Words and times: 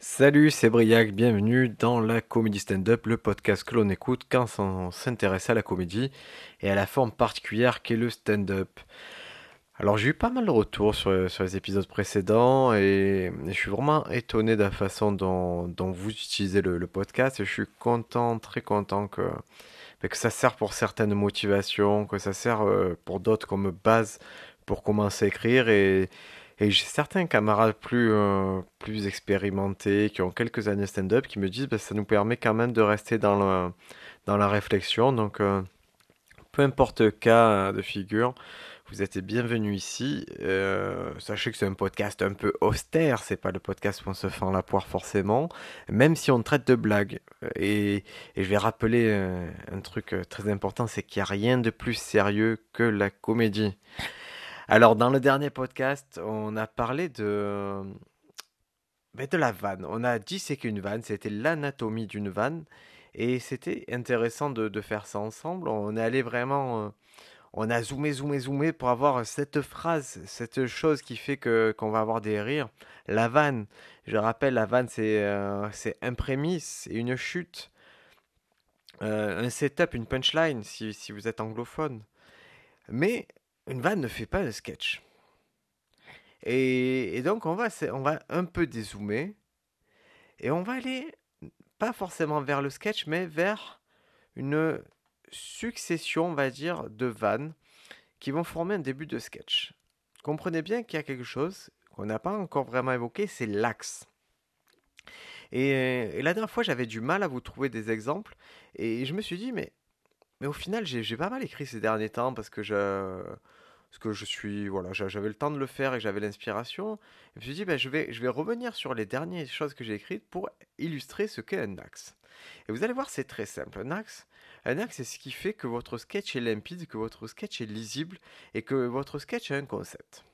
Salut, 0.00 0.52
c'est 0.52 0.70
Briac, 0.70 1.10
bienvenue 1.10 1.68
dans 1.68 1.98
la 2.00 2.20
comédie 2.20 2.60
stand-up, 2.60 3.06
le 3.06 3.16
podcast 3.16 3.64
que 3.64 3.74
l'on 3.74 3.88
écoute 3.88 4.22
quand 4.30 4.46
on 4.60 4.92
s'intéresse 4.92 5.50
à 5.50 5.54
la 5.54 5.62
comédie 5.62 6.12
et 6.60 6.70
à 6.70 6.76
la 6.76 6.86
forme 6.86 7.10
particulière 7.10 7.82
qu'est 7.82 7.96
le 7.96 8.08
stand-up. 8.08 8.78
Alors 9.74 9.98
j'ai 9.98 10.10
eu 10.10 10.14
pas 10.14 10.30
mal 10.30 10.46
de 10.46 10.52
retours 10.52 10.94
sur, 10.94 11.10
les 11.10 11.56
épisodes 11.56 11.86
précédents 11.88 12.74
et, 12.74 13.32
je 13.46 13.52
suis 13.52 13.72
vraiment 13.72 14.08
étonné 14.08 14.54
de 14.54 14.62
la 14.62 14.70
façon 14.70 15.10
dont, 15.10 15.74
vous 15.76 16.10
utilisez 16.10 16.62
le, 16.62 16.86
podcast 16.86 17.40
et 17.40 17.44
je 17.44 17.52
suis 17.52 17.66
content, 17.80 18.38
très 18.38 18.60
content 18.60 19.08
que, 19.08 19.28
que 20.00 20.16
ça 20.16 20.30
sert 20.30 20.54
pour 20.54 20.74
certaines 20.74 21.14
motivations, 21.14 22.06
que 22.06 22.18
ça 22.18 22.32
sert 22.32 22.62
euh, 22.62 22.96
pour 23.04 23.18
d'autres 23.18 23.48
comme 23.48 23.72
base 23.82 24.20
pour 24.64 24.84
commencer 24.84 25.24
à 25.24 25.28
écrire 25.28 25.68
et 25.68 26.08
et 26.60 26.70
j'ai 26.70 26.84
certains 26.84 27.26
camarades 27.26 27.74
plus, 27.74 28.10
euh, 28.12 28.60
plus 28.78 29.06
expérimentés, 29.06 30.10
qui 30.10 30.22
ont 30.22 30.30
quelques 30.30 30.68
années 30.68 30.86
stand-up, 30.86 31.26
qui 31.26 31.38
me 31.38 31.48
disent 31.48 31.68
bah, 31.68 31.78
ça 31.78 31.94
nous 31.94 32.04
permet 32.04 32.36
quand 32.36 32.54
même 32.54 32.72
de 32.72 32.82
rester 32.82 33.18
dans, 33.18 33.38
le, 33.38 33.72
dans 34.26 34.36
la 34.36 34.48
réflexion. 34.48 35.12
Donc, 35.12 35.40
euh, 35.40 35.62
peu 36.52 36.62
importe 36.62 37.00
le 37.00 37.10
cas 37.12 37.72
de 37.72 37.80
figure, 37.80 38.34
vous 38.90 39.02
êtes 39.02 39.18
bienvenus 39.18 39.76
ici. 39.76 40.26
Euh, 40.40 41.12
sachez 41.18 41.52
que 41.52 41.58
c'est 41.58 41.66
un 41.66 41.74
podcast 41.74 42.22
un 42.22 42.32
peu 42.32 42.52
austère, 42.60 43.22
c'est 43.22 43.36
pas 43.36 43.52
le 43.52 43.60
podcast 43.60 44.04
où 44.04 44.10
on 44.10 44.14
se 44.14 44.28
fend 44.28 44.50
la 44.50 44.62
poire 44.64 44.88
forcément, 44.88 45.48
même 45.88 46.16
si 46.16 46.32
on 46.32 46.42
traite 46.42 46.66
de 46.66 46.74
blagues. 46.74 47.20
Et, 47.54 48.02
et 48.34 48.42
je 48.42 48.48
vais 48.48 48.56
rappeler 48.56 49.12
un 49.70 49.80
truc 49.80 50.16
très 50.28 50.50
important, 50.50 50.88
c'est 50.88 51.04
qu'il 51.04 51.20
n'y 51.20 51.22
a 51.22 51.30
rien 51.30 51.58
de 51.58 51.70
plus 51.70 51.94
sérieux 51.94 52.58
que 52.72 52.82
la 52.82 53.10
comédie. 53.10 53.76
Alors, 54.70 54.96
dans 54.96 55.08
le 55.08 55.18
dernier 55.18 55.48
podcast, 55.48 56.20
on 56.22 56.54
a 56.58 56.66
parlé 56.66 57.08
de, 57.08 57.82
ben, 59.14 59.26
de 59.26 59.36
la 59.38 59.50
vanne. 59.50 59.86
On 59.88 60.04
a 60.04 60.18
dit 60.18 60.38
c'est 60.38 60.58
qu'une 60.58 60.80
vanne, 60.80 61.02
c'était 61.02 61.30
l'anatomie 61.30 62.06
d'une 62.06 62.28
vanne. 62.28 62.64
Et 63.14 63.38
c'était 63.38 63.86
intéressant 63.90 64.50
de, 64.50 64.80
faire 64.82 65.06
ça 65.06 65.20
ensemble. 65.20 65.68
On 65.68 65.96
est 65.96 66.02
allé 66.02 66.20
vraiment. 66.20 66.84
Euh, 66.84 66.88
on 67.54 67.70
a 67.70 67.82
zoomé, 67.82 68.12
zoomé, 68.12 68.40
zoomé 68.40 68.72
pour 68.72 68.90
avoir 68.90 69.24
cette 69.24 69.62
phrase, 69.62 70.20
cette 70.26 70.66
chose 70.66 71.00
qui 71.00 71.16
fait 71.16 71.38
que 71.38 71.74
qu'on 71.76 71.90
va 71.90 72.00
avoir 72.00 72.20
des 72.20 72.40
rires. 72.42 72.68
La 73.06 73.28
vanne. 73.28 73.66
Je 74.06 74.18
rappelle, 74.18 74.54
la 74.54 74.66
vanne, 74.66 74.88
c'est 74.88 75.22
euh, 75.22 75.66
un 76.02 76.14
prémisse, 76.14 76.88
une 76.90 77.16
chute, 77.16 77.70
euh, 79.02 79.44
un 79.44 79.50
setup, 79.50 79.94
une 79.94 80.06
punchline, 80.06 80.62
si, 80.62 80.92
si 80.92 81.12
vous 81.12 81.26
êtes 81.26 81.40
anglophone. 81.40 82.02
Mais 82.88 83.28
une 83.68 83.80
vanne 83.80 84.00
ne 84.00 84.08
fait 84.08 84.26
pas 84.26 84.40
un 84.40 84.50
sketch. 84.50 85.02
Et, 86.42 87.20
donc 87.22 87.46
on 87.46 87.54
va, 87.54 87.68
on 87.92 88.00
va 88.00 88.20
un 88.28 88.44
peu 88.44 88.66
dézoomer 88.66 89.34
et 90.38 90.50
on 90.50 90.62
va 90.62 90.74
aller 90.74 91.06
pas 91.78 91.92
forcément 91.92 92.40
vers 92.40 92.62
le 92.62 92.70
sketch, 92.70 93.06
mais 93.06 93.26
vers 93.26 93.80
une 94.36 94.82
succession, 95.30 96.26
on 96.26 96.34
va 96.34 96.50
dire, 96.50 96.88
de 96.90 97.06
vannes 97.06 97.54
qui 98.20 98.30
vont 98.30 98.44
former 98.44 98.76
un 98.76 98.80
début 98.80 99.06
de 99.06 99.18
sketch. 99.18 99.74
Comprenez 100.22 100.62
bien 100.62 100.82
qu'il 100.82 100.96
y 100.96 101.00
a 101.00 101.02
quelque 101.02 101.24
chose 101.24 101.70
qu'on 101.94 102.06
n'a 102.06 102.18
pas 102.18 102.36
encore 102.36 102.64
vraiment 102.64 102.92
évoqué, 102.92 103.26
c'est 103.26 103.46
l'axe. 103.46 104.06
Et, 105.52 106.20
la 106.22 106.34
dernière 106.34 106.50
fois, 106.50 106.62
j'avais 106.62 106.86
du 106.86 107.00
mal 107.00 107.22
à 107.22 107.28
vous 107.28 107.40
trouver 107.40 107.68
des 107.68 107.90
exemples, 107.90 108.36
et 108.76 109.04
je 109.04 109.14
me 109.14 109.20
suis 109.20 109.38
dit, 109.38 109.52
mais, 109.52 109.72
mais 110.40 110.46
au 110.46 110.52
final, 110.52 110.86
j'ai 110.86 111.16
pas 111.16 111.30
mal 111.30 111.42
écrit 111.42 111.66
ces 111.66 111.80
derniers 111.80 112.10
temps 112.10 112.34
parce 112.34 112.50
que 112.50 112.62
je, 112.62 113.22
parce 113.90 113.98
que 113.98 114.12
je 114.12 114.24
suis 114.24 114.68
voilà 114.68 114.92
j'avais 114.92 115.28
le 115.28 115.34
temps 115.34 115.50
de 115.50 115.58
le 115.58 115.66
faire 115.66 115.94
et 115.94 116.00
j'avais 116.00 116.20
l'inspiration. 116.20 116.98
Je 117.34 117.40
me 117.40 117.44
suis 117.44 117.54
dit 117.54 117.64
ben, 117.64 117.78
je 117.78 117.88
vais 117.88 118.12
je 118.12 118.20
vais 118.20 118.28
revenir 118.28 118.74
sur 118.74 118.94
les 118.94 119.06
dernières 119.06 119.48
choses 119.48 119.74
que 119.74 119.84
j'ai 119.84 119.94
écrites 119.94 120.28
pour 120.28 120.50
illustrer 120.78 121.26
ce 121.26 121.40
qu'est 121.40 121.60
un 121.60 121.78
axe. 121.78 122.14
Et 122.68 122.72
vous 122.72 122.84
allez 122.84 122.92
voir 122.92 123.10
c'est 123.10 123.24
très 123.24 123.46
simple. 123.46 123.78
Un 123.80 123.90
axe 123.90 124.26
un 124.64 124.78
axe 124.78 124.96
c'est 124.96 125.04
ce 125.04 125.18
qui 125.18 125.30
fait 125.30 125.54
que 125.54 125.66
votre 125.66 125.98
sketch 125.98 126.36
est 126.36 126.40
limpide 126.40 126.86
que 126.86 126.98
votre 126.98 127.26
sketch 127.26 127.60
est 127.60 127.66
lisible 127.66 128.18
et 128.54 128.62
que 128.62 128.74
votre 128.74 129.18
sketch 129.18 129.50
a 129.50 129.56
un 129.56 129.66
concept. 129.66 130.24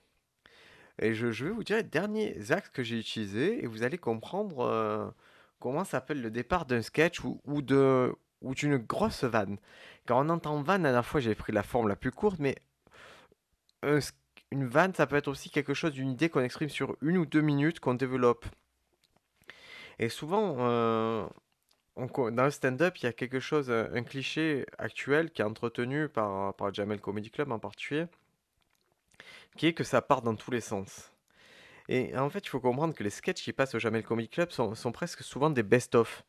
Et 1.01 1.15
je, 1.15 1.27
vais 1.27 1.51
vous 1.51 1.65
dire 1.65 1.77
les 1.77 1.83
derniers 1.83 2.53
axes 2.53 2.71
que 2.71 2.83
j'ai 2.83 2.99
utilisés 2.99 3.65
et 3.65 3.67
vous 3.67 3.83
allez 3.83 3.99
comprendre 3.99 4.61
euh, 4.61 5.11
comment 5.59 5.85
s'appelle 5.85 6.23
le 6.23 6.31
départ 6.31 6.67
d'un 6.67 6.83
sketch 6.83 7.21
ou, 7.25 7.41
ou 7.47 7.63
de 7.63 8.15
ou 8.43 8.55
d'une 8.55 8.77
grosse 8.77 9.25
vanne. 9.25 9.59
Quand 10.07 10.25
on 10.25 10.29
entend 10.29 10.63
vanne, 10.63 10.87
à 10.87 10.93
la 10.93 11.03
fois 11.03 11.21
j'ai 11.21 11.35
pris 11.35 11.53
la 11.53 11.63
forme 11.63 11.89
la 11.89 11.97
plus 11.97 12.13
courte, 12.13 12.39
mais 12.39 12.57
une 14.51 14.67
vanne, 14.67 14.95
ça 14.95 15.07
peut 15.07 15.17
être 15.17 15.29
aussi 15.29 15.51
quelque 15.51 15.75
chose 15.75 15.93
d'une 15.93 16.11
idée 16.11 16.29
qu'on 16.29 16.41
exprime 16.41 16.69
sur 16.69 16.97
une 17.01 17.19
ou 17.19 17.27
deux 17.27 17.41
minutes, 17.41 17.81
qu'on 17.81 17.95
développe. 17.95 18.47
Et 19.99 20.09
souvent, 20.09 20.57
euh, 20.59 21.27
dans 21.97 22.45
le 22.45 22.51
stand-up, 22.51 22.97
il 22.99 23.05
y 23.05 23.09
a 23.09 23.13
quelque 23.13 23.41
chose, 23.41 23.71
un 23.71 24.03
cliché 24.03 24.67
actuel 24.79 25.31
qui 25.31 25.43
est 25.43 25.45
entretenu 25.45 26.09
par, 26.09 26.55
par 26.55 26.73
Jamel 26.75 27.01
Comedy 27.01 27.31
Club 27.31 27.53
en 27.53 27.59
particulier, 27.59 28.07
qui 29.57 29.67
est 29.67 29.73
que 29.73 29.85
ça 29.85 30.03
part 30.03 30.23
dans 30.23 30.35
tous 30.35 30.51
les 30.51 30.61
sens. 30.61 31.13
Et 31.89 32.17
en 32.17 32.31
fait, 32.31 32.41
il 32.41 32.49
faut 32.49 32.61
comprendre 32.61 32.95
que 32.95 33.05
les 33.05 33.11
sketchs 33.11 33.43
qui 33.43 33.53
passent 33.53 33.75
au 33.75 33.79
Jamel 33.79 34.03
Comedy 34.03 34.29
Club 34.29 34.51
sont, 34.51 34.75
sont 34.75 34.93
presque 34.93 35.23
souvent 35.23 35.51
des 35.51 35.63
best-of. 35.63 36.25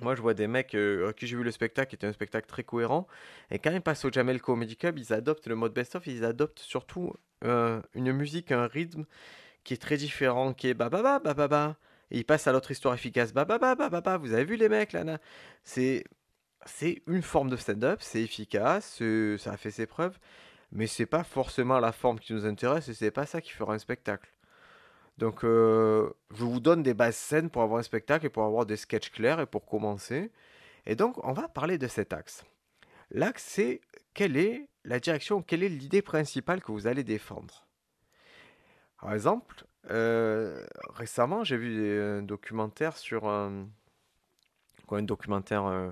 Moi, 0.00 0.14
je 0.14 0.22
vois 0.22 0.34
des 0.34 0.46
mecs 0.46 0.74
euh, 0.74 1.12
qui 1.12 1.26
j'ai 1.26 1.36
vu 1.36 1.42
le 1.42 1.50
spectacle, 1.50 1.90
qui 1.90 1.96
était 1.96 2.06
un 2.06 2.12
spectacle 2.12 2.46
très 2.46 2.64
cohérent. 2.64 3.06
Et 3.50 3.58
quand 3.58 3.72
ils 3.72 3.80
passent 3.80 4.04
au 4.04 4.12
Jamel 4.12 4.40
Comedy 4.40 4.76
Club, 4.76 4.98
ils 4.98 5.12
adoptent 5.12 5.46
le 5.46 5.56
mode 5.56 5.74
best-of. 5.74 6.06
Ils 6.06 6.24
adoptent 6.24 6.60
surtout 6.60 7.14
euh, 7.44 7.80
une 7.94 8.12
musique, 8.12 8.52
un 8.52 8.66
rythme 8.66 9.04
qui 9.64 9.74
est 9.74 9.78
très 9.78 9.96
différent, 9.96 10.54
qui 10.54 10.68
est 10.68 10.74
bababa, 10.74 11.18
bababa. 11.18 11.76
Et 12.10 12.18
ils 12.18 12.24
passent 12.24 12.46
à 12.46 12.52
l'autre 12.52 12.70
histoire 12.70 12.94
efficace, 12.94 13.32
bababa, 13.32 13.74
bababa. 13.74 14.16
Vous 14.18 14.32
avez 14.32 14.44
vu 14.44 14.56
les 14.56 14.68
mecs 14.68 14.92
là, 14.92 15.18
C'est 15.64 16.04
c'est 16.66 17.02
une 17.06 17.22
forme 17.22 17.50
de 17.50 17.56
stand-up, 17.56 18.00
c'est 18.02 18.22
efficace, 18.22 19.02
ça 19.38 19.52
a 19.52 19.56
fait 19.56 19.70
ses 19.70 19.86
preuves, 19.86 20.18
mais 20.72 20.86
c'est 20.86 21.06
pas 21.06 21.24
forcément 21.24 21.78
la 21.80 21.92
forme 21.92 22.18
qui 22.18 22.32
nous 22.34 22.46
intéresse 22.46 22.88
et 22.88 22.94
c'est 22.94 23.10
pas 23.10 23.26
ça 23.26 23.40
qui 23.40 23.52
fera 23.52 23.74
un 23.74 23.78
spectacle. 23.78 24.28
Donc, 25.18 25.42
euh, 25.42 26.10
je 26.30 26.44
vous 26.44 26.60
donne 26.60 26.84
des 26.84 26.94
bases 26.94 27.16
scènes 27.16 27.50
pour 27.50 27.62
avoir 27.62 27.80
un 27.80 27.82
spectacle 27.82 28.26
et 28.26 28.28
pour 28.28 28.44
avoir 28.44 28.66
des 28.66 28.76
sketchs 28.76 29.10
clairs 29.10 29.40
et 29.40 29.46
pour 29.46 29.66
commencer. 29.66 30.30
Et 30.86 30.94
donc, 30.94 31.22
on 31.24 31.32
va 31.32 31.48
parler 31.48 31.76
de 31.76 31.88
cet 31.88 32.12
axe. 32.12 32.44
L'axe, 33.10 33.42
c'est 33.42 33.80
quelle 34.14 34.36
est 34.36 34.68
la 34.84 35.00
direction, 35.00 35.42
quelle 35.42 35.64
est 35.64 35.68
l'idée 35.68 36.02
principale 36.02 36.62
que 36.62 36.70
vous 36.70 36.86
allez 36.86 37.02
défendre. 37.02 37.66
Par 39.00 39.12
exemple, 39.12 39.66
euh, 39.90 40.64
récemment, 40.90 41.42
j'ai 41.42 41.56
vu 41.56 42.00
un 42.00 42.22
documentaire 42.22 42.96
sur 42.96 43.28
un. 43.28 43.68
Quoi, 44.86 44.98
un 44.98 45.02
documentaire. 45.02 45.66
Euh, 45.66 45.90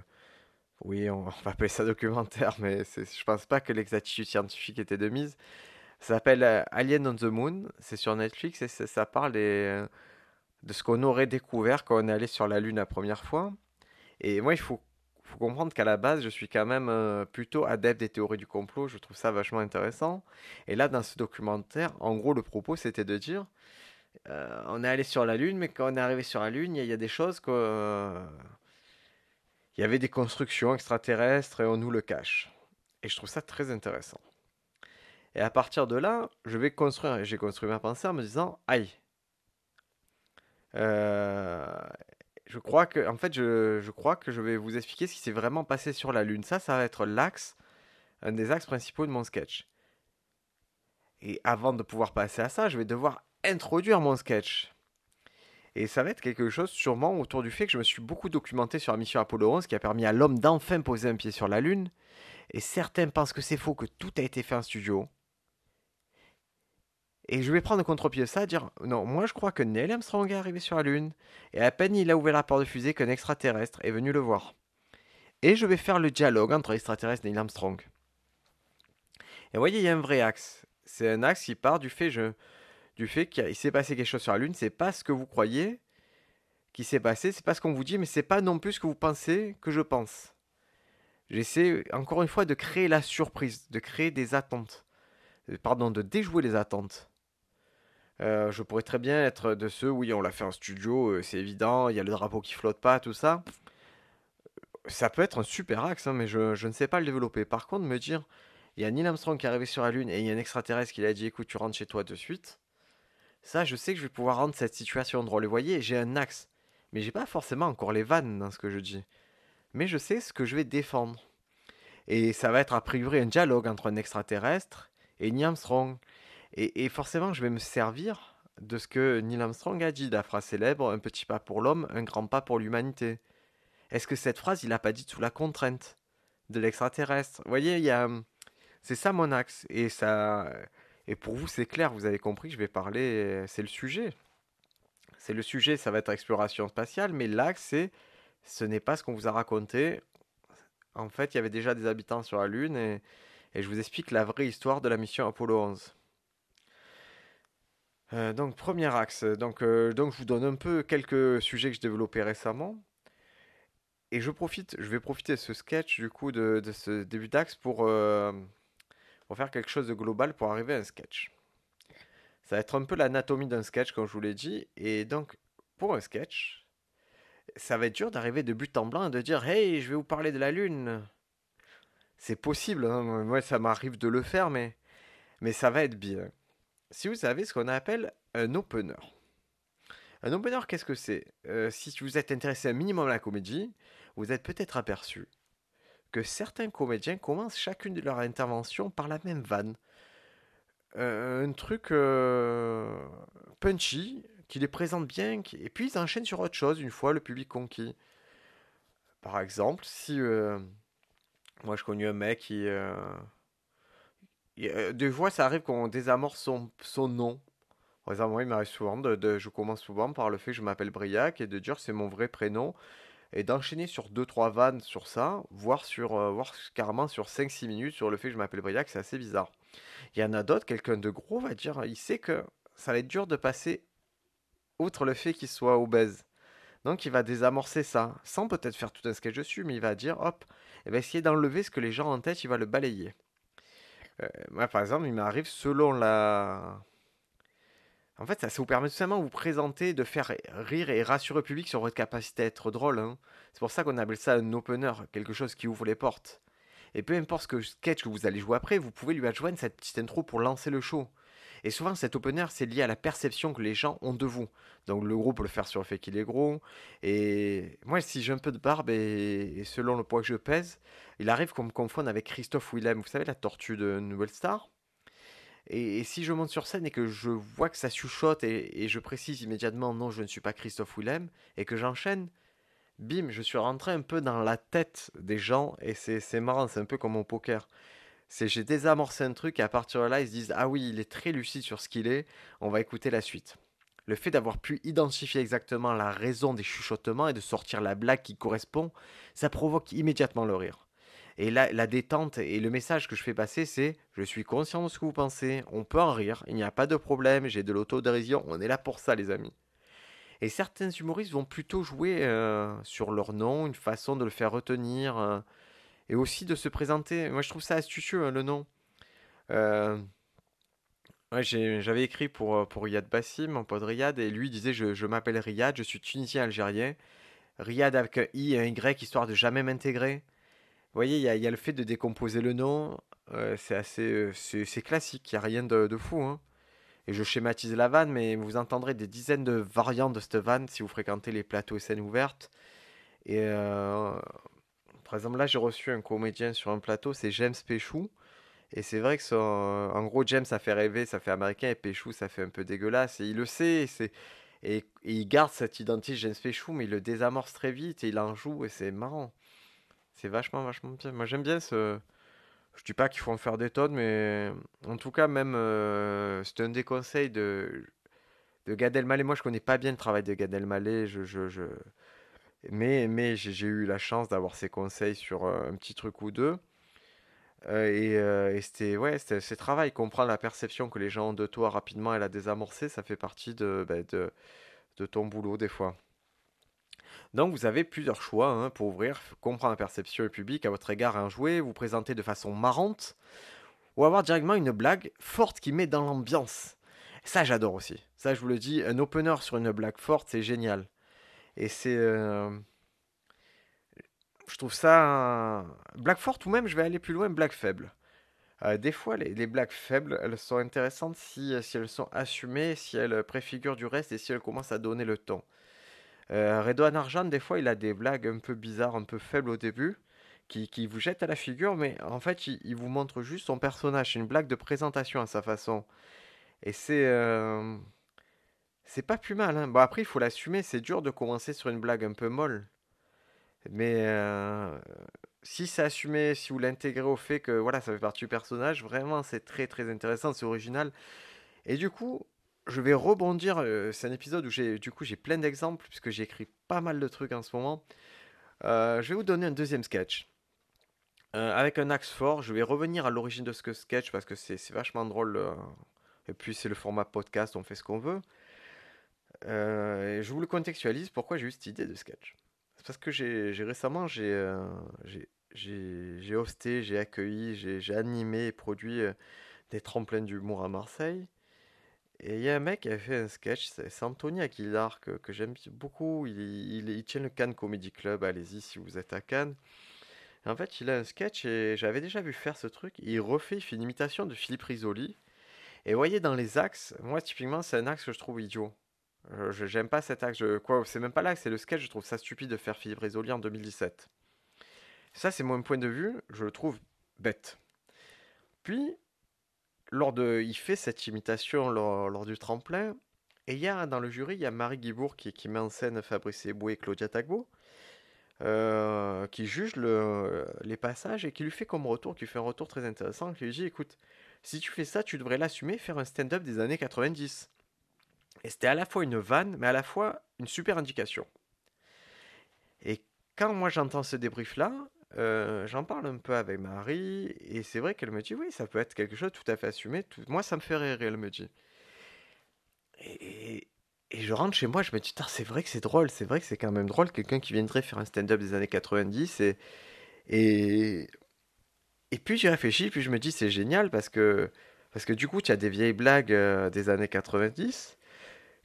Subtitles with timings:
[0.85, 5.09] oui, on va appeler ça documentaire, mais je pense pas que l'exactitude scientifique était de
[5.09, 5.37] mise.
[6.01, 7.69] Ça s'appelle euh, Alien on the Moon.
[7.79, 9.89] C'est sur Netflix et ça parle de
[10.71, 13.53] ce qu'on aurait découvert quand on est allé sur la Lune la première fois.
[14.21, 14.81] Et moi, il faut,
[15.39, 18.89] comprendre qu'à la base, je suis quand même euh, plutôt adepte des théories du complot.
[18.89, 20.25] Je trouve ça vachement intéressant.
[20.67, 23.47] Et là, dans ce documentaire, en gros, le propos, c'était de dire
[24.29, 26.77] euh, on est allé sur la Lune, mais quand on est arrivé sur la Lune,
[26.77, 28.15] il y, a des choses que.
[29.77, 32.51] il y avait des constructions extraterrestres et on nous le cache.
[33.03, 34.21] Et je trouve ça très intéressant.
[35.37, 38.59] Et à partir de là, je vais construire, j'ai construit ma pensée en me disant,
[38.67, 38.91] aïe,
[40.75, 41.67] euh,
[42.47, 45.21] je crois que, en fait, je, je, crois que je vais vous expliquer ce qui
[45.21, 46.43] s'est vraiment passé sur la Lune.
[46.43, 47.55] Ça, ça va être l'axe,
[48.23, 49.69] un des axes principaux de mon sketch.
[51.21, 54.73] Et avant de pouvoir passer à ça, je vais devoir introduire mon sketch.
[55.75, 58.31] Et ça va être quelque chose sûrement autour du fait que je me suis beaucoup
[58.31, 61.31] documenté sur la mission Apollo 11 qui a permis à l'homme d'enfin poser un pied
[61.31, 61.91] sur la Lune.
[62.53, 65.11] Et certains pensent que c'est faux, que tout a été fait en studio.
[67.29, 70.35] Et je vais prendre contre-pied ça, dire non, moi je crois que Neil Armstrong est
[70.35, 71.13] arrivé sur la Lune,
[71.53, 74.21] et à peine il a ouvert la porte de fusée qu'un extraterrestre est venu le
[74.21, 74.55] voir.
[75.43, 77.81] Et je vais faire le dialogue entre l'extraterrestre et Neil Armstrong.
[79.53, 80.67] Et vous voyez, il y a un vrai axe.
[80.85, 82.11] C'est un axe qui part du fait,
[82.97, 84.55] du fait qu'il s'est passé quelque chose sur la Lune.
[84.55, 85.81] C'est pas ce que vous croyez,
[86.73, 88.81] qui s'est passé, c'est pas ce qu'on vous dit, mais c'est pas non plus ce
[88.81, 90.35] que vous pensez que je pense.
[91.29, 94.85] J'essaie encore une fois de créer la surprise, de créer des attentes.
[95.63, 97.11] Pardon, de déjouer les attentes.
[98.23, 101.23] Euh, je pourrais très bien être de ceux, oui, on l'a fait en studio, euh,
[101.23, 103.45] c'est évident, il y a le drapeau qui flotte pas, tout ça.
[104.87, 107.45] Ça peut être un super axe, hein, mais je, ne sais pas le développer.
[107.45, 108.25] Par contre, me dire,
[108.77, 110.35] il y a Neil Armstrong qui est arrivé sur la Lune et il y a
[110.35, 112.59] un extraterrestre qui lui a dit, écoute, tu rentres chez toi de suite.
[113.43, 115.45] Ça, je sais que je vais pouvoir rendre cette situation drôle.
[115.45, 116.49] Vous voyez, j'ai un axe,
[116.93, 119.05] mais j'ai pas forcément encore les vannes dans ce que je dis.
[119.75, 121.29] Mais je sais ce que je vais défendre.
[122.09, 124.91] Et ça va être a priori un dialogue entre un extraterrestre
[125.21, 125.99] et Neil Armstrong.
[126.55, 130.45] Et, forcément, je vais me servir de ce que Neil Armstrong a dit, la phrase
[130.45, 133.19] célèbre Un petit pas pour l'homme, un grand pas pour l'humanité.
[133.91, 135.99] Est-ce que cette phrase, il n'a pas dit sous la contrainte
[136.49, 137.43] de l'extraterrestre?
[137.45, 138.09] Vous voyez, a.
[138.83, 139.67] C'est ça mon axe.
[139.69, 140.51] Et, ça...
[141.09, 143.45] et pour vous, c'est clair, vous avez compris, je vais parler.
[143.49, 144.15] C'est le sujet.
[145.19, 147.91] C'est le sujet, ça va être exploration spatiale, mais l'axe, c'est.
[148.45, 150.01] Ce n'est pas ce qu'on vous a raconté.
[150.95, 153.03] En fait, il y avait déjà des habitants sur la Lune et
[153.57, 155.95] et je vous explique la vraie histoire de la mission Apollo 11.
[158.13, 161.75] Euh, donc premier axe, donc, euh, donc je vous donne un peu quelques sujets que
[161.75, 162.83] j'ai développés récemment.
[164.13, 167.57] Et je profite, je vais profiter de ce sketch du coup de, ce début d'axe
[167.57, 168.33] pour, euh,
[169.27, 171.33] pour faire quelque chose de global pour arriver à un sketch.
[172.45, 174.69] Ça va être un peu l'anatomie d'un sketch comme je vous l'ai dit.
[174.77, 175.37] Et donc
[175.77, 176.65] pour un sketch,
[177.57, 179.97] ça va être dur d'arriver de but en blanc et de dire Hey, je vais
[179.97, 181.03] vous parler de la Lune
[182.19, 183.25] c'est possible, hein.
[183.25, 184.77] moi ça m'arrive de le faire, mais,
[185.41, 186.31] mais ça va être bien.
[186.91, 188.95] Si vous savez ce qu'on appelle un opener.
[190.23, 191.27] Un opener, qu'est-ce que c'est?
[191.47, 193.73] Euh, Si vous êtes intéressé un minimum à la comédie,
[194.17, 195.29] vous êtes peut-être aperçu
[196.13, 199.77] que certains comédiens commencent chacune de leurs interventions par la même vanne.
[200.97, 202.99] Euh, un truc euh,
[203.61, 207.21] punchy, qui les présente bien, et puis ils enchaînent sur autre chose une fois le
[207.21, 207.95] public conquis.
[209.21, 210.19] Par exemple, si
[211.65, 212.67] moi, je connais un mec qui.
[214.61, 214.93] Euh...
[214.93, 217.41] des fois, ça arrive qu'on désamorce son, nom.
[218.07, 221.41] Moi, il m'arrive souvent de, Je commence souvent par le fait que je m'appelle Briac
[221.41, 222.75] et de dire c'est mon vrai prénom.
[223.33, 228.09] Et d'enchaîner sur 2-3 vannes sur ça, voire, sur, voire carrément sur 5-6 minutes sur
[228.09, 229.51] le fait que je m'appelle Briac, c'est assez bizarre.
[230.15, 232.45] Il y en a d'autres, quelqu'un de gros va dire il sait que
[232.77, 233.83] ça va être dur de passer
[234.79, 236.25] outre le fait qu'il soit obèse.
[236.85, 239.95] Donc il va désamorcer ça, sans peut-être faire tout un sketch dessus, mais il va
[239.95, 240.45] dire hop,
[240.87, 243.15] il va essayer d'enlever ce que les gens ont en tête, il va le balayer.
[244.23, 246.81] Euh, moi, par exemple, il m'arrive selon la.
[248.19, 251.41] En fait, ça, vous permet tout simplement de vous présenter, de faire rire et rassurer
[251.41, 252.99] le public sur votre capacité à être drôle.
[252.99, 253.19] Hein.
[253.53, 256.41] C'est pour ça qu'on appelle ça un opener, quelque chose qui ouvre les portes.
[256.95, 259.59] Et peu importe ce que sketch que vous allez jouer après, vous pouvez lui adjoindre
[259.59, 261.09] cette petite intro pour lancer le show.
[261.65, 264.49] Et souvent, cet opener, c'est lié à la perception que les gens ont de vous.
[264.87, 266.61] Donc, le gros peut le faire sur le fait qu'il est gros.
[267.03, 270.79] Et moi, si j'ai un peu de barbe et, selon le poids que je pèse,
[271.19, 274.71] il arrive qu'on me confonde avec Christophe Willem, vous savez, la tortue de Nouvelle Star.
[275.69, 278.99] Et, si je monte sur scène et que je vois que ça chuchote et, je
[279.01, 282.29] précise immédiatement non, je ne suis pas Christophe Willem, et que j'enchaîne,
[282.99, 286.81] bim, je suis rentré un peu dans la tête des gens et c'est marrant, c'est
[286.81, 287.69] un peu comme mon poker.
[288.29, 290.89] C'est j'ai désamorcé un truc et à partir de là, ils se disent Ah oui,
[290.89, 292.27] il est très lucide sur ce qu'il est,
[292.61, 293.57] on va écouter la suite.
[294.07, 298.23] Le fait d'avoir pu identifier exactement la raison des chuchotements et de sortir la blague
[298.23, 298.93] qui correspond,
[299.35, 300.87] ça provoque immédiatement le rire.
[301.39, 304.83] Et là, la détente et le message que je fais passer, c'est Je suis conscient
[304.85, 307.47] de ce que vous pensez, on peut en rire, il n'y a pas de problème,
[307.47, 309.53] j'ai de l'autodérision, on est là pour ça, les amis.
[310.41, 312.19] Et certains humoristes vont plutôt jouer
[312.85, 315.43] sur leur nom, une façon de le faire retenir.
[316.09, 317.29] Et aussi de se présenter.
[317.31, 318.67] Moi, je trouve ça astucieux, hein, le nom.
[319.51, 319.99] Euh,
[321.33, 325.07] j'avais écrit pour, euh, pour Riyad Bassim, mon pote Riyad, et lui disait Je, je
[325.07, 326.95] m'appelle Riyad, je suis tunisien algérien.
[327.59, 330.23] Riyad avec un I et un Y, histoire de jamais m'intégrer.
[330.93, 332.99] Vous voyez, il y, y a, le fait de décomposer le nom.
[333.33, 336.23] Euh, c'est assez c'est classique, il n'y a rien de, de fou.
[336.23, 336.41] Hein.
[337.09, 340.69] Et je schématise la vanne, mais vous entendrez des dizaines de variantes de cette vanne
[340.69, 342.51] si vous fréquentez les plateaux et scènes ouvertes.
[343.27, 343.41] Et
[345.07, 348.11] par exemple, là, j'ai reçu un comédien sur un plateau, c'est James Péchou.
[348.73, 351.77] Et c'est vrai que ça, en gros, James, ça fait rêver, ça fait américain, et
[351.77, 353.21] Péchou, ça fait un peu dégueulasse.
[353.21, 353.87] Et il le sait,
[354.63, 358.19] et, il garde cette identité James Péchou, mais il le désamorce très vite, et il
[358.19, 359.33] en joue, et c'est marrant.
[360.15, 361.13] C'est vachement, vachement bien.
[361.13, 361.99] Moi, j'aime bien ce.
[362.75, 364.53] Je dis pas qu'il faut en faire des tonnes, mais
[364.87, 367.87] en tout cas, même, euh, c'est un des conseils de,
[368.67, 369.25] de Gad Elmaleh.
[369.25, 371.07] Moi, je connais pas bien le travail de Gad Elmaleh.
[371.07, 371.25] je
[372.71, 376.59] mais, j'ai eu la chance d'avoir ses conseils sur euh, un petit truc ou deux.
[377.69, 381.33] Euh, et, euh, et c'était ouais, ce travail, comprendre la perception que les gens ont
[381.33, 384.33] de toi rapidement et la désamorcer, ça fait partie de, ben, de,
[384.99, 385.97] de ton boulot des fois.
[387.35, 390.91] Donc vous avez plusieurs choix hein, pour ouvrir, comprendre la perception du public à votre
[390.91, 393.17] égard un jouet, vous présenter de façon marrante,
[393.97, 396.77] ou avoir directement une blague forte qui met dans l'ambiance.
[397.25, 398.03] Ça j'adore aussi.
[398.17, 400.87] Ça je vous le dis, un opener sur une blague forte, c'est génial.
[401.57, 401.97] Et c'est...
[401.97, 402.51] Euh,
[404.49, 405.65] je trouve ça...
[405.97, 407.93] Blague forte ou même je vais aller plus loin, blague faible.
[408.63, 412.97] Euh, des fois, les, blagues faibles, elles sont intéressantes si, si, elles sont assumées, si
[412.97, 415.43] elles préfigurent du reste et si elles commencent à donner le ton.
[416.33, 419.51] Euh, Redouane Arjan, des fois, il a des blagues un peu bizarres, un peu faibles
[419.51, 419.99] au début,
[420.49, 424.13] qui, vous jettent à la figure, mais en fait, il, vous montre juste son personnage.
[424.13, 425.85] C'est une blague de présentation à sa façon.
[426.63, 427.07] Et c'est.
[427.07, 427.77] Euh,
[428.87, 429.57] c'est pas plus mal.
[429.57, 429.69] Hein.
[429.69, 430.63] Bon, après, il faut l'assumer.
[430.63, 432.67] C'est dur de commencer sur une blague un peu molle.
[433.71, 434.79] Mais euh,
[435.43, 438.83] si c'est assumé, si vous l'intégrez au fait que voilà, ça fait partie du personnage,
[438.85, 440.93] vraiment, c'est très très intéressant, c'est original.
[441.67, 442.27] Et du coup,
[442.69, 443.59] je vais rebondir.
[443.59, 446.81] Euh, c'est un épisode où j'ai, du coup, j'ai plein d'exemples puisque j'ai écrit pas
[446.81, 447.85] mal de trucs en ce moment.
[448.65, 450.29] Euh, je vais vous donner un deuxième sketch.
[451.35, 454.71] Avec un axe fort, je vais revenir à l'origine de ce sketch parce que c'est,
[454.73, 455.39] vachement drôle.
[456.29, 458.23] et puis c'est le format podcast, on fait ce qu'on veut.
[459.45, 462.37] Et je vous le contextualise pourquoi j'ai eu cette idée de sketch.
[462.77, 464.47] C'est parce que j'ai, récemment j'ai,
[465.53, 469.03] j'ai, hosté, j'ai accueilli, j'ai, animé et produit
[469.71, 471.27] des tremplins d'humour à Marseille.
[472.21, 475.33] Et il y a un mec qui a fait un sketch, c'est Anthony Aguilar, que,
[475.33, 476.27] j'aime beaucoup.
[476.27, 479.55] Il, il, tient le Cannes Comedy Club, allez-y si vous êtes à Cannes.
[480.47, 482.95] en fait, il a un sketch et j'avais déjà vu faire ce truc.
[482.99, 485.17] Il refait, il fait une imitation de Philippe Risoli.
[485.85, 488.73] Et vous voyez, dans les axes, moi typiquement, c'est un axe que je trouve idiot.
[489.51, 490.39] Je J'aime pas cet axe.
[490.39, 491.83] Je, c'est même pas l'axe, c'est le sketch.
[491.83, 494.09] Je trouve ça stupide de faire Philippe Risoli en 2017.
[495.15, 496.15] Ça, c'est mon point de vue.
[496.31, 496.79] Je le trouve
[497.19, 497.59] bête.
[498.63, 498.97] Puis,
[499.91, 502.97] lors de, il fait cette imitation lors, du tremplin.
[503.47, 505.69] Et il y a dans le jury, il y a Marie Guibourg qui, met en
[505.69, 507.49] scène Fabrice Eboué et Claudia Tagbo,
[508.43, 512.43] euh, qui juge le, les passages et qui lui fait comme retour, qui fait un
[512.43, 513.99] retour très intéressant, qui lui dit écoute,
[514.43, 517.49] si tu fais ça, tu devrais l'assumer, faire un stand-up des années 90.
[518.45, 521.27] Et c'était à la fois une vanne, mais à la fois une super indication.
[522.83, 523.03] Et
[523.37, 524.73] quand moi j'entends ce débrief-là,
[525.19, 528.67] euh, j'en parle un peu avec Marie, et c'est vrai qu'elle me dit oui, ça
[528.67, 530.05] peut être quelque chose tout à fait assumé.
[530.29, 531.49] Moi, ça me fait rire, elle me dit.
[533.01, 533.67] Et,
[534.13, 536.47] je rentre chez moi, je me dis, c'est vrai que c'est drôle, c'est vrai que
[536.47, 539.41] c'est quand même drôle, quelqu'un qui viendrait faire un stand-up des années 90.
[539.41, 539.57] Et,
[540.29, 541.09] et,
[542.13, 544.51] et puis j'y réfléchis, puis je me dis, c'est génial parce que,
[544.93, 547.96] parce que du coup, tu as des vieilles blagues euh, des années 90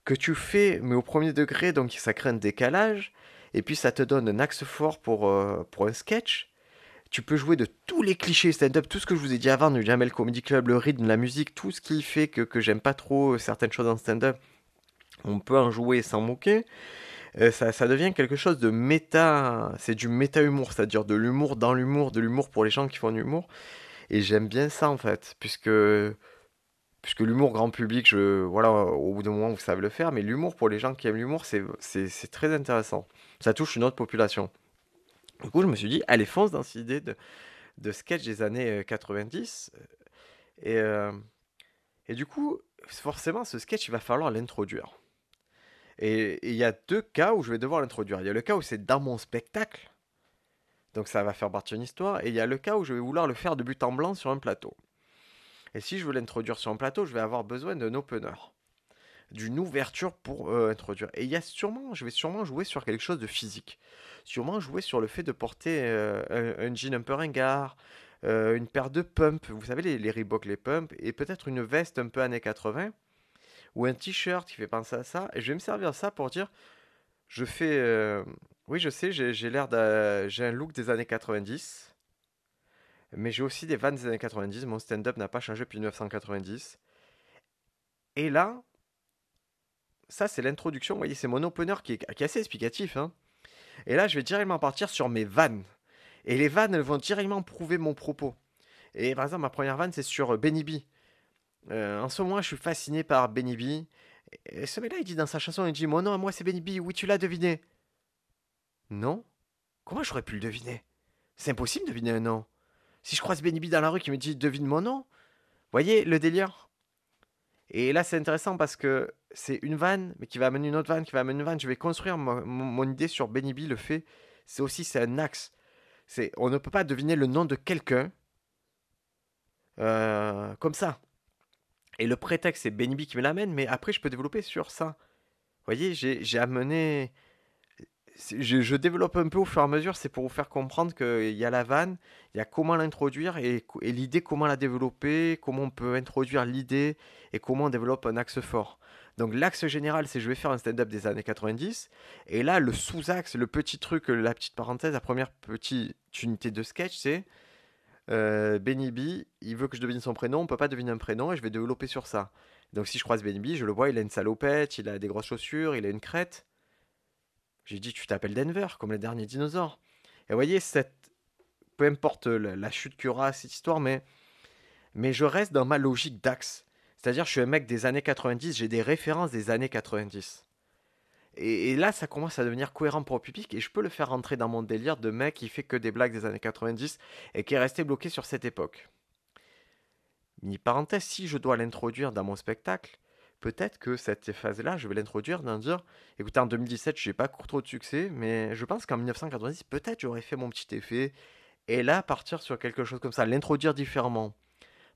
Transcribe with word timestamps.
que 0.05 0.13
tu 0.13 0.35
fais, 0.35 0.79
mais 0.81 0.95
au 0.95 1.01
premier 1.01 1.33
degré, 1.33 1.73
donc 1.73 1.91
ça 1.91 2.13
crée 2.13 2.29
un 2.29 2.33
décalage 2.33 3.13
et 3.53 3.61
puis 3.61 3.75
ça 3.75 3.91
te 3.91 4.03
donne 4.03 4.29
un 4.29 4.39
axe 4.39 4.63
fort 4.63 4.99
pour, 4.99 5.29
euh, 5.29 5.67
pour 5.71 5.87
un 5.87 5.93
sketch. 5.93 6.49
Tu 7.09 7.21
peux 7.21 7.35
jouer 7.35 7.57
de 7.57 7.67
tous 7.85 8.01
les 8.01 8.15
clichés 8.15 8.53
stand-up, 8.53 8.87
tout 8.87 8.99
ce 8.99 9.05
que 9.05 9.15
je 9.15 9.19
vous 9.19 9.33
ai 9.33 9.37
dit 9.37 9.49
avant, 9.49 9.69
du 9.69 9.83
Jamel 9.83 10.11
Comedy 10.11 10.41
Club, 10.41 10.69
le 10.69 10.77
rythme, 10.77 11.05
la 11.07 11.17
musique, 11.17 11.53
tout 11.53 11.71
ce 11.71 11.81
qui 11.81 12.01
fait 12.01 12.29
que, 12.29 12.41
que 12.41 12.61
j'aime 12.61 12.79
pas 12.79 12.93
trop 12.93 13.37
certaines 13.37 13.71
choses 13.71 13.87
en 13.87 13.97
stand-up. 13.97 14.37
On 15.25 15.39
peut 15.39 15.57
en 15.57 15.71
jouer 15.71 16.01
sans 16.01 16.21
moquer. 16.21 16.65
Euh, 17.39 17.51
ça, 17.51 17.71
ça, 17.71 17.87
devient 17.87 18.13
quelque 18.13 18.35
chose 18.35 18.59
de 18.59 18.69
méta, 18.69 19.73
c'est 19.77 19.95
du 19.95 20.07
méta-humour, 20.07 20.73
c'est-à-dire 20.73 21.05
de 21.05 21.15
l'humour 21.15 21.55
dans 21.55 21.73
l'humour, 21.73 22.11
de 22.11 22.19
l'humour 22.19 22.49
pour 22.49 22.65
les 22.65 22.71
gens 22.71 22.87
qui 22.87 22.97
font 22.97 23.11
de 23.11 23.17
l'humour. 23.17 23.47
Et 24.09 24.21
j'aime 24.21 24.47
bien 24.47 24.69
ça 24.69 24.89
en 24.89 24.97
fait, 24.97 25.35
puisque 25.39 25.69
puisque 27.01 27.21
l'humour 27.21 27.51
grand 27.51 27.69
public, 27.71 28.13
voilà, 28.13 28.71
au 28.71 29.13
bout 29.13 29.23
d'un 29.23 29.31
moment, 29.31 29.49
vous 29.49 29.57
savez 29.57 29.81
le 29.81 29.89
faire, 29.89 30.11
mais 30.11 30.21
l'humour 30.21 30.55
pour 30.55 30.69
les 30.69 30.79
gens 30.79 30.93
qui 30.93 31.07
aiment 31.07 31.15
l'humour, 31.15 31.45
c'est 31.45 32.31
très 32.31 32.53
intéressant. 32.53 33.07
Ça 33.39 33.53
touche 33.53 33.75
une 33.75 33.83
autre 33.83 33.95
population. 33.95 34.49
Du 35.43 35.49
coup, 35.49 35.61
je 35.61 35.67
me 35.67 35.75
suis 35.75 35.89
dit, 35.89 36.03
allez, 36.07 36.25
fonce 36.25 36.51
dans 36.51 36.63
cette 36.63 36.81
idée 36.81 37.01
de, 37.01 37.91
sketch 37.91 38.23
des 38.23 38.41
années 38.43 38.83
90. 38.85 39.71
Euh, 39.73 39.79
et, 40.61 40.77
euh, 40.77 41.11
et 42.07 42.13
du 42.13 42.25
coup, 42.25 42.59
forcément, 42.87 43.43
ce 43.43 43.57
sketch, 43.57 43.87
il 43.87 43.91
va 43.91 43.99
falloir 43.99 44.29
l'introduire. 44.29 44.99
Et 45.97 46.39
il 46.47 46.55
y 46.55 46.63
a 46.63 46.73
deux 46.87 47.01
cas 47.01 47.33
où 47.33 47.43
je 47.43 47.51
vais 47.51 47.57
devoir 47.57 47.81
l'introduire. 47.81 48.21
Il 48.21 48.27
y 48.27 48.29
a 48.29 48.33
le 48.33 48.41
cas 48.41 48.55
où 48.55 48.61
c'est 48.61 48.85
dans 48.85 48.99
mon 48.99 49.17
spectacle, 49.17 49.91
donc 50.93 51.07
ça 51.07 51.23
va 51.23 51.33
faire 51.33 51.51
partie 51.51 51.73
d'une 51.73 51.83
histoire, 51.83 52.23
et 52.25 52.29
il 52.29 52.33
y 52.33 52.39
a 52.39 52.45
le 52.45 52.57
cas 52.57 52.75
où 52.77 52.83
je 52.83 52.93
vais 52.93 52.99
vouloir 52.99 53.27
le 53.27 53.33
faire 53.33 53.55
de 53.55 53.63
but 53.63 53.81
en 53.83 53.91
blanc 53.91 54.13
sur 54.13 54.29
un 54.29 54.37
plateau. 54.37 54.75
Et 55.73 55.79
si 55.79 55.99
je 55.99 56.05
veux 56.05 56.13
l'introduire 56.13 56.57
sur 56.57 56.71
un 56.71 56.75
plateau, 56.75 57.05
je 57.05 57.13
vais 57.13 57.19
avoir 57.19 57.43
besoin 57.43 57.75
d'un 57.75 57.93
opener, 57.93 58.33
d'une 59.31 59.59
ouverture 59.59 60.13
pour 60.13 60.49
euh, 60.49 60.69
introduire. 60.69 61.09
Et 61.13 61.23
il 61.23 61.29
y 61.29 61.35
a 61.35 61.41
sûrement, 61.41 61.93
je 61.93 62.03
vais 62.03 62.11
sûrement 62.11 62.43
jouer 62.43 62.65
sur 62.65 62.83
quelque 62.83 63.01
chose 63.01 63.19
de 63.19 63.27
physique. 63.27 63.79
Sûrement 64.25 64.59
jouer 64.59 64.81
sur 64.81 64.99
le 64.99 65.07
fait 65.07 65.23
de 65.23 65.31
porter 65.31 65.81
euh, 65.83 66.55
un, 66.59 66.75
jean 66.75 66.93
un 66.93 67.01
peu 67.01 67.13
ringard, 67.13 67.77
euh, 68.25 68.55
une 68.55 68.67
paire 68.67 68.89
de 68.89 69.01
pumps, 69.01 69.49
vous 69.49 69.65
savez 69.65 69.81
les, 69.81 69.97
les 69.97 70.11
les 70.11 70.57
pumps, 70.57 70.93
et 70.99 71.13
peut-être 71.13 71.47
une 71.47 71.61
veste 71.61 71.97
un 71.99 72.07
peu 72.07 72.21
années 72.21 72.41
80, 72.41 72.91
ou 73.75 73.85
un 73.85 73.93
t-shirt 73.93 74.47
qui 74.47 74.55
fait 74.55 74.67
penser 74.67 74.97
à 74.97 75.03
ça. 75.03 75.29
Et 75.33 75.41
je 75.41 75.47
vais 75.47 75.55
me 75.55 75.59
servir 75.59 75.95
ça 75.95 76.11
pour 76.11 76.29
dire, 76.29 76.51
je 77.29 77.45
fais, 77.45 78.23
oui 78.67 78.79
je 78.79 78.89
sais, 78.89 79.11
j'ai 79.11 79.49
l'air 79.49 79.67
j'ai 80.29 80.45
un 80.45 80.51
look 80.51 80.73
des 80.73 80.89
années 80.89 81.05
90 81.05 81.90
mais 83.13 83.31
j'ai 83.31 83.43
aussi 83.43 83.65
des 83.65 83.75
vannes 83.75 83.95
des 83.95 84.07
années 84.07 84.19
90. 84.19 84.65
Mon 84.65 84.79
stand-up 84.79 85.17
n'a 85.17 85.27
pas 85.27 85.39
changé 85.39 85.63
depuis 85.63 85.79
1990. 85.79 86.79
Et 88.15 88.29
là, 88.29 88.61
ça 90.09 90.27
c'est 90.27 90.41
l'introduction. 90.41 90.95
Vous 90.95 90.99
voyez, 90.99 91.15
c'est 91.15 91.27
mon 91.27 91.43
opener 91.43 91.75
qui 91.83 91.93
est, 91.93 92.21
assez 92.21 92.39
explicatif. 92.39 92.97
Hein. 92.97 93.11
Et 93.85 93.95
là, 93.95 94.07
je 94.07 94.17
vais 94.17 94.23
directement 94.23 94.59
partir 94.59 94.89
sur 94.89 95.09
mes 95.09 95.25
vannes. 95.25 95.63
Et 96.25 96.37
les 96.37 96.47
vannes, 96.47 96.75
elles 96.75 96.81
vont 96.81 96.97
directement 96.97 97.41
prouver 97.41 97.77
mon 97.77 97.93
propos. 97.93 98.35
Et 98.93 99.15
par 99.15 99.25
exemple, 99.25 99.41
ma 99.41 99.49
première 99.49 99.77
vanne, 99.77 99.91
c'est 99.91 100.03
sur 100.03 100.37
Benny 100.37 100.63
B. 100.63 100.71
Euh, 101.69 102.01
en 102.01 102.09
ce 102.09 102.21
moment, 102.21 102.41
je 102.41 102.47
suis 102.47 102.57
fasciné 102.57 103.03
par 103.03 103.29
Benny 103.29 103.55
B. 103.55 103.85
Et 104.45 104.65
ce 104.65 104.79
mec-là, 104.79 104.99
il 104.99 105.05
dit 105.05 105.15
dans 105.15 105.25
sa 105.25 105.39
chanson, 105.39 105.65
il 105.65 105.73
dit 105.73 105.87
Mon 105.87 106.01
nom, 106.01 106.17
moi, 106.17 106.31
c'est 106.31 106.43
Benny 106.43 106.61
B. 106.61 106.81
Oui, 106.81 106.93
tu 106.93 107.05
l'as 107.05 107.17
deviné. 107.17 107.61
Non 108.89 109.23
Comment 109.83 110.03
j'aurais 110.03 110.21
pu 110.21 110.35
le 110.35 110.41
deviner? 110.41 110.83
C'est 111.35 111.51
impossible 111.51 111.85
de 111.85 111.91
deviner 111.91 112.11
un 112.11 112.19
nom. 112.19 112.45
Si 113.03 113.15
je 113.15 113.21
croise 113.21 113.41
Benny 113.41 113.59
dans 113.69 113.81
la 113.81 113.89
rue 113.89 113.99
qui 113.99 114.11
me 114.11 114.17
dit 114.17 114.35
devine 114.35 114.65
mon 114.65 114.81
nom, 114.81 115.05
voyez 115.71 116.05
le 116.05 116.19
délire 116.19 116.69
Et 117.69 117.93
là, 117.93 118.03
c'est 118.03 118.17
intéressant 118.17 118.57
parce 118.57 118.75
que 118.75 119.11
c'est 119.31 119.59
une 119.63 119.75
vanne, 119.75 120.13
mais 120.19 120.27
qui 120.27 120.37
va 120.37 120.47
amener 120.47 120.67
une 120.67 120.75
autre 120.75 120.89
vanne, 120.89 121.05
qui 121.05 121.11
va 121.11 121.21
amener 121.21 121.39
une 121.39 121.45
vanne. 121.45 121.59
Je 121.59 121.67
vais 121.67 121.75
construire 121.75 122.17
mon, 122.17 122.91
idée 122.91 123.07
sur 123.07 123.27
Benny 123.27 123.53
le 123.53 123.75
fait. 123.75 124.05
C'est 124.45 124.61
aussi 124.61 124.83
c'est 124.83 125.01
un 125.01 125.17
axe. 125.17 125.51
C'est 126.07 126.31
on 126.37 126.49
ne 126.49 126.57
peut 126.57 126.71
pas 126.71 126.83
deviner 126.83 127.15
le 127.15 127.27
nom 127.27 127.45
de 127.45 127.55
quelqu'un 127.55 128.11
euh, 129.79 130.55
comme 130.57 130.73
ça. 130.73 130.99
Et 131.99 132.07
le 132.07 132.15
prétexte, 132.15 132.63
c'est 132.63 132.71
Benny 132.71 133.05
qui 133.05 133.17
me 133.17 133.21
l'amène, 133.21 133.53
mais 133.53 133.67
après, 133.67 133.93
je 133.93 134.01
peux 134.01 134.09
développer 134.09 134.41
sur 134.41 134.71
ça. 134.71 134.97
Vous 135.59 135.65
voyez, 135.65 135.93
j'ai 135.93 136.39
amené 136.39 137.11
je, 138.29 138.75
développe 138.75 139.15
un 139.17 139.27
peu 139.29 139.39
au 139.39 139.45
fur 139.45 139.61
et 139.61 139.65
à 139.65 139.67
mesure, 139.67 139.95
c'est 139.95 140.09
pour 140.09 140.23
vous 140.23 140.29
faire 140.29 140.49
comprendre 140.49 140.93
qu'il 140.93 141.33
y 141.33 141.45
a 141.45 141.49
la 141.49 141.63
vanne, 141.63 141.97
il 142.33 142.37
y 142.37 142.41
a 142.41 142.45
comment 142.45 142.75
l'introduire 142.75 143.37
et, 143.37 143.65
et 143.81 143.91
l'idée, 143.91 144.21
comment 144.21 144.47
la 144.47 144.57
développer, 144.57 145.39
comment 145.41 145.63
on 145.63 145.69
peut 145.69 145.95
introduire 145.95 146.45
l'idée 146.45 146.97
et 147.33 147.39
comment 147.39 147.65
on 147.65 147.69
développe 147.69 148.05
un 148.05 148.17
axe 148.17 148.39
fort. 148.39 148.79
Donc 149.17 149.33
l'axe 149.33 149.67
général, 149.67 150.07
c'est 150.07 150.19
je 150.19 150.29
vais 150.29 150.35
faire 150.35 150.51
un 150.51 150.57
stand-up 150.57 150.89
des 150.89 151.07
années 151.07 151.23
90. 151.23 151.89
Et 152.27 152.43
là, 152.43 152.59
le 152.59 152.73
sous-axe, 152.73 153.35
le 153.35 153.47
petit 153.47 153.77
truc, 153.77 154.07
la 154.07 154.33
petite 154.33 154.55
parenthèse, 154.55 154.93
la 154.93 155.01
première 155.01 155.31
petite 155.31 155.95
unité 156.23 156.51
de 156.51 156.63
sketch, 156.63 156.97
c'est 156.97 157.25
euh, 158.09 158.59
Benny 158.59 158.91
B, 158.91 159.25
il 159.41 159.55
veut 159.55 159.67
que 159.67 159.77
je 159.77 159.81
devine 159.81 159.99
son 159.99 160.13
prénom, 160.13 160.39
on 160.39 160.47
peut 160.47 160.57
pas 160.57 160.67
deviner 160.67 160.91
un 160.91 160.97
prénom 160.97 161.31
et 161.31 161.37
je 161.37 161.41
vais 161.41 161.49
développer 161.49 161.87
sur 161.87 162.07
ça. 162.07 162.31
Donc 162.73 162.87
si 162.87 162.97
je 162.97 163.03
croise 163.03 163.23
Benny 163.23 163.39
B, 163.39 163.55
je 163.55 163.65
le 163.65 163.71
vois, 163.71 163.89
il 163.89 163.97
a 163.97 164.01
une 164.01 164.09
salopette, 164.09 164.77
il 164.77 164.89
a 164.89 164.97
des 164.97 165.07
grosses 165.07 165.27
chaussures, 165.27 165.75
il 165.75 165.85
a 165.85 165.89
une 165.89 165.99
crête. 165.99 166.45
J'ai 167.65 167.79
dit, 167.79 167.93
tu 167.93 168.07
t'appelles 168.07 168.33
Denver, 168.33 168.67
comme 168.79 168.91
les 168.91 168.97
derniers 168.97 169.25
dinosaures. 169.25 169.79
Et 170.29 170.33
vous 170.33 170.37
voyez, 170.37 170.59
cette... 170.59 170.93
peu 171.77 171.85
importe 171.85 172.27
la, 172.27 172.71
chute 172.71 172.95
qu'il 172.95 173.05
y 173.05 173.07
aura, 173.09 173.33
cette 173.33 173.53
histoire, 173.53 173.79
mais... 173.79 174.03
mais 174.93 175.13
je 175.13 175.25
reste 175.25 175.53
dans 175.53 175.65
ma 175.65 175.77
logique 175.77 176.21
d'axe. 176.23 176.65
C'est-à-dire, 176.97 177.25
je 177.25 177.31
suis 177.31 177.41
un 177.41 177.45
mec 177.45 177.65
des 177.65 177.85
années 177.85 178.01
90, 178.01 178.55
j'ai 178.55 178.67
des 178.67 178.81
références 178.81 179.31
des 179.31 179.49
années 179.49 179.69
90. 179.69 180.45
Et, 181.37 181.75
là, 181.75 181.91
ça 181.91 182.07
commence 182.07 182.39
à 182.39 182.43
devenir 182.43 182.73
cohérent 182.73 183.03
pour 183.03 183.15
le 183.15 183.21
public, 183.21 183.53
et 183.53 183.61
je 183.61 183.71
peux 183.71 183.81
le 183.81 183.89
faire 183.89 184.09
rentrer 184.09 184.37
dans 184.37 184.49
mon 184.49 184.63
délire 184.63 184.97
de 184.97 185.09
mec 185.09 185.35
qui 185.35 185.49
fait 185.49 185.63
que 185.63 185.77
des 185.77 185.91
blagues 185.91 186.11
des 186.11 186.25
années 186.25 186.39
90 186.39 186.99
et 187.33 187.43
qui 187.43 187.53
est 187.55 187.59
resté 187.59 187.83
bloqué 187.83 188.09
sur 188.09 188.25
cette 188.25 188.45
époque. 188.45 188.89
Mini 190.41 190.57
parenthèse, 190.57 191.03
si 191.03 191.27
je 191.27 191.37
dois 191.37 191.55
l'introduire 191.55 192.11
dans 192.11 192.23
mon 192.23 192.35
spectacle, 192.35 192.97
peut-être 193.41 193.77
que 193.79 193.97
cette 193.97 194.31
phase-là, 194.31 194.77
je 194.77 194.87
vais 194.87 194.95
l'introduire 194.95 195.43
dans 195.43 195.57
dire 195.57 195.83
écoutez, 196.19 196.39
en 196.39 196.45
2017, 196.45 196.97
je 196.97 197.09
n'ai 197.09 197.13
pas 197.13 197.27
court 197.27 197.47
trop 197.47 197.61
de 197.61 197.67
succès, 197.67 198.09
mais 198.11 198.55
je 198.55 198.65
pense 198.65 198.85
qu'en 198.85 198.97
1990, 198.97 199.63
peut-être 199.63 199.99
j'aurais 199.99 200.21
fait 200.21 200.35
mon 200.35 200.49
petit 200.49 200.75
effet, 200.75 201.13
et 201.67 201.83
là, 201.83 202.03
partir 202.03 202.41
sur 202.41 202.57
quelque 202.59 202.83
chose 202.83 202.99
comme 202.99 203.11
ça, 203.11 203.25
l'introduire 203.25 203.73
différemment. 203.73 204.33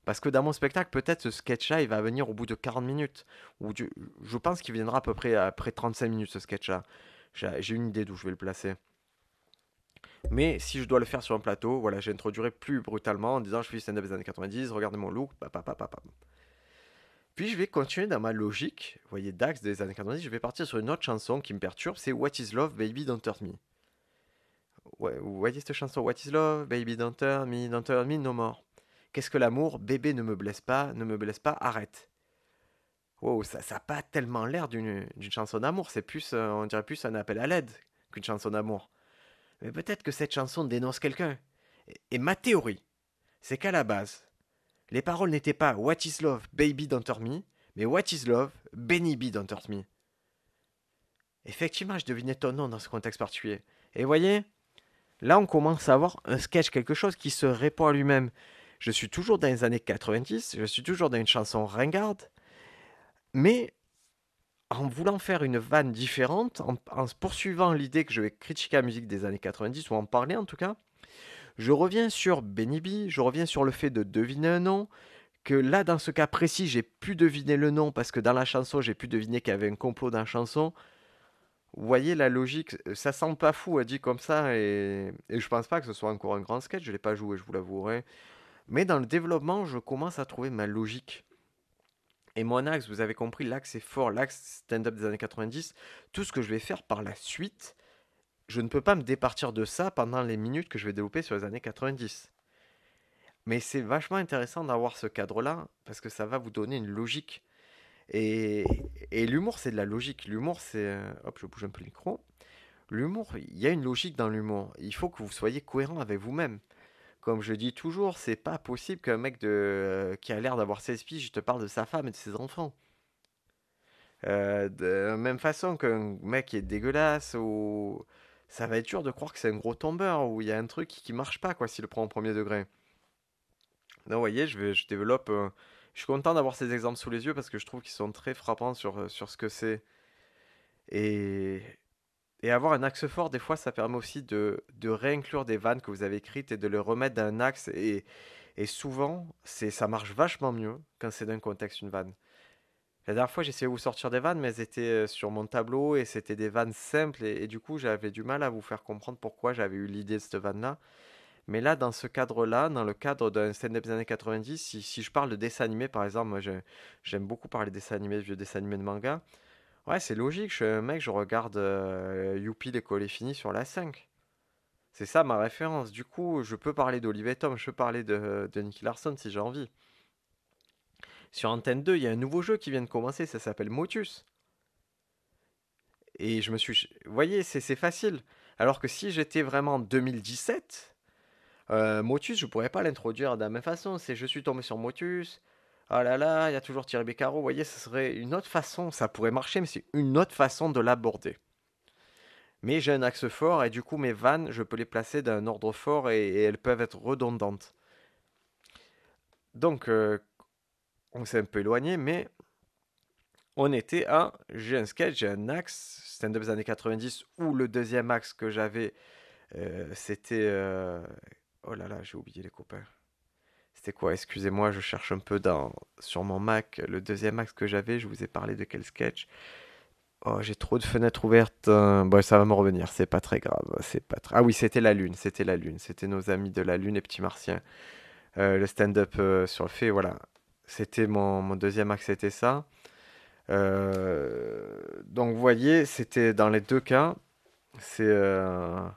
Parce 0.04 0.20
que 0.20 0.28
dans 0.28 0.42
mon 0.42 0.52
spectacle, 0.52 0.90
peut-être 0.90 1.20
ce 1.20 1.30
sketch-là, 1.30 1.82
il 1.82 1.88
va 1.88 2.00
venir 2.00 2.30
au 2.30 2.34
bout 2.34 2.46
de 2.46 2.54
40 2.54 2.84
minutes. 2.84 3.26
Ou 3.60 3.72
je 4.22 4.38
pense 4.38 4.62
qu'il 4.62 4.74
viendra 4.74 4.98
à 4.98 5.00
peu 5.00 5.14
près 5.14 5.34
après 5.34 5.72
35 5.72 6.08
minutes, 6.08 6.30
ce 6.30 6.38
sketch-là. 6.38 6.84
J'ai 7.34 7.74
une 7.74 7.88
idée 7.88 8.04
d'où 8.04 8.14
je 8.14 8.24
vais 8.24 8.30
le 8.30 8.36
placer. 8.36 8.74
Mais 10.30 10.58
si 10.58 10.80
je 10.80 10.84
dois 10.84 10.98
le 10.98 11.04
faire 11.04 11.22
sur 11.22 11.34
un 11.34 11.40
plateau, 11.40 11.80
voilà, 11.80 12.00
j'introduirai 12.00 12.50
plus 12.50 12.80
brutalement 12.80 13.34
en 13.36 13.40
disant 13.40 13.62
je 13.62 13.68
suis 13.68 13.80
stand-up 13.80 14.04
des 14.04 14.12
années 14.12 14.24
90, 14.24 14.70
regardez 14.70 14.96
mon 14.96 15.10
look, 15.10 15.32
papa, 15.34 15.62
Puis 17.36 17.48
je 17.48 17.56
vais 17.56 17.66
continuer 17.66 18.06
dans 18.06 18.18
ma 18.18 18.32
logique, 18.32 18.98
vous 19.04 19.10
voyez, 19.10 19.30
Dax 19.30 19.60
des 19.60 19.82
années 19.82 19.94
90, 19.94 20.22
je 20.22 20.30
vais 20.30 20.40
partir 20.40 20.66
sur 20.66 20.78
une 20.78 20.88
autre 20.88 21.02
chanson 21.02 21.40
qui 21.40 21.52
me 21.52 21.58
perturbe, 21.58 21.96
c'est 21.98 22.12
What 22.12 22.30
is 22.38 22.52
Love, 22.52 22.74
Baby 22.74 23.04
Don't 23.04 23.20
Hurt 23.26 23.42
Me. 23.42 23.52
Ouais, 24.98 25.18
vous 25.18 25.36
voyez 25.36 25.60
cette 25.60 25.74
chanson 25.74 26.00
What 26.00 26.14
is 26.24 26.30
Love, 26.30 26.66
Baby 26.66 26.96
Don't 26.96 27.14
Hurt 27.20 27.46
Me, 27.46 27.68
Don't 27.68 27.84
Hurt 27.88 28.06
Me, 28.06 28.16
No 28.16 28.32
More. 28.32 28.64
Qu'est-ce 29.12 29.30
que 29.30 29.38
l'amour 29.38 29.78
Bébé 29.78 30.14
ne 30.14 30.22
me 30.22 30.34
blesse 30.34 30.62
pas, 30.62 30.92
ne 30.94 31.04
me 31.04 31.18
blesse 31.18 31.38
pas, 31.38 31.56
arrête. 31.60 32.08
Wow, 33.20 33.42
ça 33.42 33.60
n'a 33.70 33.80
pas 33.80 34.02
tellement 34.02 34.46
l'air 34.46 34.68
d'une 34.68 35.08
chanson 35.30 35.58
d'amour, 35.58 35.90
c'est 35.90 36.02
plus, 36.02 36.32
euh, 36.32 36.48
on 36.48 36.66
dirait 36.66 36.84
plus 36.84 37.04
un 37.04 37.14
appel 37.14 37.38
à 37.38 37.46
l'aide 37.46 37.70
qu'une 38.12 38.24
chanson 38.24 38.50
d'amour. 38.50 38.90
Mais 39.62 39.72
peut-être 39.72 40.02
que 40.02 40.12
cette 40.12 40.32
chanson 40.32 40.64
dénonce 40.64 40.98
quelqu'un. 40.98 41.38
Et, 42.10 42.18
ma 42.18 42.36
théorie, 42.36 42.82
c'est 43.40 43.58
qu'à 43.58 43.72
la 43.72 43.84
base, 43.84 44.25
les 44.90 45.02
paroles 45.02 45.30
n'étaient 45.30 45.52
pas 45.52 45.74
What 45.74 46.04
is 46.04 46.22
love, 46.22 46.46
baby 46.52 46.86
don't 46.86 47.08
hurt 47.08 47.20
me, 47.20 47.42
mais 47.74 47.84
What 47.84 48.12
is 48.12 48.26
love, 48.26 48.50
Benny 48.72 49.16
B 49.16 49.30
don't 49.30 49.50
hurt 49.50 49.68
me. 49.68 49.82
Effectivement, 51.44 51.98
je 51.98 52.06
devinais 52.06 52.34
ton 52.34 52.52
nom 52.52 52.68
dans 52.68 52.78
ce 52.78 52.88
contexte 52.88 53.18
particulier. 53.18 53.60
Et 53.94 54.04
voyez, 54.04 54.44
là 55.20 55.38
on 55.38 55.46
commence 55.46 55.88
à 55.88 55.94
avoir 55.94 56.20
un 56.24 56.38
sketch, 56.38 56.70
quelque 56.70 56.94
chose 56.94 57.16
qui 57.16 57.30
se 57.30 57.46
répond 57.46 57.86
à 57.86 57.92
lui-même 57.92 58.30
je 58.78 58.90
suis 58.90 59.08
toujours 59.08 59.38
dans 59.38 59.48
les 59.48 59.64
années 59.64 59.80
90, 59.80 60.56
je 60.58 60.64
suis 60.64 60.82
toujours 60.82 61.10
dans 61.10 61.18
une 61.18 61.26
chanson 61.26 61.66
ringarde, 61.66 62.28
mais 63.32 63.72
en 64.70 64.86
voulant 64.88 65.18
faire 65.18 65.42
une 65.42 65.58
vanne 65.58 65.92
différente, 65.92 66.60
en, 66.60 66.76
poursuivant 67.20 67.72
l'idée 67.72 68.04
que 68.04 68.12
je 68.12 68.22
vais 68.22 68.30
critiquer 68.30 68.76
la 68.76 68.82
musique 68.82 69.06
des 69.06 69.24
années 69.24 69.38
90, 69.38 69.90
ou 69.90 69.94
en 69.94 70.04
parler 70.04 70.36
en 70.36 70.44
tout 70.44 70.56
cas, 70.56 70.76
je 71.58 71.72
reviens 71.72 72.10
sur 72.10 72.42
Benny 72.42 72.80
B, 72.80 73.08
je 73.08 73.20
reviens 73.20 73.46
sur 73.46 73.64
le 73.64 73.70
fait 73.70 73.90
de 73.90 74.02
deviner 74.02 74.48
un 74.48 74.60
nom, 74.60 74.88
que 75.44 75.54
là, 75.54 75.84
dans 75.84 75.98
ce 75.98 76.10
cas 76.10 76.26
précis, 76.26 76.66
j'ai 76.66 76.82
pu 76.82 77.14
deviner 77.16 77.56
le 77.56 77.70
nom 77.70 77.92
parce 77.92 78.10
que 78.10 78.20
dans 78.20 78.32
la 78.32 78.44
chanson, 78.44 78.80
j'ai 78.80 78.94
pu 78.94 79.08
deviner 79.08 79.40
qu'il 79.40 79.52
y 79.52 79.54
avait 79.54 79.70
un 79.70 79.76
complot 79.76 80.10
dans 80.10 80.18
la 80.18 80.24
chanson. 80.24 80.72
Vous 81.76 81.86
voyez 81.86 82.14
la 82.14 82.28
logique, 82.28 82.76
ça 82.94 83.12
sent 83.12 83.36
pas 83.38 83.52
fou, 83.52 83.82
dit 83.84 84.00
comme 84.00 84.18
ça, 84.18 84.56
et, 84.56 85.12
et 85.28 85.40
je 85.40 85.48
pense 85.48 85.68
pas 85.68 85.80
que 85.80 85.86
ce 85.86 85.92
soit 85.92 86.10
encore 86.10 86.34
un 86.34 86.40
grand 86.40 86.60
sketch, 86.60 86.82
je 86.82 86.90
l'ai 86.90 86.98
pas 86.98 87.14
joué, 87.14 87.36
je 87.36 87.44
vous 87.44 87.52
l'avouerai. 87.52 88.04
Mais 88.68 88.84
dans 88.84 88.98
le 88.98 89.06
développement, 89.06 89.64
je 89.64 89.78
commence 89.78 90.18
à 90.18 90.24
trouver 90.24 90.50
ma 90.50 90.66
logique. 90.66 91.24
Et 92.34 92.44
mon 92.44 92.66
axe, 92.66 92.88
vous 92.88 93.00
avez 93.00 93.14
compris, 93.14 93.44
l'axe 93.44 93.74
est 93.74 93.80
fort, 93.80 94.10
l'axe 94.10 94.62
stand-up 94.64 94.94
des 94.94 95.04
années 95.04 95.18
90. 95.18 95.74
Tout 96.12 96.24
ce 96.24 96.32
que 96.32 96.42
je 96.42 96.50
vais 96.50 96.58
faire 96.58 96.82
par 96.82 97.02
la 97.02 97.14
suite, 97.14 97.76
je 98.48 98.60
ne 98.60 98.68
peux 98.68 98.80
pas 98.80 98.94
me 98.94 99.02
départir 99.02 99.52
de 99.52 99.64
ça 99.64 99.90
pendant 99.90 100.22
les 100.22 100.36
minutes 100.36 100.68
que 100.68 100.78
je 100.78 100.86
vais 100.86 100.92
développer 100.92 101.22
sur 101.22 101.34
les 101.34 101.44
années 101.44 101.60
90. 101.60 102.30
Mais 103.46 103.60
c'est 103.60 103.80
vachement 103.80 104.16
intéressant 104.16 104.64
d'avoir 104.64 104.96
ce 104.96 105.06
cadre-là, 105.06 105.68
parce 105.84 106.00
que 106.00 106.08
ça 106.08 106.26
va 106.26 106.38
vous 106.38 106.50
donner 106.50 106.76
une 106.76 106.86
logique. 106.86 107.42
Et, 108.08 108.64
et 109.10 109.26
l'humour, 109.26 109.58
c'est 109.58 109.70
de 109.70 109.76
la 109.76 109.84
logique. 109.84 110.26
L'humour, 110.26 110.60
c'est... 110.60 110.78
Euh, 110.78 111.12
hop, 111.24 111.38
je 111.40 111.46
bouge 111.46 111.64
un 111.64 111.68
peu 111.68 111.80
le 111.80 111.86
micro. 111.86 112.20
L'humour, 112.90 113.36
il 113.36 113.58
y 113.58 113.66
a 113.66 113.70
une 113.70 113.82
logique 113.82 114.16
dans 114.16 114.28
l'humour. 114.28 114.72
Il 114.78 114.94
faut 114.94 115.08
que 115.08 115.22
vous 115.22 115.30
soyez 115.30 115.60
cohérent 115.60 116.00
avec 116.00 116.18
vous-même 116.18 116.60
comme 117.26 117.42
je 117.42 117.54
dis 117.54 117.72
toujours, 117.72 118.18
c'est 118.18 118.36
pas 118.36 118.56
possible 118.56 119.00
qu'un 119.00 119.16
mec 119.16 119.40
de, 119.40 119.48
euh, 119.48 120.14
qui 120.14 120.32
a 120.32 120.38
l'air 120.38 120.56
d'avoir 120.56 120.80
16 120.80 121.02
piges 121.02 121.32
te 121.32 121.40
parle 121.40 121.60
de 121.60 121.66
sa 121.66 121.84
femme 121.84 122.06
et 122.06 122.12
de 122.12 122.16
ses 122.16 122.36
enfants. 122.36 122.72
Euh, 124.28 124.68
de 124.68 124.86
la 124.86 125.16
même 125.16 125.40
façon 125.40 125.76
qu'un 125.76 126.16
mec 126.22 126.46
qui 126.46 126.56
est 126.56 126.62
dégueulasse 126.62 127.34
ou 127.36 128.06
ça 128.48 128.66
va 128.66 128.78
être 128.78 128.86
dur 128.86 129.02
de 129.02 129.10
croire 129.10 129.32
que 129.32 129.38
c'est 129.38 129.50
un 129.50 129.56
gros 129.56 129.74
tombeur 129.74 130.28
ou 130.28 130.40
il 130.40 130.48
y 130.48 130.52
a 130.52 130.58
un 130.58 130.66
truc 130.66 130.88
qui, 130.88 131.12
marche 131.12 131.40
pas 131.40 131.54
quoi 131.54 131.68
s'il 131.68 131.82
le 131.82 131.88
prend 131.88 132.04
au 132.04 132.08
premier 132.08 132.32
degré. 132.32 132.66
Donc 134.06 134.14
vous 134.14 134.20
voyez, 134.20 134.46
je, 134.46 134.86
développe. 134.86 135.30
Euh, 135.30 135.50
je 135.94 136.00
suis 136.00 136.06
content 136.06 136.34
d'avoir 136.34 136.54
ces 136.54 136.72
exemples 136.72 136.98
sous 136.98 137.10
les 137.10 137.26
yeux 137.26 137.34
parce 137.34 137.50
que 137.50 137.58
je 137.58 137.66
trouve 137.66 137.82
qu'ils 137.82 137.92
sont 137.92 138.12
très 138.12 138.34
frappants 138.34 138.74
sur, 138.74 139.10
sur 139.10 139.30
ce 139.30 139.36
que 139.36 139.48
c'est. 139.48 139.82
Et, 140.90 141.62
et 142.42 142.50
avoir 142.50 142.72
un 142.72 142.82
axe 142.82 143.06
fort, 143.06 143.30
des 143.30 143.38
fois, 143.38 143.56
ça 143.56 143.72
permet 143.72 143.96
aussi 143.96 144.22
de, 144.22 144.62
de 144.74 144.88
réinclure 144.88 145.44
des 145.44 145.56
vannes 145.56 145.80
que 145.80 145.90
vous 145.90 146.02
avez 146.02 146.16
écrites 146.16 146.52
et 146.52 146.56
de 146.56 146.68
les 146.68 146.78
remettre 146.78 147.16
dans 147.16 147.24
un 147.24 147.40
axe. 147.40 147.68
Et, 147.68 148.04
et 148.56 148.66
souvent, 148.66 149.26
c'est, 149.44 149.70
ça 149.70 149.88
marche 149.88 150.12
vachement 150.12 150.52
mieux 150.52 150.78
quand 150.98 151.10
c'est 151.10 151.26
d'un 151.26 151.40
contexte 151.40 151.80
une 151.82 151.90
vanne. 151.90 152.14
La 153.06 153.14
dernière 153.14 153.30
fois, 153.30 153.44
j'essayais 153.44 153.68
de 153.68 153.70
vous 153.70 153.78
sortir 153.78 154.10
des 154.10 154.18
vannes, 154.18 154.40
mais 154.40 154.48
elles 154.48 154.60
étaient 154.60 154.80
euh, 154.80 155.06
sur 155.06 155.30
mon 155.30 155.46
tableau 155.46 155.94
et 155.94 156.04
c'était 156.04 156.34
des 156.34 156.48
vannes 156.48 156.72
simples. 156.72 157.24
Et, 157.24 157.46
du 157.46 157.60
coup, 157.60 157.78
j'avais 157.78 158.10
du 158.10 158.24
mal 158.24 158.42
à 158.42 158.50
vous 158.50 158.60
faire 158.60 158.82
comprendre 158.82 159.16
pourquoi 159.18 159.52
j'avais 159.52 159.76
eu 159.76 159.86
l'idée 159.86 160.14
de 160.14 160.18
cette 160.18 160.34
vanne-là. 160.36 160.78
Mais 161.48 161.60
là, 161.60 161.76
dans 161.76 161.92
ce 161.92 162.08
cadre-là, 162.08 162.68
dans 162.68 162.84
le 162.84 162.94
cadre 162.94 163.30
d'un 163.30 163.52
stand-up 163.52 163.84
des 163.84 163.92
années 163.92 164.04
90, 164.04 164.58
si, 164.58 164.82
si, 164.82 165.02
je 165.02 165.12
parle 165.12 165.30
de 165.30 165.36
dessin 165.36 165.64
animé, 165.64 165.88
par 165.88 166.04
exemple, 166.04 166.28
moi 166.30 166.40
j'aime 167.04 167.26
beaucoup 167.26 167.48
parler 167.48 167.70
de 167.70 167.74
dessin 167.76 167.96
animé, 167.96 168.16
de 168.16 168.22
vieux 168.22 168.36
dessins 168.36 168.58
animés 168.60 168.78
de 168.78 168.82
manga. 168.82 169.22
Ouais, 169.86 170.00
c'est 170.00 170.16
logique, 170.16 170.50
je 170.50 170.56
suis 170.56 170.64
un 170.66 170.82
mec, 170.82 171.00
je 171.02 171.10
regarde 171.10 171.56
euh, 171.58 172.38
Youpi 172.40 172.72
l'école 172.72 173.02
est 173.04 173.08
finie 173.08 173.34
sur 173.34 173.52
la 173.52 173.64
5. 173.64 174.08
C'est 174.92 175.06
ça 175.06 175.24
ma 175.24 175.38
référence. 175.38 175.92
Du 175.92 176.04
coup, 176.04 176.42
je 176.42 176.56
peux 176.56 176.74
parler 176.74 177.00
d'Olivier 177.00 177.36
Tom, 177.36 177.56
je 177.56 177.66
peux 177.66 177.72
parler 177.72 178.04
de 178.04 178.50
Nicky 178.56 178.84
Larson 178.84 179.16
si 179.16 179.30
j'ai 179.30 179.40
envie. 179.40 179.70
Sur 181.36 181.50
Antenne 181.50 181.82
2, 181.82 181.96
il 181.96 182.02
y 182.02 182.06
a 182.06 182.10
un 182.10 182.16
nouveau 182.16 182.40
jeu 182.40 182.56
qui 182.56 182.70
vient 182.70 182.80
de 182.80 182.88
commencer, 182.88 183.26
ça 183.26 183.38
s'appelle 183.38 183.68
Motus. 183.68 184.24
Et 186.18 186.40
je 186.40 186.50
me 186.50 186.56
suis. 186.56 186.88
Vous 187.04 187.12
voyez, 187.12 187.42
c'est 187.42 187.76
facile. 187.76 188.22
Alors 188.58 188.80
que 188.80 188.88
si 188.88 189.10
j'étais 189.10 189.42
vraiment 189.42 189.74
en 189.74 189.78
2017, 189.78 190.96
euh, 191.68 192.02
Motus, 192.02 192.38
je 192.38 192.46
pourrais 192.46 192.70
pas 192.70 192.82
l'introduire 192.82 193.36
de 193.36 193.42
la 193.42 193.50
même 193.50 193.60
façon. 193.60 193.98
C'est 193.98 194.16
je 194.16 194.24
suis 194.24 194.42
tombé 194.42 194.62
sur 194.62 194.78
Motus, 194.78 195.42
ah 195.90 196.02
là 196.02 196.16
là, 196.16 196.48
il 196.48 196.54
y 196.54 196.56
a 196.56 196.62
toujours 196.62 196.86
Thierry 196.86 197.04
Beccaro. 197.04 197.36
Vous 197.36 197.42
voyez, 197.42 197.64
ce 197.64 197.80
serait 197.80 198.14
une 198.14 198.34
autre 198.34 198.48
façon, 198.48 198.90
ça 198.90 199.06
pourrait 199.06 199.30
marcher, 199.30 199.60
mais 199.60 199.66
c'est 199.66 199.84
une 199.92 200.16
autre 200.16 200.34
façon 200.34 200.70
de 200.70 200.80
l'aborder. 200.80 201.36
Mais 202.62 202.80
j'ai 202.80 202.92
un 202.92 203.02
axe 203.02 203.28
fort 203.28 203.62
et 203.62 203.68
du 203.68 203.82
coup, 203.82 203.98
mes 203.98 204.14
vannes, 204.14 204.50
je 204.52 204.62
peux 204.62 204.76
les 204.78 204.86
placer 204.86 205.20
d'un 205.20 205.46
ordre 205.46 205.72
fort 205.72 206.10
et, 206.10 206.44
elles 206.44 206.56
peuvent 206.56 206.80
être 206.80 206.96
redondantes. 206.96 207.74
Donc, 209.54 209.90
euh, 209.90 210.18
on 211.16 211.24
s'est 211.24 211.38
un 211.40 211.44
peu 211.44 211.60
éloigné, 211.60 211.96
mais 211.96 212.28
on 213.56 213.72
était 213.72 214.06
à. 214.06 214.32
J'ai 214.54 214.76
un 214.78 214.86
sketch, 214.86 215.16
j'ai 215.18 215.28
un 215.28 215.48
axe, 215.48 216.02
stand-up 216.04 216.42
des 216.42 216.50
années 216.50 216.64
90, 216.64 217.24
où 217.38 217.54
le 217.54 217.68
deuxième 217.68 218.10
axe 218.10 218.32
que 218.32 218.50
j'avais, 218.50 218.92
euh, 219.56 219.88
c'était. 219.94 220.40
Euh, 220.42 221.02
oh 221.64 221.74
là 221.74 221.88
là, 221.88 221.98
j'ai 222.02 222.16
oublié 222.18 222.42
les 222.42 222.50
copains. 222.50 222.84
C'était 223.74 223.92
quoi? 223.92 224.12
Excusez-moi, 224.14 224.72
je 224.72 224.80
cherche 224.80 225.12
un 225.12 225.20
peu 225.20 225.40
dans, 225.40 225.72
sur 226.00 226.24
mon 226.24 226.40
Mac 226.40 226.80
le 226.88 227.00
deuxième 227.00 227.38
axe 227.40 227.52
que 227.52 227.66
j'avais. 227.66 228.00
Je 228.00 228.08
vous 228.08 228.24
ai 228.24 228.28
parlé 228.28 228.56
de 228.56 228.64
quel 228.64 228.84
sketch? 228.84 229.28
Oh, 230.24 230.40
j'ai 230.42 230.54
trop 230.56 230.78
de 230.78 230.84
fenêtres 230.84 231.24
ouvertes. 231.24 231.68
euh, 231.68 232.04
Bon, 232.04 232.22
ça 232.22 232.38
va 232.38 232.44
me 232.44 232.52
revenir, 232.54 232.88
c'est 232.90 233.06
pas 233.06 233.20
très 233.20 233.40
grave. 233.40 233.64
C'est 233.80 234.00
pas. 234.06 234.16
Ah 234.32 234.42
oui, 234.42 234.52
c'était 234.52 234.80
la 234.80 234.94
Lune, 234.94 235.14
c'était 235.14 235.44
la 235.44 235.56
Lune. 235.56 235.78
C'était 235.78 236.06
nos 236.08 236.30
amis 236.30 236.50
de 236.50 236.62
la 236.62 236.76
Lune, 236.78 236.94
les 236.94 237.00
petits 237.02 237.22
martiens. 237.22 237.60
Euh, 238.38 238.58
le 238.58 238.66
stand-up 238.66 239.14
euh, 239.18 239.46
sur 239.46 239.64
le 239.64 239.70
fait, 239.70 239.90
voilà. 239.90 240.18
C'était 240.66 241.06
mon, 241.06 241.56
deuxième 241.56 241.90
axe, 241.90 242.06
c'était 242.06 242.30
ça. 242.30 242.66
Euh, 243.50 244.80
donc, 245.06 245.34
vous 245.34 245.40
voyez, 245.40 245.84
c'était 245.84 246.34
dans 246.34 246.48
les 246.48 246.60
deux 246.60 246.80
cas. 246.80 247.14
Euh, 248.00 248.88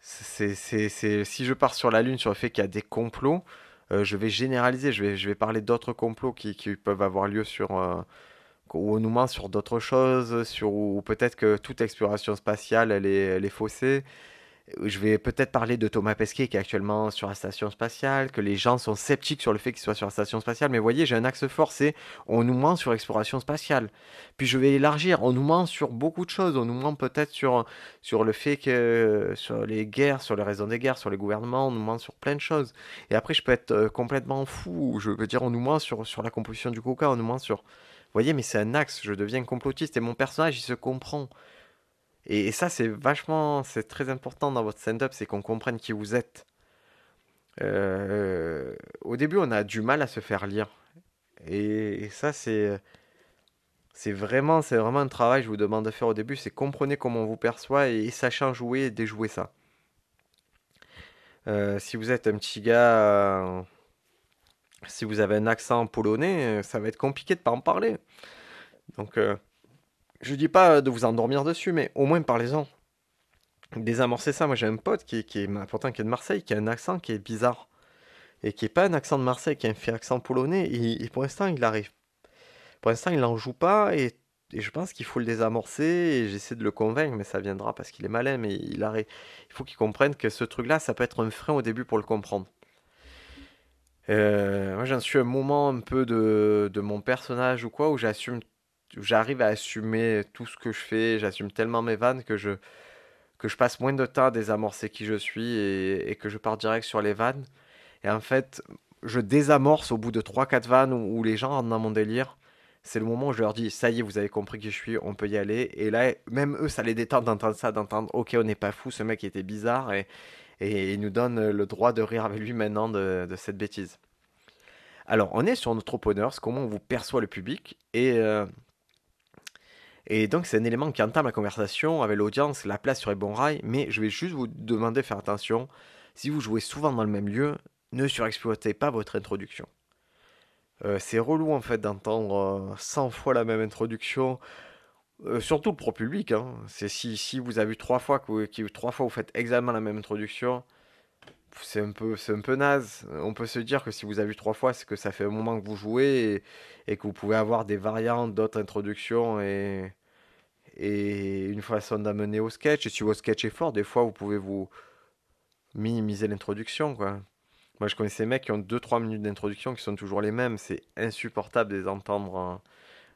si 0.00 1.44
je 1.44 1.52
pars 1.54 1.74
sur 1.74 1.90
la 1.90 2.02
Lune, 2.02 2.18
sur 2.18 2.30
le 2.30 2.34
fait 2.34 2.50
qu'il 2.50 2.62
y 2.62 2.64
a 2.64 2.68
des 2.68 2.82
complots, 2.82 3.44
euh, 3.92 4.04
je 4.04 4.16
vais 4.16 4.30
généraliser. 4.30 4.92
Je 4.92 5.04
vais, 5.28 5.34
parler 5.34 5.60
d'autres 5.60 5.92
complots 5.92 6.32
qui, 6.32 6.56
qui 6.56 6.76
peuvent 6.76 7.02
avoir 7.02 7.28
lieu 7.28 7.44
sur, 7.44 7.70
où 8.74 8.96
on 8.96 9.00
nous 9.00 9.26
sur 9.28 9.48
d'autres 9.48 9.80
choses, 9.80 10.44
sur 10.44 10.72
ou 10.72 11.02
peut-être 11.02 11.36
que 11.36 11.56
toute 11.56 11.80
exploration 11.80 12.36
spatiale 12.36 12.92
elle 12.92 13.06
est, 13.06 13.24
elle 13.36 13.44
est 13.44 13.50
faussée. 13.50 14.04
Je 14.82 14.98
vais 14.98 15.18
peut-être 15.18 15.50
parler 15.50 15.76
de 15.76 15.88
Thomas 15.88 16.14
Pesquet 16.14 16.48
qui 16.48 16.56
est 16.56 16.60
actuellement 16.60 17.10
sur 17.10 17.28
la 17.28 17.34
station 17.34 17.70
spatiale, 17.70 18.30
que 18.30 18.40
les 18.40 18.56
gens 18.56 18.78
sont 18.78 18.94
sceptiques 18.94 19.40
sur 19.42 19.52
le 19.52 19.58
fait 19.58 19.72
qu'il 19.72 19.80
soit 19.80 19.94
sur 19.94 20.06
la 20.06 20.10
station 20.10 20.40
spatiale. 20.40 20.70
Mais 20.70 20.78
voyez, 20.78 21.06
j'ai 21.06 21.14
un 21.14 21.24
axe 21.24 21.46
fort, 21.46 21.72
c'est 21.72 21.94
on 22.26 22.44
nous 22.44 22.54
ment 22.54 22.76
sur 22.76 22.92
l'exploration 22.92 23.40
spatiale. 23.40 23.88
Puis 24.36 24.46
je 24.46 24.58
vais 24.58 24.72
élargir, 24.72 25.22
on 25.22 25.32
nous 25.32 25.42
ment 25.42 25.66
sur 25.66 25.88
beaucoup 25.90 26.24
de 26.24 26.30
choses. 26.30 26.56
On 26.56 26.64
nous 26.64 26.74
ment 26.74 26.94
peut-être 26.94 27.30
sur, 27.30 27.66
sur 28.02 28.24
le 28.24 28.32
fait 28.32 28.56
que 28.56 29.32
sur 29.36 29.66
les 29.66 29.86
guerres, 29.86 30.22
sur 30.22 30.36
les 30.36 30.42
raisons 30.42 30.66
des 30.66 30.78
guerres, 30.78 30.98
sur 30.98 31.10
les 31.10 31.16
gouvernements, 31.16 31.68
on 31.68 31.70
nous 31.70 31.82
ment 31.82 31.98
sur 31.98 32.14
plein 32.14 32.34
de 32.34 32.40
choses. 32.40 32.72
Et 33.10 33.14
après, 33.14 33.34
je 33.34 33.42
peux 33.42 33.52
être 33.52 33.70
euh, 33.72 33.88
complètement 33.88 34.44
fou. 34.44 34.98
Je 35.00 35.10
veux 35.10 35.26
dire, 35.26 35.42
on 35.42 35.50
nous 35.50 35.60
ment 35.60 35.78
sur, 35.78 36.06
sur 36.06 36.22
la 36.22 36.30
composition 36.30 36.70
du 36.70 36.80
coca, 36.82 37.10
on 37.10 37.16
nous 37.16 37.24
ment 37.24 37.38
sur 37.38 37.62
vous 38.08 38.12
voyez, 38.14 38.32
mais 38.32 38.40
c'est 38.40 38.58
un 38.58 38.74
axe, 38.74 39.02
je 39.04 39.12
deviens 39.12 39.44
complotiste 39.44 39.98
et 39.98 40.00
mon 40.00 40.14
personnage, 40.14 40.58
il 40.58 40.62
se 40.62 40.72
comprend. 40.72 41.28
Et, 42.28 42.52
ça, 42.52 42.68
c'est 42.68 42.88
vachement, 42.88 43.64
c'est 43.64 43.88
très 43.88 44.10
important 44.10 44.52
dans 44.52 44.62
votre 44.62 44.78
stand-up, 44.78 45.12
c'est 45.14 45.26
qu'on 45.26 45.42
comprenne 45.42 45.78
qui 45.78 45.92
vous 45.92 46.14
êtes. 46.14 46.46
Euh, 47.62 48.76
au 49.02 49.16
début, 49.16 49.38
on 49.38 49.50
a 49.50 49.64
du 49.64 49.80
mal 49.82 50.02
à 50.02 50.06
se 50.06 50.20
faire 50.20 50.46
lire. 50.46 50.68
Et, 51.46 52.08
ça, 52.10 52.32
c'est, 52.32 52.80
vraiment, 54.06 54.62
c'est 54.62 54.76
vraiment 54.76 55.00
un 55.00 55.08
travail 55.08 55.40
que 55.40 55.46
je 55.46 55.50
vous 55.50 55.56
demande 55.56 55.86
de 55.86 55.90
faire 55.90 56.08
au 56.08 56.14
début, 56.14 56.36
c'est 56.36 56.50
comprenez 56.50 56.96
comment 56.96 57.22
on 57.22 57.26
vous 57.26 57.36
perçoit 57.36 57.88
et, 57.88 58.04
et 58.04 58.10
sachant 58.10 58.52
jouer 58.54 58.82
et 58.82 58.90
déjouer 58.90 59.28
ça. 59.28 59.52
Euh, 61.46 61.78
si 61.78 61.96
vous 61.96 62.10
êtes 62.10 62.26
un 62.26 62.36
petit 62.38 62.60
gars, 62.60 62.98
euh, 63.00 63.62
si 64.86 65.04
vous 65.04 65.20
avez 65.20 65.36
un 65.36 65.46
accent 65.46 65.86
polonais, 65.86 66.62
ça 66.62 66.78
va 66.80 66.88
être 66.88 66.96
compliqué 66.98 67.34
de 67.34 67.40
pas 67.40 67.50
en 67.50 67.60
parler. 67.60 67.96
Donc, 68.98 69.18
je 70.20 70.34
dis 70.34 70.48
pas 70.48 70.80
de 70.80 70.90
vous 70.90 71.04
endormir 71.04 71.44
dessus, 71.44 71.72
mais 71.72 71.92
au 71.94 72.06
moins 72.06 72.22
parlez-en. 72.22 72.66
Désamorcer 73.76 74.32
ça. 74.32 74.46
Moi, 74.46 74.56
j'ai 74.56 74.66
un 74.66 74.76
pote 74.76 75.04
qui, 75.04 75.24
qui 75.24 75.40
est 75.40 75.48
pourtant 75.66 75.92
qui 75.92 76.00
est 76.00 76.04
de 76.04 76.08
Marseille, 76.08 76.42
qui 76.42 76.54
a 76.54 76.56
un 76.56 76.66
accent 76.66 76.98
qui 76.98 77.12
est 77.12 77.18
bizarre 77.18 77.68
et 78.42 78.52
qui 78.52 78.64
est 78.64 78.68
pas 78.68 78.84
un 78.84 78.94
accent 78.94 79.18
de 79.18 79.24
Marseille, 79.24 79.56
qui 79.56 79.66
a 79.66 79.70
un 79.70 79.74
fait 79.74 79.92
accent 79.92 80.20
polonais. 80.20 80.68
Et, 80.72 81.08
pour 81.10 81.22
l'instant, 81.22 81.46
il 81.46 81.62
arrive. 81.64 81.90
Pour 82.80 82.90
l'instant, 82.90 83.10
il 83.10 83.20
n'en 83.20 83.36
joue 83.36 83.52
pas 83.52 83.94
et, 83.96 84.16
je 84.54 84.70
pense 84.70 84.94
qu'il 84.94 85.04
faut 85.04 85.18
le 85.18 85.26
désamorcer. 85.26 85.84
Et 85.84 86.28
j'essaie 86.28 86.54
de 86.56 86.64
le 86.64 86.70
convaincre, 86.70 87.16
mais 87.16 87.24
ça 87.24 87.40
viendra 87.40 87.74
parce 87.74 87.90
qu'il 87.90 88.04
est 88.04 88.08
malin. 88.08 88.38
Mais 88.38 88.54
il 88.54 88.82
arrive. 88.84 89.06
Il 89.50 89.52
faut 89.54 89.64
qu'il 89.64 89.76
comprenne 89.76 90.14
que 90.14 90.30
ce 90.30 90.44
truc-là, 90.44 90.78
ça 90.78 90.94
peut 90.94 91.04
être 91.04 91.24
un 91.24 91.30
frein 91.30 91.54
au 91.54 91.62
début 91.62 91.84
pour 91.84 91.98
le 91.98 92.04
comprendre. 92.04 92.46
Euh, 94.08 94.74
moi, 94.76 94.84
j'en 94.86 95.00
suis 95.00 95.18
un 95.18 95.24
moment 95.24 95.68
un 95.68 95.80
peu 95.80 96.06
de, 96.06 96.70
de 96.72 96.80
mon 96.80 97.00
personnage 97.02 97.64
ou 97.64 97.70
quoi, 97.70 97.90
où 97.90 97.98
j'assume, 97.98 98.40
j'arrive 98.96 99.42
à 99.42 99.46
assumer 99.46 100.22
tout 100.32 100.46
ce 100.46 100.56
que 100.56 100.72
je 100.72 100.78
fais. 100.78 101.18
J'assume 101.18 101.50
tellement 101.50 101.82
mes 101.82 101.96
vannes 101.96 102.24
que 102.24 102.36
je 102.36 102.56
que 103.38 103.48
je 103.48 103.56
passe 103.56 103.80
moins 103.80 103.92
de 103.92 104.04
temps 104.06 104.26
à 104.26 104.30
désamorcer 104.30 104.90
qui 104.90 105.06
je 105.06 105.14
suis 105.14 105.56
et, 105.56 106.16
que 106.16 106.28
je 106.28 106.38
pars 106.38 106.56
direct 106.56 106.84
sur 106.84 107.00
les 107.00 107.12
vannes. 107.12 107.44
Et 108.04 108.10
en 108.10 108.20
fait, 108.20 108.62
je 109.02 109.20
désamorce 109.20 109.92
au 109.92 109.96
bout 109.98 110.12
de 110.12 110.20
trois 110.20 110.46
quatre 110.46 110.68
vannes 110.68 110.92
où, 110.92 111.22
les 111.22 111.36
gens 111.36 111.50
rentrent 111.50 111.68
dans 111.68 111.78
mon 111.78 111.90
délire. 111.90 112.36
C'est 112.82 112.98
le 112.98 113.04
moment 113.04 113.28
où 113.28 113.32
je 113.32 113.40
leur 113.40 113.54
dis, 113.54 113.70
ça 113.70 113.90
y 113.90 114.00
est, 114.00 114.02
vous 114.02 114.18
avez 114.18 114.28
compris 114.28 114.58
qui 114.58 114.70
je 114.70 114.76
suis, 114.76 114.98
on 115.02 115.14
peut 115.14 115.28
y 115.28 115.36
aller. 115.36 115.70
Et 115.74 115.90
là, 115.90 116.14
même 116.30 116.56
eux, 116.60 116.68
ça 116.68 116.82
les 116.82 116.94
détend 116.94 117.20
d'entendre 117.20 117.54
ça, 117.54 117.70
d'entendre, 117.70 118.08
ok, 118.14 118.36
on 118.38 118.44
n'est 118.44 118.54
pas 118.54 118.72
fou, 118.72 118.90
ce 118.90 119.02
mec 119.02 119.24
était 119.24 119.42
bizarre, 119.42 119.92
et, 119.92 120.06
et 120.60 120.94
il 120.94 121.00
nous 121.00 121.10
donne 121.10 121.50
le 121.50 121.66
droit 121.66 121.92
de 121.92 122.02
rire 122.02 122.24
avec 122.24 122.40
lui 122.40 122.52
maintenant 122.52 122.88
de, 122.88 123.28
cette 123.36 123.58
bêtise. 123.58 123.98
Alors, 125.06 125.30
on 125.32 125.44
est 125.46 125.54
sur 125.54 125.74
notre 125.74 125.94
openers, 125.94 126.28
comment 126.40 126.62
on 126.62 126.66
vous 126.66 126.78
perçoit 126.78 127.20
le 127.20 127.26
public, 127.26 127.76
et, 127.94 128.12
euh, 128.12 128.46
et 130.08 130.26
donc 130.26 130.46
c'est 130.46 130.56
un 130.58 130.64
élément 130.64 130.90
qui 130.90 131.02
entame 131.02 131.26
la 131.26 131.32
conversation 131.32 132.02
avec 132.02 132.16
l'audience, 132.16 132.64
la 132.64 132.78
place 132.78 132.98
sur 132.98 133.10
les 133.10 133.16
bons 133.16 133.34
rails, 133.34 133.60
mais 133.62 133.90
je 133.90 134.00
vais 134.00 134.08
juste 134.08 134.34
vous 134.34 134.46
demander 134.46 135.02
de 135.02 135.06
faire 135.06 135.18
attention. 135.18 135.68
Si 136.14 136.30
vous 136.30 136.40
jouez 136.40 136.60
souvent 136.60 136.92
dans 136.92 137.04
le 137.04 137.10
même 137.10 137.28
lieu, 137.28 137.56
ne 137.92 138.08
surexploitez 138.08 138.72
pas 138.74 138.90
votre 138.90 139.16
introduction. 139.16 139.66
Euh, 140.84 140.98
c'est 140.98 141.18
relou 141.18 141.52
en 141.52 141.60
fait 141.60 141.78
d'entendre 141.78 142.70
euh, 142.72 142.76
100 142.78 143.10
fois 143.10 143.34
la 143.34 143.44
même 143.44 143.60
introduction, 143.60 144.38
euh, 145.26 145.40
surtout 145.40 145.74
pour 145.74 145.88
le 145.88 145.94
public. 145.94 146.32
Hein. 146.32 146.54
C'est 146.68 146.88
si, 146.88 147.38
vous 147.38 147.58
avez 147.58 147.70
vu 147.70 147.76
trois 147.76 147.98
fois 147.98 148.18
que 148.18 148.68
trois 148.68 148.92
fois 148.92 149.04
vous 149.04 149.10
faites 149.10 149.30
exactement 149.34 149.72
la 149.72 149.80
même 149.80 149.98
introduction, 149.98 150.62
c'est 151.60 151.80
un 151.80 151.92
peu, 151.92 152.16
c'est 152.16 152.32
un 152.32 152.40
peu 152.40 152.56
naze. 152.56 153.06
On 153.10 153.34
peut 153.34 153.46
se 153.46 153.58
dire 153.58 153.84
que 153.84 153.90
si 153.90 154.06
vous 154.06 154.18
avez 154.20 154.28
vu 154.28 154.36
trois 154.36 154.54
fois, 154.54 154.72
c'est 154.72 154.86
que 154.86 154.96
ça 154.96 155.12
fait 155.12 155.24
un 155.24 155.30
moment 155.30 155.60
que 155.60 155.66
vous 155.66 155.76
jouez 155.76 156.42
et, 156.86 156.92
et 156.92 156.96
que 156.96 157.02
vous 157.02 157.12
pouvez 157.12 157.36
avoir 157.36 157.64
des 157.64 157.76
variantes 157.76 158.34
d'autres 158.34 158.60
introductions 158.60 159.40
et, 159.40 159.92
et 160.78 161.46
une 161.46 161.62
façon 161.62 161.98
d'amener 161.98 162.40
au 162.40 162.50
sketch. 162.50 162.86
Et 162.86 162.90
si 162.90 163.02
votre 163.02 163.18
sketch 163.18 163.44
est 163.44 163.50
fort, 163.50 163.72
des 163.72 163.84
fois 163.84 164.02
vous 164.04 164.12
pouvez 164.12 164.38
vous 164.38 164.68
minimiser 165.74 166.28
l'introduction, 166.28 166.94
quoi. 166.94 167.20
Moi, 167.80 167.86
je 167.86 167.94
connais 167.94 168.08
ces 168.08 168.26
mecs 168.26 168.44
qui 168.44 168.52
ont 168.52 168.58
deux 168.58 168.80
trois 168.80 168.98
minutes 168.98 169.22
d'introduction 169.22 169.74
qui 169.74 169.82
sont 169.82 169.94
toujours 169.94 170.20
les 170.20 170.32
mêmes. 170.32 170.58
C'est 170.58 170.82
insupportable 170.96 171.70
de 171.70 171.76
les 171.76 171.86
entendre 171.86 172.36
hein, 172.36 172.60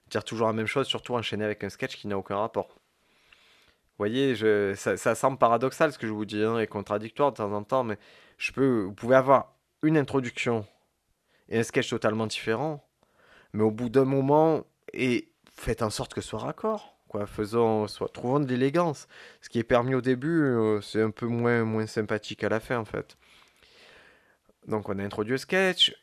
dire 0.09 0.23
toujours 0.23 0.47
la 0.47 0.53
même 0.53 0.67
chose, 0.67 0.87
surtout 0.87 1.15
enchaîner 1.15 1.45
avec 1.45 1.65
un 1.65 1.69
sketch 1.69 1.97
qui 1.97 2.07
n'a 2.07 2.17
aucun 2.17 2.37
rapport. 2.37 2.69
Vous 2.69 3.99
voyez, 3.99 4.35
ça 4.77 5.15
semble 5.15 5.39
paradoxal 5.39 5.93
ce 5.93 5.99
que 5.99 6.07
je 6.07 6.13
vous 6.13 6.25
dis, 6.25 6.43
hein, 6.43 6.59
et 6.59 6.67
contradictoire 6.67 7.33
de 7.33 7.37
temps 7.37 7.53
en 7.53 7.63
temps, 7.63 7.85
mais 7.85 7.99
je 8.39 8.53
peux, 8.53 8.83
vous 8.85 8.95
pouvez 8.95 9.17
avoir 9.17 9.55
une 9.83 9.97
introduction 9.97 10.67
et 11.49 11.59
un 11.59 11.63
sketch 11.63 11.91
totalement 11.91 12.27
différent, 12.27 12.85
mais 13.53 13.63
au 13.63 13.71
bout 13.71 13.91
d'un 13.91 14.05
moment, 14.05 14.65
et 14.93 15.29
faites 15.53 15.83
en 15.83 15.91
sorte 15.91 16.15
que 16.15 16.21
ce 16.21 16.31
soit 16.31 16.41
raccord. 16.41 16.97
Soit, 17.89 18.13
trouvons 18.13 18.41
de 18.41 18.47
l'élégance. 18.47 19.09
Ce 19.41 19.49
qui 19.49 19.59
est 19.59 19.65
permis 19.65 19.95
au 19.95 20.01
début, 20.01 20.43
euh, 20.45 20.81
c'est 20.81 21.03
un 21.03 21.11
peu 21.11 21.27
moins, 21.27 21.65
moins 21.65 21.87
sympathique 21.87 22.45
à 22.45 22.49
la 22.49 22.61
fin, 22.61 22.79
en 22.79 22.85
fait. 22.85 23.17
Donc, 24.67 24.89
on 24.89 24.99
a 24.99 25.03
introduit 25.03 25.33
le 25.33 25.39
sketch, 25.39 25.95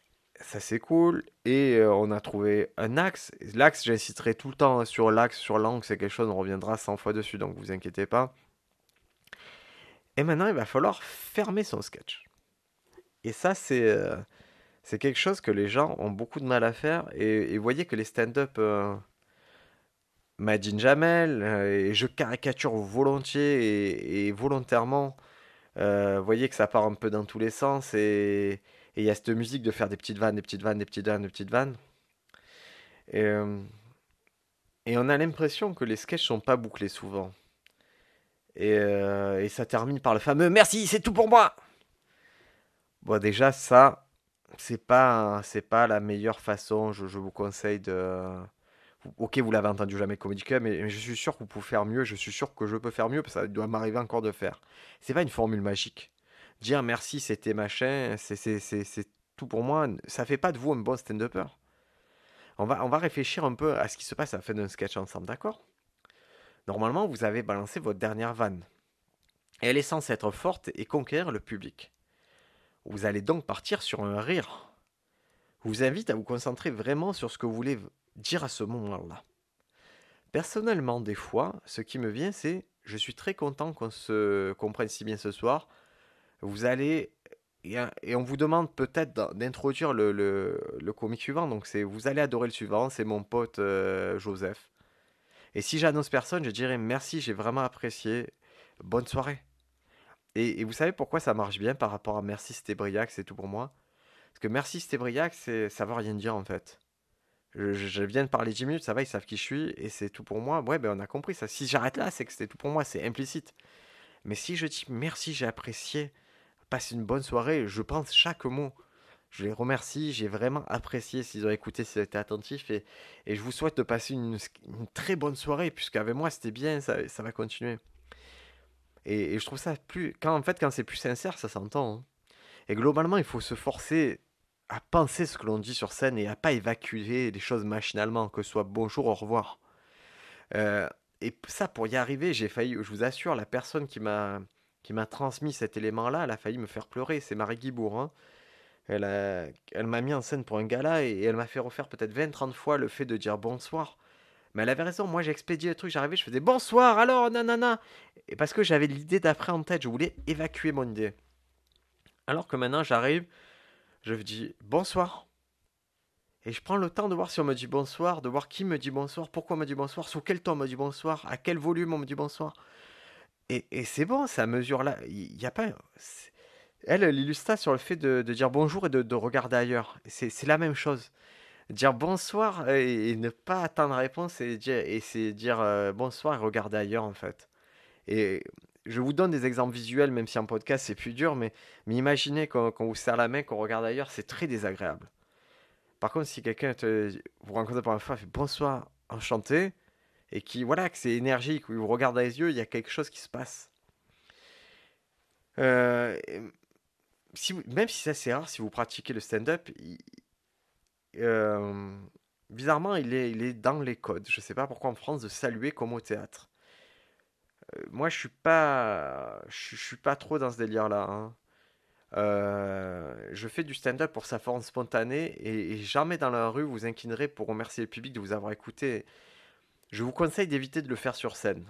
ça 0.42 0.60
c'est 0.60 0.80
cool, 0.80 1.24
et 1.46 1.78
euh, 1.78 1.94
on 1.94 2.12
a 2.12 2.20
trouvé 2.20 2.70
un 2.78 2.98
axe. 2.98 3.32
L'axe, 3.54 3.86
j'insisterai 3.86 4.36
tout 4.36 4.50
le 4.50 4.56
temps 4.56 4.86
sur 4.86 5.12
l'axe, 5.12 5.38
sur 5.38 5.60
l'angle, 5.60 5.84
c'est 5.84 5.98
quelque 5.98 6.12
chose, 6.12 6.30
on 6.30 6.36
reviendra 6.36 6.78
100 6.78 6.98
fois 6.98 7.14
dessus, 7.14 7.38
donc 7.38 7.56
vous 7.58 7.72
inquiétez 7.72 8.06
pas. 8.06 8.34
Et 10.18 10.24
maintenant, 10.24 10.48
il 10.48 10.54
va 10.54 10.66
falloir 10.66 11.02
fermer 11.04 11.64
son 11.64 11.82
sketch. 11.82 12.24
Et 13.24 13.32
ça, 13.32 13.56
c'est 13.56 13.84
euh, 13.84 14.18
quelque 15.00 15.18
chose 15.20 15.42
que 15.42 15.52
les 15.52 15.70
gens 15.70 15.96
ont 15.98 16.12
beaucoup 16.12 16.40
de 16.40 16.46
mal 16.46 16.64
à 16.64 16.74
faire. 16.74 17.10
Et, 17.14 17.54
et 17.54 17.58
voyez 17.58 17.86
que 17.86 17.96
les 17.96 18.04
stand-up 18.04 18.60
Madine 20.40 20.80
Jamel, 20.80 21.44
euh, 21.44 21.90
et 21.90 21.94
je 21.94 22.08
caricature 22.08 22.74
volontiers 22.74 24.28
et, 24.28 24.32
volontairement, 24.32 25.18
euh, 25.78 26.20
vous 26.20 26.26
voyez 26.26 26.50
que 26.50 26.56
ça 26.56 26.68
part 26.68 26.86
un 26.86 26.94
peu 26.96 27.10
dans 27.10 27.26
tous 27.26 27.40
les 27.40 27.50
sens. 27.52 27.94
Et 27.94 28.62
il 28.96 29.04
y 29.04 29.10
a 29.10 29.16
cette 29.16 29.30
musique 29.30 29.62
de 29.64 29.72
faire 29.72 29.90
des 29.90 29.98
petites 29.98 30.18
vannes, 30.18 30.36
des 30.36 30.42
petites 30.42 30.62
vannes, 30.64 30.80
des 30.80 30.86
petites 30.86 31.06
vannes, 31.08 31.24
des 31.24 31.30
petites 31.30 31.52
vannes. 31.52 31.76
Et, 33.12 33.24
euh, 33.24 33.58
on 34.88 35.10
a 35.10 35.18
l'impression 35.18 35.74
que 35.74 35.86
les 35.86 35.96
sketchs 35.96 36.26
sont 36.26 36.40
pas 36.40 36.58
bouclés 36.58 36.90
souvent. 36.90 37.32
Et, 38.56 38.78
ça 39.50 39.66
termine 39.66 40.00
par 40.00 40.14
le 40.14 40.20
fameux 40.20 40.50
Merci, 40.50 40.88
c'est 40.88 41.00
tout 41.00 41.14
pour 41.14 41.30
moi! 41.30 41.56
Bon, 43.04 43.20
déjà, 43.20 43.52
ça, 43.52 44.08
c'est 44.58 44.78
pas, 44.86 45.42
pas 45.70 45.88
la 45.88 46.00
meilleure 46.00 46.42
façon. 46.42 46.92
Je 46.92 47.18
vous 47.18 47.32
conseille 47.32 47.80
de. 47.80 48.40
Ok, 49.18 49.38
vous 49.40 49.52
l'avez 49.52 49.70
entendu 49.70 49.98
jamais 49.98 50.18
Comedy 50.18 50.44
Club, 50.44 50.64
mais, 50.64 50.90
je 50.90 50.98
suis 50.98 51.16
sûr 51.16 51.34
que 51.34 51.40
vous 51.40 51.48
pouvez 51.48 51.66
faire 51.66 51.86
mieux. 51.86 52.04
Je 52.04 52.16
suis 52.16 52.32
sûr 52.32 52.54
que 52.54 52.66
je 52.66 52.76
peux 52.76 52.92
faire 52.92 53.10
mieux, 53.10 53.22
parce 53.22 53.34
que 53.36 53.40
ça 53.42 53.48
doit 53.48 53.68
m'arriver 53.68 53.98
encore 53.98 54.22
de 54.22 54.32
faire. 54.32 54.62
C'est 55.00 55.14
pas 55.14 55.22
une 55.22 55.30
formule 55.30 55.62
magique. 55.62 56.12
Dire 56.62 56.84
merci, 56.84 57.22
c'était 57.22 57.54
machin, 57.54 58.16
c'est 58.18 59.08
tout 59.38 59.48
pour 59.48 59.64
moi. 59.64 59.88
Ça 60.08 60.26
fait 60.26 60.38
pas 60.38 60.52
de 60.52 60.58
vous 60.58 60.74
un 60.74 60.78
bon 60.78 60.98
stand-upper. 60.98 61.46
On 62.58 62.66
va, 62.66 62.84
on 62.84 62.90
va 62.90 62.98
réfléchir 62.98 63.46
un 63.46 63.56
peu 63.56 63.78
à 63.78 63.88
ce 63.88 63.98
qui 63.98 64.04
se 64.04 64.14
passe 64.16 64.34
à 64.34 64.38
la 64.38 64.44
fin 64.44 64.54
d'un 64.54 64.68
sketch 64.68 64.98
ensemble, 64.98 65.26
d'accord? 65.26 65.64
Normalement, 66.68 67.08
vous 67.08 67.24
avez 67.24 67.42
balancé 67.42 67.80
votre 67.80 68.00
dernière 68.00 68.34
vanne. 68.34 68.66
Et 69.62 69.68
elle 69.68 69.78
est 69.78 69.82
censée 69.82 70.12
être 70.12 70.32
forte 70.32 70.70
et 70.76 70.86
conquérir 70.86 71.32
le 71.32 71.40
public. 71.40 71.94
Vous 72.84 73.06
allez 73.06 73.22
donc 73.22 73.46
partir 73.46 73.82
sur 73.82 74.04
un 74.04 74.20
rire. 74.20 74.70
Je 75.64 75.70
vous 75.70 75.84
invite 75.84 76.10
à 76.10 76.16
vous 76.16 76.24
concentrer 76.24 76.70
vraiment 76.70 77.14
sur 77.14 77.32
ce 77.32 77.38
que 77.38 77.46
vous 77.46 77.54
voulez 77.54 77.80
dire 78.20 78.44
à 78.44 78.50
ce 78.50 78.64
moment-là. 78.64 79.24
Personnellement, 80.32 81.02
des 81.02 81.16
fois, 81.16 81.62
ce 81.66 81.82
qui 81.82 81.98
me 82.00 82.10
vient, 82.10 82.32
c'est 82.32 82.66
je 82.84 82.98
suis 82.98 83.14
très 83.14 83.34
content 83.34 83.74
qu'on 83.74 83.90
se 83.90 84.54
comprenne 84.54 84.88
si 84.88 85.04
bien 85.04 85.18
ce 85.18 85.32
soir. 85.32 85.68
Vous 86.42 86.66
allez 86.66 87.12
et, 87.64 88.16
on 88.16 88.24
vous 88.24 88.38
demande 88.38 88.74
peut-être 88.74 89.34
d'introduire 89.36 89.94
le, 89.94 90.12
le, 90.12 90.94
comique 90.94 91.22
suivant. 91.22 91.48
Donc 91.48 91.66
c'est 91.66 91.84
vous 91.84 92.08
allez 92.08 92.22
adorer 92.22 92.48
le 92.48 92.54
suivant, 92.54 92.90
c'est 92.90 93.04
mon 93.04 93.24
pote 93.24 93.60
euh, 93.60 94.18
Joseph. 94.18 94.70
Et 95.56 95.62
si 95.62 95.80
j'annonce 95.80 96.10
personne, 96.10 96.44
je 96.44 96.52
dirais 96.52 96.78
merci, 96.78 97.22
j'ai 97.22 97.34
vraiment 97.34 97.62
apprécié. 97.62 98.30
Bonne 98.84 99.08
soirée. 99.08 99.44
Et, 100.36 100.64
vous 100.64 100.74
savez 100.74 100.92
pourquoi 100.94 101.20
ça 101.20 101.34
marche 101.34 101.60
bien 101.60 101.76
par 101.76 101.92
rapport 101.92 102.18
à 102.18 102.22
merci 102.22 102.54
c'était 102.54 102.76
Briac, 102.76 103.12
c'est 103.12 103.24
tout 103.24 103.36
pour 103.36 103.48
moi? 103.48 103.74
Parce 104.32 104.40
que 104.40 104.48
merci 104.48 104.80
c'était 104.80 104.98
Briac, 104.98 105.34
ça 105.34 105.86
veut 105.86 105.94
rien 105.94 106.14
dire 106.14 106.36
en 106.36 106.46
fait. 106.46 106.80
Je, 107.56 108.04
viens 108.04 108.24
de 108.24 108.30
parler 108.30 108.54
10 108.54 108.66
minutes, 108.66 108.84
ça 108.84 108.94
va, 108.94 109.02
ils 109.02 109.08
savent 109.08 109.26
qui 109.26 109.36
je 109.36 109.42
suis 109.42 109.74
et 109.78 109.90
c'est 109.90 110.10
tout 110.10 110.24
pour 110.24 110.40
moi. 110.40 110.62
Ouais, 110.62 110.78
ben 110.78 110.96
on 110.96 111.00
a 111.00 111.08
compris 111.08 111.34
ça. 111.34 111.48
Si 111.48 111.68
j'arrête 111.68 111.98
là, 111.98 112.12
c'est 112.12 112.26
que 112.26 112.32
c'était 112.32 112.48
tout 112.48 112.58
pour 112.58 112.70
moi, 112.70 112.84
c'est 112.84 113.04
implicite. 113.04 113.54
Mais 114.24 114.36
si 114.36 114.56
je 114.56 114.68
dis 114.68 114.86
merci, 114.90 115.34
j'ai 115.34 115.48
apprécié, 115.48 116.12
passe 116.70 116.92
une 116.92 117.04
bonne 117.04 117.24
soirée, 117.24 117.68
je 117.68 117.82
pense 117.82 118.14
chaque 118.14 118.46
mot. 118.46 118.72
Je 119.32 119.46
les 119.46 119.52
remercie, 119.52 120.12
j'ai 120.14 120.28
vraiment 120.28 120.64
apprécié 120.68 121.24
s'ils 121.24 121.46
ont 121.46 121.52
écouté, 121.52 121.84
s'ils 121.84 122.02
étaient 122.02 122.18
attentifs 122.18 122.72
et, 122.72 122.84
et, 123.28 123.36
je 123.36 123.42
vous 123.42 123.52
souhaite 123.52 123.78
de 123.78 123.84
passer 123.84 124.16
une, 124.16 124.38
très 124.96 125.16
bonne 125.16 125.36
soirée 125.36 125.70
puisqu'avec 125.70 126.16
moi 126.16 126.32
c'était 126.32 126.52
bien, 126.52 126.82
ça, 126.82 127.08
ça, 127.08 127.22
va 127.24 127.32
continuer. 127.32 127.78
Et, 129.06 129.38
je 129.40 129.46
trouve 129.46 129.60
ça 129.60 129.76
plus. 129.76 130.16
Quand, 130.20 130.36
en 130.36 130.42
fait, 130.42 130.60
quand 130.60 130.72
c'est 130.72 130.84
plus 130.84 130.98
sincère, 130.98 131.38
ça 131.38 131.50
s'entend. 131.50 131.94
Hein. 131.94 132.06
Et 132.70 132.76
globalement, 132.76 133.18
il 133.18 133.24
faut 133.24 133.42
se 133.42 133.56
forcer 133.56 134.20
à 134.70 134.80
penser 134.92 135.26
ce 135.26 135.38
que 135.38 135.46
l'on 135.46 135.60
dit 135.60 135.74
sur 135.74 135.92
scène 135.92 136.18
et 136.18 136.28
à 136.28 136.36
pas 136.36 136.52
évacuer 136.52 137.32
les 137.32 137.40
choses 137.40 137.66
machinalement, 137.66 138.30
que 138.30 138.44
ce 138.44 138.52
soit 138.52 138.64
bonjour, 138.64 139.08
au 139.08 139.16
revoir. 139.16 139.60
Euh, 140.56 140.88
et 141.22 141.36
ça, 141.48 141.68
pour 141.68 141.88
y 141.88 141.96
arriver, 141.96 142.34
j'ai 142.34 142.48
failli, 142.48 142.76
je 142.76 142.90
vous 142.90 143.04
assure, 143.04 143.36
la 143.36 143.46
personne 143.46 143.88
qui 143.88 144.00
m'a 144.00 144.42
qui 144.84 144.94
m'a 144.94 145.06
transmis 145.06 145.54
cet 145.54 145.78
élément-là, 145.78 146.24
elle 146.24 146.32
a 146.32 146.38
failli 146.38 146.58
me 146.58 146.66
faire 146.66 146.88
pleurer. 146.88 147.20
C'est 147.20 147.36
Marie 147.36 147.58
Guibourg. 147.58 148.00
Hein. 148.00 148.12
Elle, 148.88 149.04
elle 149.74 149.88
m'a 149.88 150.02
mis 150.02 150.14
en 150.14 150.22
scène 150.22 150.44
pour 150.44 150.58
un 150.58 150.66
gala 150.66 151.04
et, 151.04 151.22
elle 151.22 151.36
m'a 151.36 151.46
fait 151.46 151.60
refaire 151.60 151.88
peut-être 151.88 152.14
20-30 152.16 152.54
fois 152.54 152.78
le 152.78 152.88
fait 152.88 153.06
de 153.06 153.18
dire 153.18 153.38
bonsoir. 153.38 153.98
Mais 154.56 154.64
elle 154.64 154.70
avait 154.70 154.84
raison, 154.84 155.06
moi 155.06 155.22
j'ai 155.22 155.30
expédié 155.32 155.70
le 155.70 155.76
truc, 155.76 155.92
j'arrivais, 155.92 156.16
je 156.16 156.24
faisais 156.24 156.40
bonsoir, 156.40 156.98
alors, 156.98 157.30
nanana. 157.30 157.80
Et 158.28 158.36
parce 158.36 158.52
que 158.52 158.64
j'avais 158.64 158.88
l'idée 158.88 159.20
d'après 159.20 159.52
en 159.52 159.62
tête, 159.62 159.84
je 159.84 159.90
voulais 159.90 160.16
évacuer 160.26 160.72
mon 160.72 160.90
idée. 160.90 161.14
Alors 162.26 162.48
que 162.48 162.56
maintenant 162.56 162.84
j'arrive, 162.84 163.26
je 164.04 164.14
dis 164.14 164.56
bonsoir. 164.62 165.28
Et 166.46 166.52
je 166.52 166.62
prends 166.62 166.78
le 166.78 166.90
temps 166.90 167.10
de 167.10 167.16
voir 167.16 167.30
si 167.30 167.40
on 167.42 167.44
me 167.44 167.54
dit 167.54 167.68
bonsoir, 167.68 168.22
de 168.22 168.30
voir 168.30 168.48
qui 168.48 168.64
me 168.64 168.78
dit 168.78 168.92
bonsoir, 168.92 169.30
pourquoi 169.30 169.56
on 169.56 169.60
me 169.60 169.66
dit 169.66 169.76
bonsoir, 169.76 170.08
sous 170.08 170.22
quel 170.22 170.40
temps 170.40 170.54
on 170.54 170.56
me 170.56 170.68
dit 170.68 170.76
bonsoir, 170.76 171.26
à 171.28 171.38
quel 171.38 171.58
volume 171.58 171.94
on 171.94 171.98
me 171.98 172.06
dit 172.06 172.16
bonsoir. 172.16 172.54
Et, 173.50 173.84
c'est 173.84 174.06
bon, 174.06 174.28
ça 174.28 174.46
mesure 174.46 174.84
là. 174.84 174.98
Il 175.08 175.36
n'y 175.36 175.46
a 175.46 175.52
pas. 175.52 175.70
Elle, 176.86 177.04
illustre 177.16 177.58
sur 177.58 177.72
le 177.72 177.80
fait 177.80 177.96
de, 177.96 178.22
dire 178.22 178.52
bonjour 178.52 178.86
et 178.86 178.90
de, 178.90 179.16
regarder 179.16 179.56
ailleurs. 179.58 179.98
C'est 180.08 180.46
la 180.46 180.58
même 180.58 180.76
chose. 180.76 181.12
Dire 181.72 181.94
bonsoir 181.94 182.70
et, 182.70 183.16
ne 183.16 183.30
pas 183.30 183.64
attendre 183.64 183.96
réponse 183.96 184.40
et, 184.42 184.58
dire, 184.58 184.78
et 184.78 185.00
c'est 185.00 185.34
dire 185.34 185.60
euh, 185.60 185.92
bonsoir 185.94 186.36
et 186.36 186.38
regarder 186.38 186.78
ailleurs 186.78 187.04
en 187.04 187.14
fait. 187.14 187.50
Et 188.08 188.44
je 188.86 189.02
vous 189.02 189.14
donne 189.14 189.32
des 189.32 189.46
exemples 189.46 189.74
visuels, 189.74 190.12
même 190.12 190.28
si 190.28 190.40
en 190.40 190.46
podcast 190.46 190.86
c'est 190.86 190.96
plus 190.96 191.14
dur, 191.14 191.36
mais, 191.36 191.54
imaginez 191.88 192.48
quand, 192.48 192.74
vous 192.80 192.96
serre 192.96 193.18
la 193.18 193.28
main, 193.28 193.44
qu'on 193.44 193.58
regarde 193.58 193.86
ailleurs, 193.86 194.12
c'est 194.12 194.28
très 194.28 194.48
désagréable. 194.48 195.10
Par 196.00 196.12
contre, 196.12 196.28
si 196.28 196.42
quelqu'un 196.42 196.74
vous 197.42 197.54
rencontre 197.54 197.82
pour 197.82 197.92
la 197.92 198.00
fois, 198.00 198.16
fait 198.16 198.26
bonsoir, 198.26 198.90
enchanté, 199.10 199.74
et 200.32 200.42
qui, 200.42 200.64
voilà, 200.64 200.90
que 200.90 200.98
c'est 200.98 201.12
énergique, 201.12 201.66
il 201.70 201.76
vous 201.76 201.88
regarde 201.88 202.16
dans 202.16 202.22
les 202.22 202.40
yeux, 202.40 202.50
il 202.52 202.56
y 202.56 202.62
a 202.62 202.66
quelque 202.66 202.90
chose 202.90 203.10
qui 203.10 203.20
se 203.20 203.30
passe. 203.30 203.70
Euh, 205.58 206.18
si 207.34 207.54
même 207.68 207.90
si 207.90 208.14
c'est 208.14 208.34
rare, 208.34 208.50
si 208.50 208.62
vous 208.62 208.70
pratiquez 208.70 209.14
le 209.14 209.20
stand-up, 209.20 209.70
euh, 211.18 211.98
bizarrement, 212.50 212.96
il 212.96 213.14
est 213.14 213.54
dans 213.54 213.82
les 213.82 213.96
codes. 213.96 214.28
Je 214.30 214.40
ne 214.40 214.44
sais 214.44 214.54
pas 214.54 214.68
pourquoi 214.68 214.90
en 214.90 214.96
France 214.96 215.22
de 215.22 215.30
saluer 215.30 215.72
comme 215.72 215.94
au 215.94 216.02
théâtre. 216.02 216.49
Moi, 217.92 218.10
je 218.10 218.18
suis 218.18 218.30
pas, 218.30 219.42
je, 219.48 219.76
suis 219.76 219.98
pas 219.98 220.16
trop 220.16 220.40
dans 220.40 220.52
ce 220.52 220.58
délire-là. 220.58 221.04
Hein. 221.10 221.36
Euh, 222.18 223.14
je 223.32 223.48
fais 223.48 223.64
du 223.64 223.74
stand-up 223.74 224.12
pour 224.12 224.26
sa 224.26 224.40
forme 224.40 224.62
spontanée 224.62 225.36
et, 225.46 225.78
jamais 225.78 226.18
dans 226.18 226.32
la 226.32 226.50
rue 226.50 226.64
vous 226.64 226.88
inclinerez 226.88 227.28
pour 227.28 227.48
remercier 227.48 227.84
le 227.84 227.90
public 227.90 228.14
de 228.14 228.20
vous 228.20 228.34
avoir 228.34 228.52
écouté. 228.52 229.06
Je 229.92 230.04
vous 230.04 230.12
conseille 230.12 230.48
d'éviter 230.48 230.82
de 230.82 230.90
le 230.90 230.96
faire 230.96 231.16
sur 231.16 231.36
scène. 231.36 231.66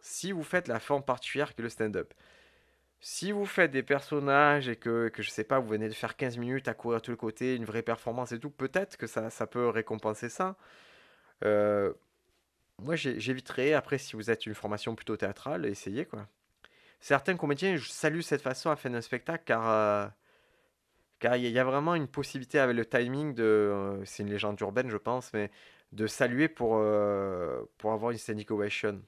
Si 0.00 0.32
vous 0.32 0.42
faites 0.44 0.68
la 0.68 0.80
forme 0.80 1.04
particulière 1.04 1.54
que 1.54 1.62
le 1.62 1.68
stand-up. 1.68 2.12
Si 3.00 3.32
vous 3.32 3.46
faites 3.46 3.70
des 3.70 3.82
personnages 3.82 4.68
et 4.68 4.76
que, 4.76 5.08
que 5.08 5.22
je 5.22 5.30
sais 5.30 5.44
pas, 5.44 5.58
vous 5.58 5.68
venez 5.68 5.88
de 5.88 5.94
faire 5.94 6.16
15 6.16 6.38
minutes 6.38 6.68
à 6.68 6.74
courir 6.74 6.98
à 6.98 7.00
tous 7.00 7.10
les 7.10 7.16
côtés, 7.16 7.54
une 7.54 7.64
vraie 7.66 7.82
performance 7.82 8.32
et 8.32 8.38
tout, 8.38 8.50
peut-être 8.50 8.96
que 8.96 9.06
ça, 9.06 9.30
ça 9.30 9.46
peut 9.46 9.68
récompenser 9.68 10.28
ça. 10.30 10.56
Euh, 11.44 11.92
moi, 12.82 12.96
j'éviterais, 12.96 13.72
après, 13.72 13.98
si 13.98 14.16
vous 14.16 14.30
êtes 14.30 14.46
une 14.46 14.54
formation 14.54 14.94
plutôt 14.94 15.16
théâtrale, 15.16 15.66
essayez, 15.66 16.06
quoi. 16.06 16.26
Certains 17.00 17.36
comédiens 17.36 17.76
saluent 17.78 18.22
cette 18.22 18.42
façon 18.42 18.70
à 18.70 18.76
faire 18.76 18.94
un 18.94 19.00
spectacle, 19.00 19.44
car... 19.46 19.68
Euh, 19.68 20.06
car 21.20 21.36
il 21.36 21.46
y, 21.46 21.58
a 21.58 21.64
vraiment 21.64 21.94
une 21.94 22.08
possibilité 22.08 22.58
avec 22.58 22.76
le 22.76 22.84
timing 22.84 23.34
de... 23.34 23.42
Euh, 23.42 24.04
c'est 24.04 24.22
une 24.24 24.30
légende 24.30 24.60
urbaine, 24.60 24.90
je 24.90 24.96
pense, 24.96 25.32
mais 25.32 25.50
de 25.92 26.06
saluer 26.06 26.48
pour, 26.48 26.76
euh, 26.76 27.62
pour 27.78 27.92
avoir 27.92 28.10
une 28.10 28.18
standing 28.18 28.44
ovation. 28.50 29.00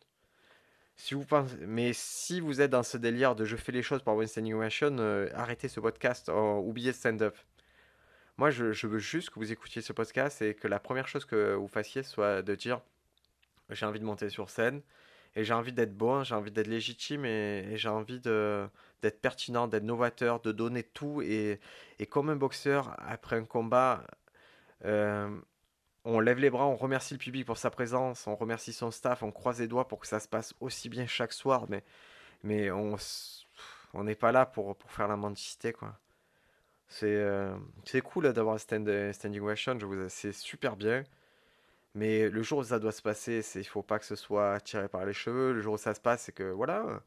Si 0.94 1.14
vous 1.14 1.24
pensez, 1.24 1.56
mais 1.66 1.92
si 1.92 2.40
vous 2.40 2.62
êtes 2.62 2.70
dans 2.70 2.82
ce 2.82 2.96
délire 2.96 3.34
de 3.34 3.44
je 3.44 3.56
fais 3.56 3.72
les 3.72 3.82
choses 3.82 4.02
pour 4.02 4.12
avoir 4.12 4.22
une 4.22 4.28
standing 4.28 4.54
ovation, 4.54 4.96
arrêtez 5.34 5.68
ce 5.68 5.80
podcast, 5.80 6.30
oh, 6.32 6.62
oubliez 6.64 6.92
stand-up. 6.92 7.36
Moi, 8.38 8.50
je, 8.50 8.86
veux 8.86 8.98
juste 8.98 9.30
que 9.30 9.38
vous 9.38 9.52
écoutiez 9.52 9.82
ce 9.82 9.92
podcast 9.92 10.42
et 10.42 10.54
que 10.54 10.68
la 10.68 10.78
première 10.78 11.08
chose 11.08 11.24
que 11.24 11.54
vous 11.54 11.68
fassiez 11.68 12.02
soit 12.02 12.42
de 12.42 12.54
dire 12.54 12.80
j'ai 13.70 13.86
envie 13.86 14.00
de 14.00 14.04
monter 14.04 14.30
sur 14.30 14.50
scène 14.50 14.82
et 15.36 15.44
j'ai 15.44 15.52
envie 15.52 15.72
d'être 15.72 15.96
bon, 15.96 16.24
j'ai 16.24 16.34
envie 16.34 16.50
d'être 16.50 16.66
légitime 16.66 17.24
et, 17.26 17.76
j'ai 17.76 17.88
envie 17.88 18.20
d'être 18.20 19.20
pertinent, 19.20 19.68
d'être 19.68 19.84
novateur, 19.84 20.40
de 20.40 20.50
donner 20.50 20.82
tout. 20.82 21.22
Et, 21.22 21.60
comme 22.08 22.30
un 22.30 22.36
boxeur, 22.36 22.96
après 22.98 23.36
un 23.36 23.44
combat, 23.44 24.02
euh, 24.86 25.28
on 26.04 26.20
lève 26.20 26.38
les 26.38 26.50
bras, 26.50 26.66
on 26.66 26.76
remercie 26.76 27.14
le 27.14 27.18
public 27.18 27.44
pour 27.46 27.58
sa 27.58 27.70
présence, 27.70 28.26
on 28.26 28.34
remercie 28.36 28.72
son 28.72 28.90
staff, 28.90 29.22
on 29.22 29.32
croise 29.32 29.60
les 29.60 29.68
doigts 29.68 29.88
pour 29.88 30.00
que 30.00 30.06
ça 30.06 30.20
se 30.20 30.28
passe 30.28 30.54
aussi 30.60 30.88
bien 30.88 31.06
chaque 31.06 31.32
soir, 31.32 31.66
mais, 31.68 31.84
mais 32.42 32.70
on 32.70 32.96
n'est 34.04 34.14
pas 34.14 34.32
là 34.32 34.46
pour, 34.46 34.76
pour 34.76 34.90
faire 34.90 35.08
la 35.08 35.16
mendicité, 35.16 35.72
quoi. 35.72 35.98
C'est 36.88 37.16
euh, 37.16 37.56
cool 38.04 38.32
d'avoir 38.32 38.54
un 38.54 38.58
stand, 38.58 39.12
standing 39.12 39.40
ovation, 39.40 39.78
c'est 40.08 40.32
super 40.32 40.76
bien. 40.76 41.04
Mais 41.96 42.28
le 42.28 42.42
jour 42.42 42.58
où 42.58 42.64
ça 42.64 42.78
doit 42.78 42.92
se 42.92 43.00
passer, 43.02 43.40
c'est 43.42 43.60
il 43.60 43.64
faut 43.64 43.82
pas 43.82 43.98
que 43.98 44.04
ce 44.04 44.16
soit 44.16 44.60
tiré 44.60 44.86
par 44.88 45.06
les 45.06 45.14
cheveux. 45.14 45.54
Le 45.54 45.62
jour 45.62 45.74
où 45.74 45.78
ça 45.78 45.94
se 45.94 46.00
passe, 46.00 46.24
c'est 46.24 46.32
que 46.32 46.44
voilà, 46.44 47.02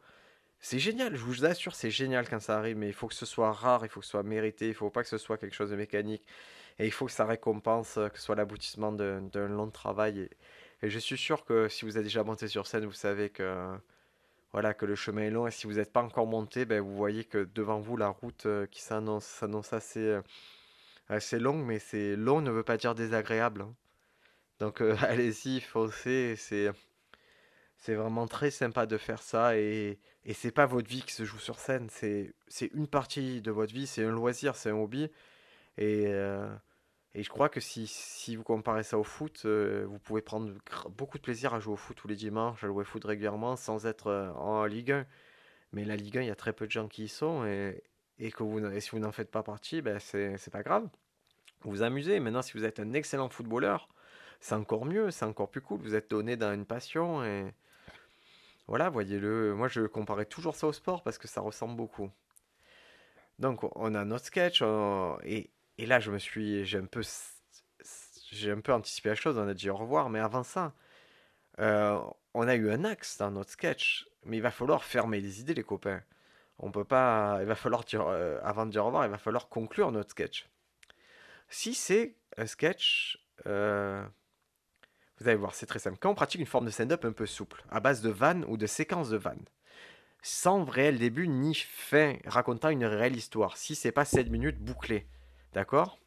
c'est 0.59 0.79
génial. 0.79 1.15
Je 1.15 1.23
vous 1.23 1.45
assure, 1.45 1.75
c'est 1.75 1.91
génial 1.91 2.27
quand 2.29 2.39
ça 2.39 2.57
arrive. 2.57 2.77
Mais 2.77 2.87
il 2.87 2.93
faut 2.93 3.07
que 3.07 3.13
ce 3.15 3.25
soit 3.27 3.51
rare, 3.53 3.85
il 3.85 3.89
faut 3.89 3.99
que 4.01 4.05
ce 4.07 4.11
soit 4.11 4.23
mérité, 4.23 4.67
il 4.69 4.73
faut 4.73 4.89
pas 4.89 5.03
que 5.03 5.09
ce 5.09 5.19
soit 5.19 5.37
quelque 5.37 5.55
chose 5.55 5.71
de 5.71 5.75
mécanique. 5.75 6.23
Et 6.79 6.85
il 6.87 6.91
faut 6.91 7.05
que 7.05 7.11
ça 7.11 7.25
récompense, 7.25 7.95
que 7.95 8.17
ce 8.17 8.23
soit 8.23 8.35
l'aboutissement 8.35 8.91
d'un 8.91 9.47
long 9.47 9.69
travail. 9.69 10.29
Et, 10.81 10.89
je 10.89 10.99
suis 10.99 11.17
sûr 11.17 11.45
que 11.45 11.67
si 11.69 11.85
vous 11.85 11.97
êtes 11.97 12.03
déjà 12.03 12.23
monté 12.23 12.47
sur 12.47 12.65
scène, 12.67 12.85
vous 12.85 12.93
savez 12.93 13.29
que 13.29 13.67
voilà 14.53 14.73
que 14.73 14.85
le 14.85 14.95
chemin 14.95 15.23
est 15.23 15.29
long. 15.31 15.47
Et 15.47 15.51
si 15.51 15.67
vous 15.67 15.73
n'êtes 15.73 15.93
pas 15.93 16.01
encore 16.01 16.27
monté, 16.27 16.65
ben, 16.65 16.81
vous 16.81 16.95
voyez 16.95 17.25
que 17.25 17.47
devant 17.55 17.79
vous 17.79 17.97
la 17.97 18.09
route 18.09 18.45
euh, 18.47 18.65
qui 18.67 18.81
s'annonce 18.81 19.25
s'annonce 19.25 19.73
assez 19.73 19.99
euh, 19.99 20.21
assez 21.09 21.39
longue. 21.39 21.63
Mais 21.65 21.79
c'est 21.79 22.15
long 22.15 22.41
ne 22.41 22.51
veut 22.51 22.63
pas 22.63 22.77
dire 22.77 22.95
désagréable. 22.95 23.61
Hein. 23.63 23.75
Donc 24.59 24.81
euh, 24.81 24.95
allez-y, 25.01 25.61
foncez, 25.61 26.35
c'est 26.37 26.71
c'est 27.77 27.95
vraiment 27.95 28.27
très 28.27 28.51
sympa 28.51 28.85
de 28.85 28.97
faire 28.97 29.21
ça 29.21 29.57
et, 29.57 29.99
et 30.25 30.33
c'est 30.33 30.51
pas 30.51 30.65
votre 30.65 30.89
vie 30.89 31.01
qui 31.01 31.13
se 31.13 31.23
joue 31.23 31.39
sur 31.39 31.59
scène, 31.59 31.87
c'est 31.89 32.33
une 32.73 32.87
partie 32.87 33.41
de 33.41 33.51
votre 33.51 33.73
vie, 33.73 33.87
c'est 33.87 34.03
un 34.03 34.11
loisir, 34.11 34.55
c'est 34.57 34.69
un 34.69 34.75
hobby 34.75 35.09
et, 35.77 36.07
euh, 36.07 36.49
je 37.15 37.29
crois 37.29 37.49
que 37.49 37.59
si, 37.61 38.35
vous 38.35 38.43
comparez 38.43 38.83
ça 38.83 38.97
au 38.99 39.03
foot, 39.03 39.43
euh, 39.45 39.85
vous 39.87 39.97
pouvez 39.99 40.21
prendre 40.21 40.53
beaucoup 40.89 41.17
de 41.17 41.23
plaisir 41.23 41.53
à 41.53 41.59
jouer 41.59 41.73
au 41.73 41.77
foot 41.77 41.97
tous 41.97 42.07
les 42.07 42.15
dimanches, 42.15 42.63
à 42.63 42.67
jouer 42.67 42.81
au 42.81 42.85
foot 42.85 43.03
régulièrement 43.05 43.55
sans 43.55 43.85
être 43.85 44.33
en 44.35 44.65
Ligue 44.65 44.91
1. 44.91 45.05
Mais 45.71 45.85
la 45.85 45.95
Ligue 45.95 46.17
1, 46.17 46.21
il 46.21 46.27
y 46.27 46.31
a 46.31 46.35
très 46.35 46.53
peu 46.53 46.65
de 46.67 46.71
gens 46.71 46.87
qui 46.87 47.05
y 47.05 47.07
sont 47.07 47.45
et, 47.45 47.81
que 48.31 48.79
si 48.79 48.89
vous 48.91 48.99
n'en 48.99 49.11
faites 49.11 49.31
pas 49.31 49.43
partie, 49.43 49.81
ben 49.81 49.99
c'est 49.99 50.51
pas 50.51 50.63
grave. 50.63 50.87
Vous 51.61 51.71
vous 51.71 51.83
amusez. 51.83 52.19
Maintenant, 52.19 52.41
si 52.41 52.53
vous 52.53 52.65
êtes 52.65 52.79
un 52.79 52.93
excellent 52.93 53.29
footballeur, 53.29 53.89
c'est 54.39 54.55
encore 54.55 54.85
mieux, 54.85 55.11
c'est 55.11 55.25
encore 55.25 55.49
plus 55.49 55.61
cool. 55.61 55.79
Vous 55.81 55.95
êtes 55.95 56.09
donné 56.09 56.37
dans 56.37 56.53
une 56.53 56.65
passion 56.65 57.23
et 57.23 57.53
voilà, 58.67 58.89
voyez-le. 58.89 59.55
Moi, 59.55 59.67
je 59.67 59.81
comparais 59.81 60.25
toujours 60.25 60.55
ça 60.55 60.67
au 60.67 60.73
sport 60.73 61.03
parce 61.03 61.17
que 61.17 61.27
ça 61.27 61.41
ressemble 61.41 61.75
beaucoup. 61.75 62.11
Donc, 63.39 63.63
on 63.75 63.95
a 63.95 64.05
notre 64.05 64.25
sketch 64.25 64.61
et, 65.23 65.49
et, 65.77 65.85
là, 65.85 65.99
je 65.99 66.11
me 66.11 66.19
suis, 66.19 66.65
j'ai 66.65 66.77
un 66.77 66.85
peu, 66.85 67.01
j'ai 68.31 68.51
un 68.51 68.59
peu 68.61 68.73
anticipé 68.73 69.09
la 69.09 69.15
chose. 69.15 69.37
On 69.37 69.47
a 69.47 69.53
dit 69.53 69.69
au 69.69 69.75
revoir, 69.75 70.09
mais 70.09 70.19
avant 70.19 70.43
ça, 70.43 70.73
euh, 71.59 71.99
on 72.33 72.47
a 72.47 72.55
eu 72.55 72.69
un 72.71 72.85
axe 72.85 73.17
dans 73.17 73.31
notre 73.31 73.51
sketch, 73.51 74.07
mais 74.25 74.37
il 74.37 74.41
va 74.41 74.51
falloir 74.51 74.83
fermer 74.83 75.19
les 75.19 75.41
idées, 75.41 75.53
les 75.53 75.63
copains. 75.63 76.01
On 76.59 76.71
peut 76.71 76.83
pas. 76.85 77.37
Il 77.41 77.47
va 77.47 77.55
falloir 77.55 77.83
dire, 77.83 78.05
euh, 78.07 78.39
avant 78.43 78.65
de 78.65 78.71
dire 78.71 78.83
au 78.83 78.87
revoir, 78.87 79.05
il 79.05 79.11
va 79.11 79.17
falloir 79.17 79.49
conclure 79.49 79.91
notre 79.91 80.11
sketch. 80.11 80.49
Si 81.49 81.73
c'est 81.73 82.15
un 82.37 82.45
sketch, 82.45 83.25
euh, 83.47 84.05
vous 85.19 85.27
allez 85.27 85.37
voir, 85.37 85.53
c'est 85.53 85.65
très 85.65 85.79
simple. 85.79 85.97
Quand 85.99 86.11
on 86.11 86.15
pratique 86.15 86.41
une 86.41 86.47
forme 86.47 86.65
de 86.65 86.71
stand-up 86.71 87.05
un 87.05 87.11
peu 87.11 87.25
souple, 87.25 87.63
à 87.69 87.79
base 87.79 88.01
de 88.01 88.09
vannes 88.09 88.45
ou 88.47 88.57
de 88.57 88.67
séquences 88.67 89.09
de 89.09 89.17
vannes, 89.17 89.45
sans 90.21 90.65
réel 90.65 90.97
début 90.99 91.27
ni 91.27 91.55
fin, 91.55 92.15
racontant 92.25 92.69
une 92.69 92.85
réelle 92.85 93.15
histoire, 93.15 93.57
si 93.57 93.75
c'est 93.75 93.91
pas 93.91 94.05
7 94.05 94.29
minutes 94.29 94.59
bouclées, 94.59 95.07
d'accord? 95.53 95.99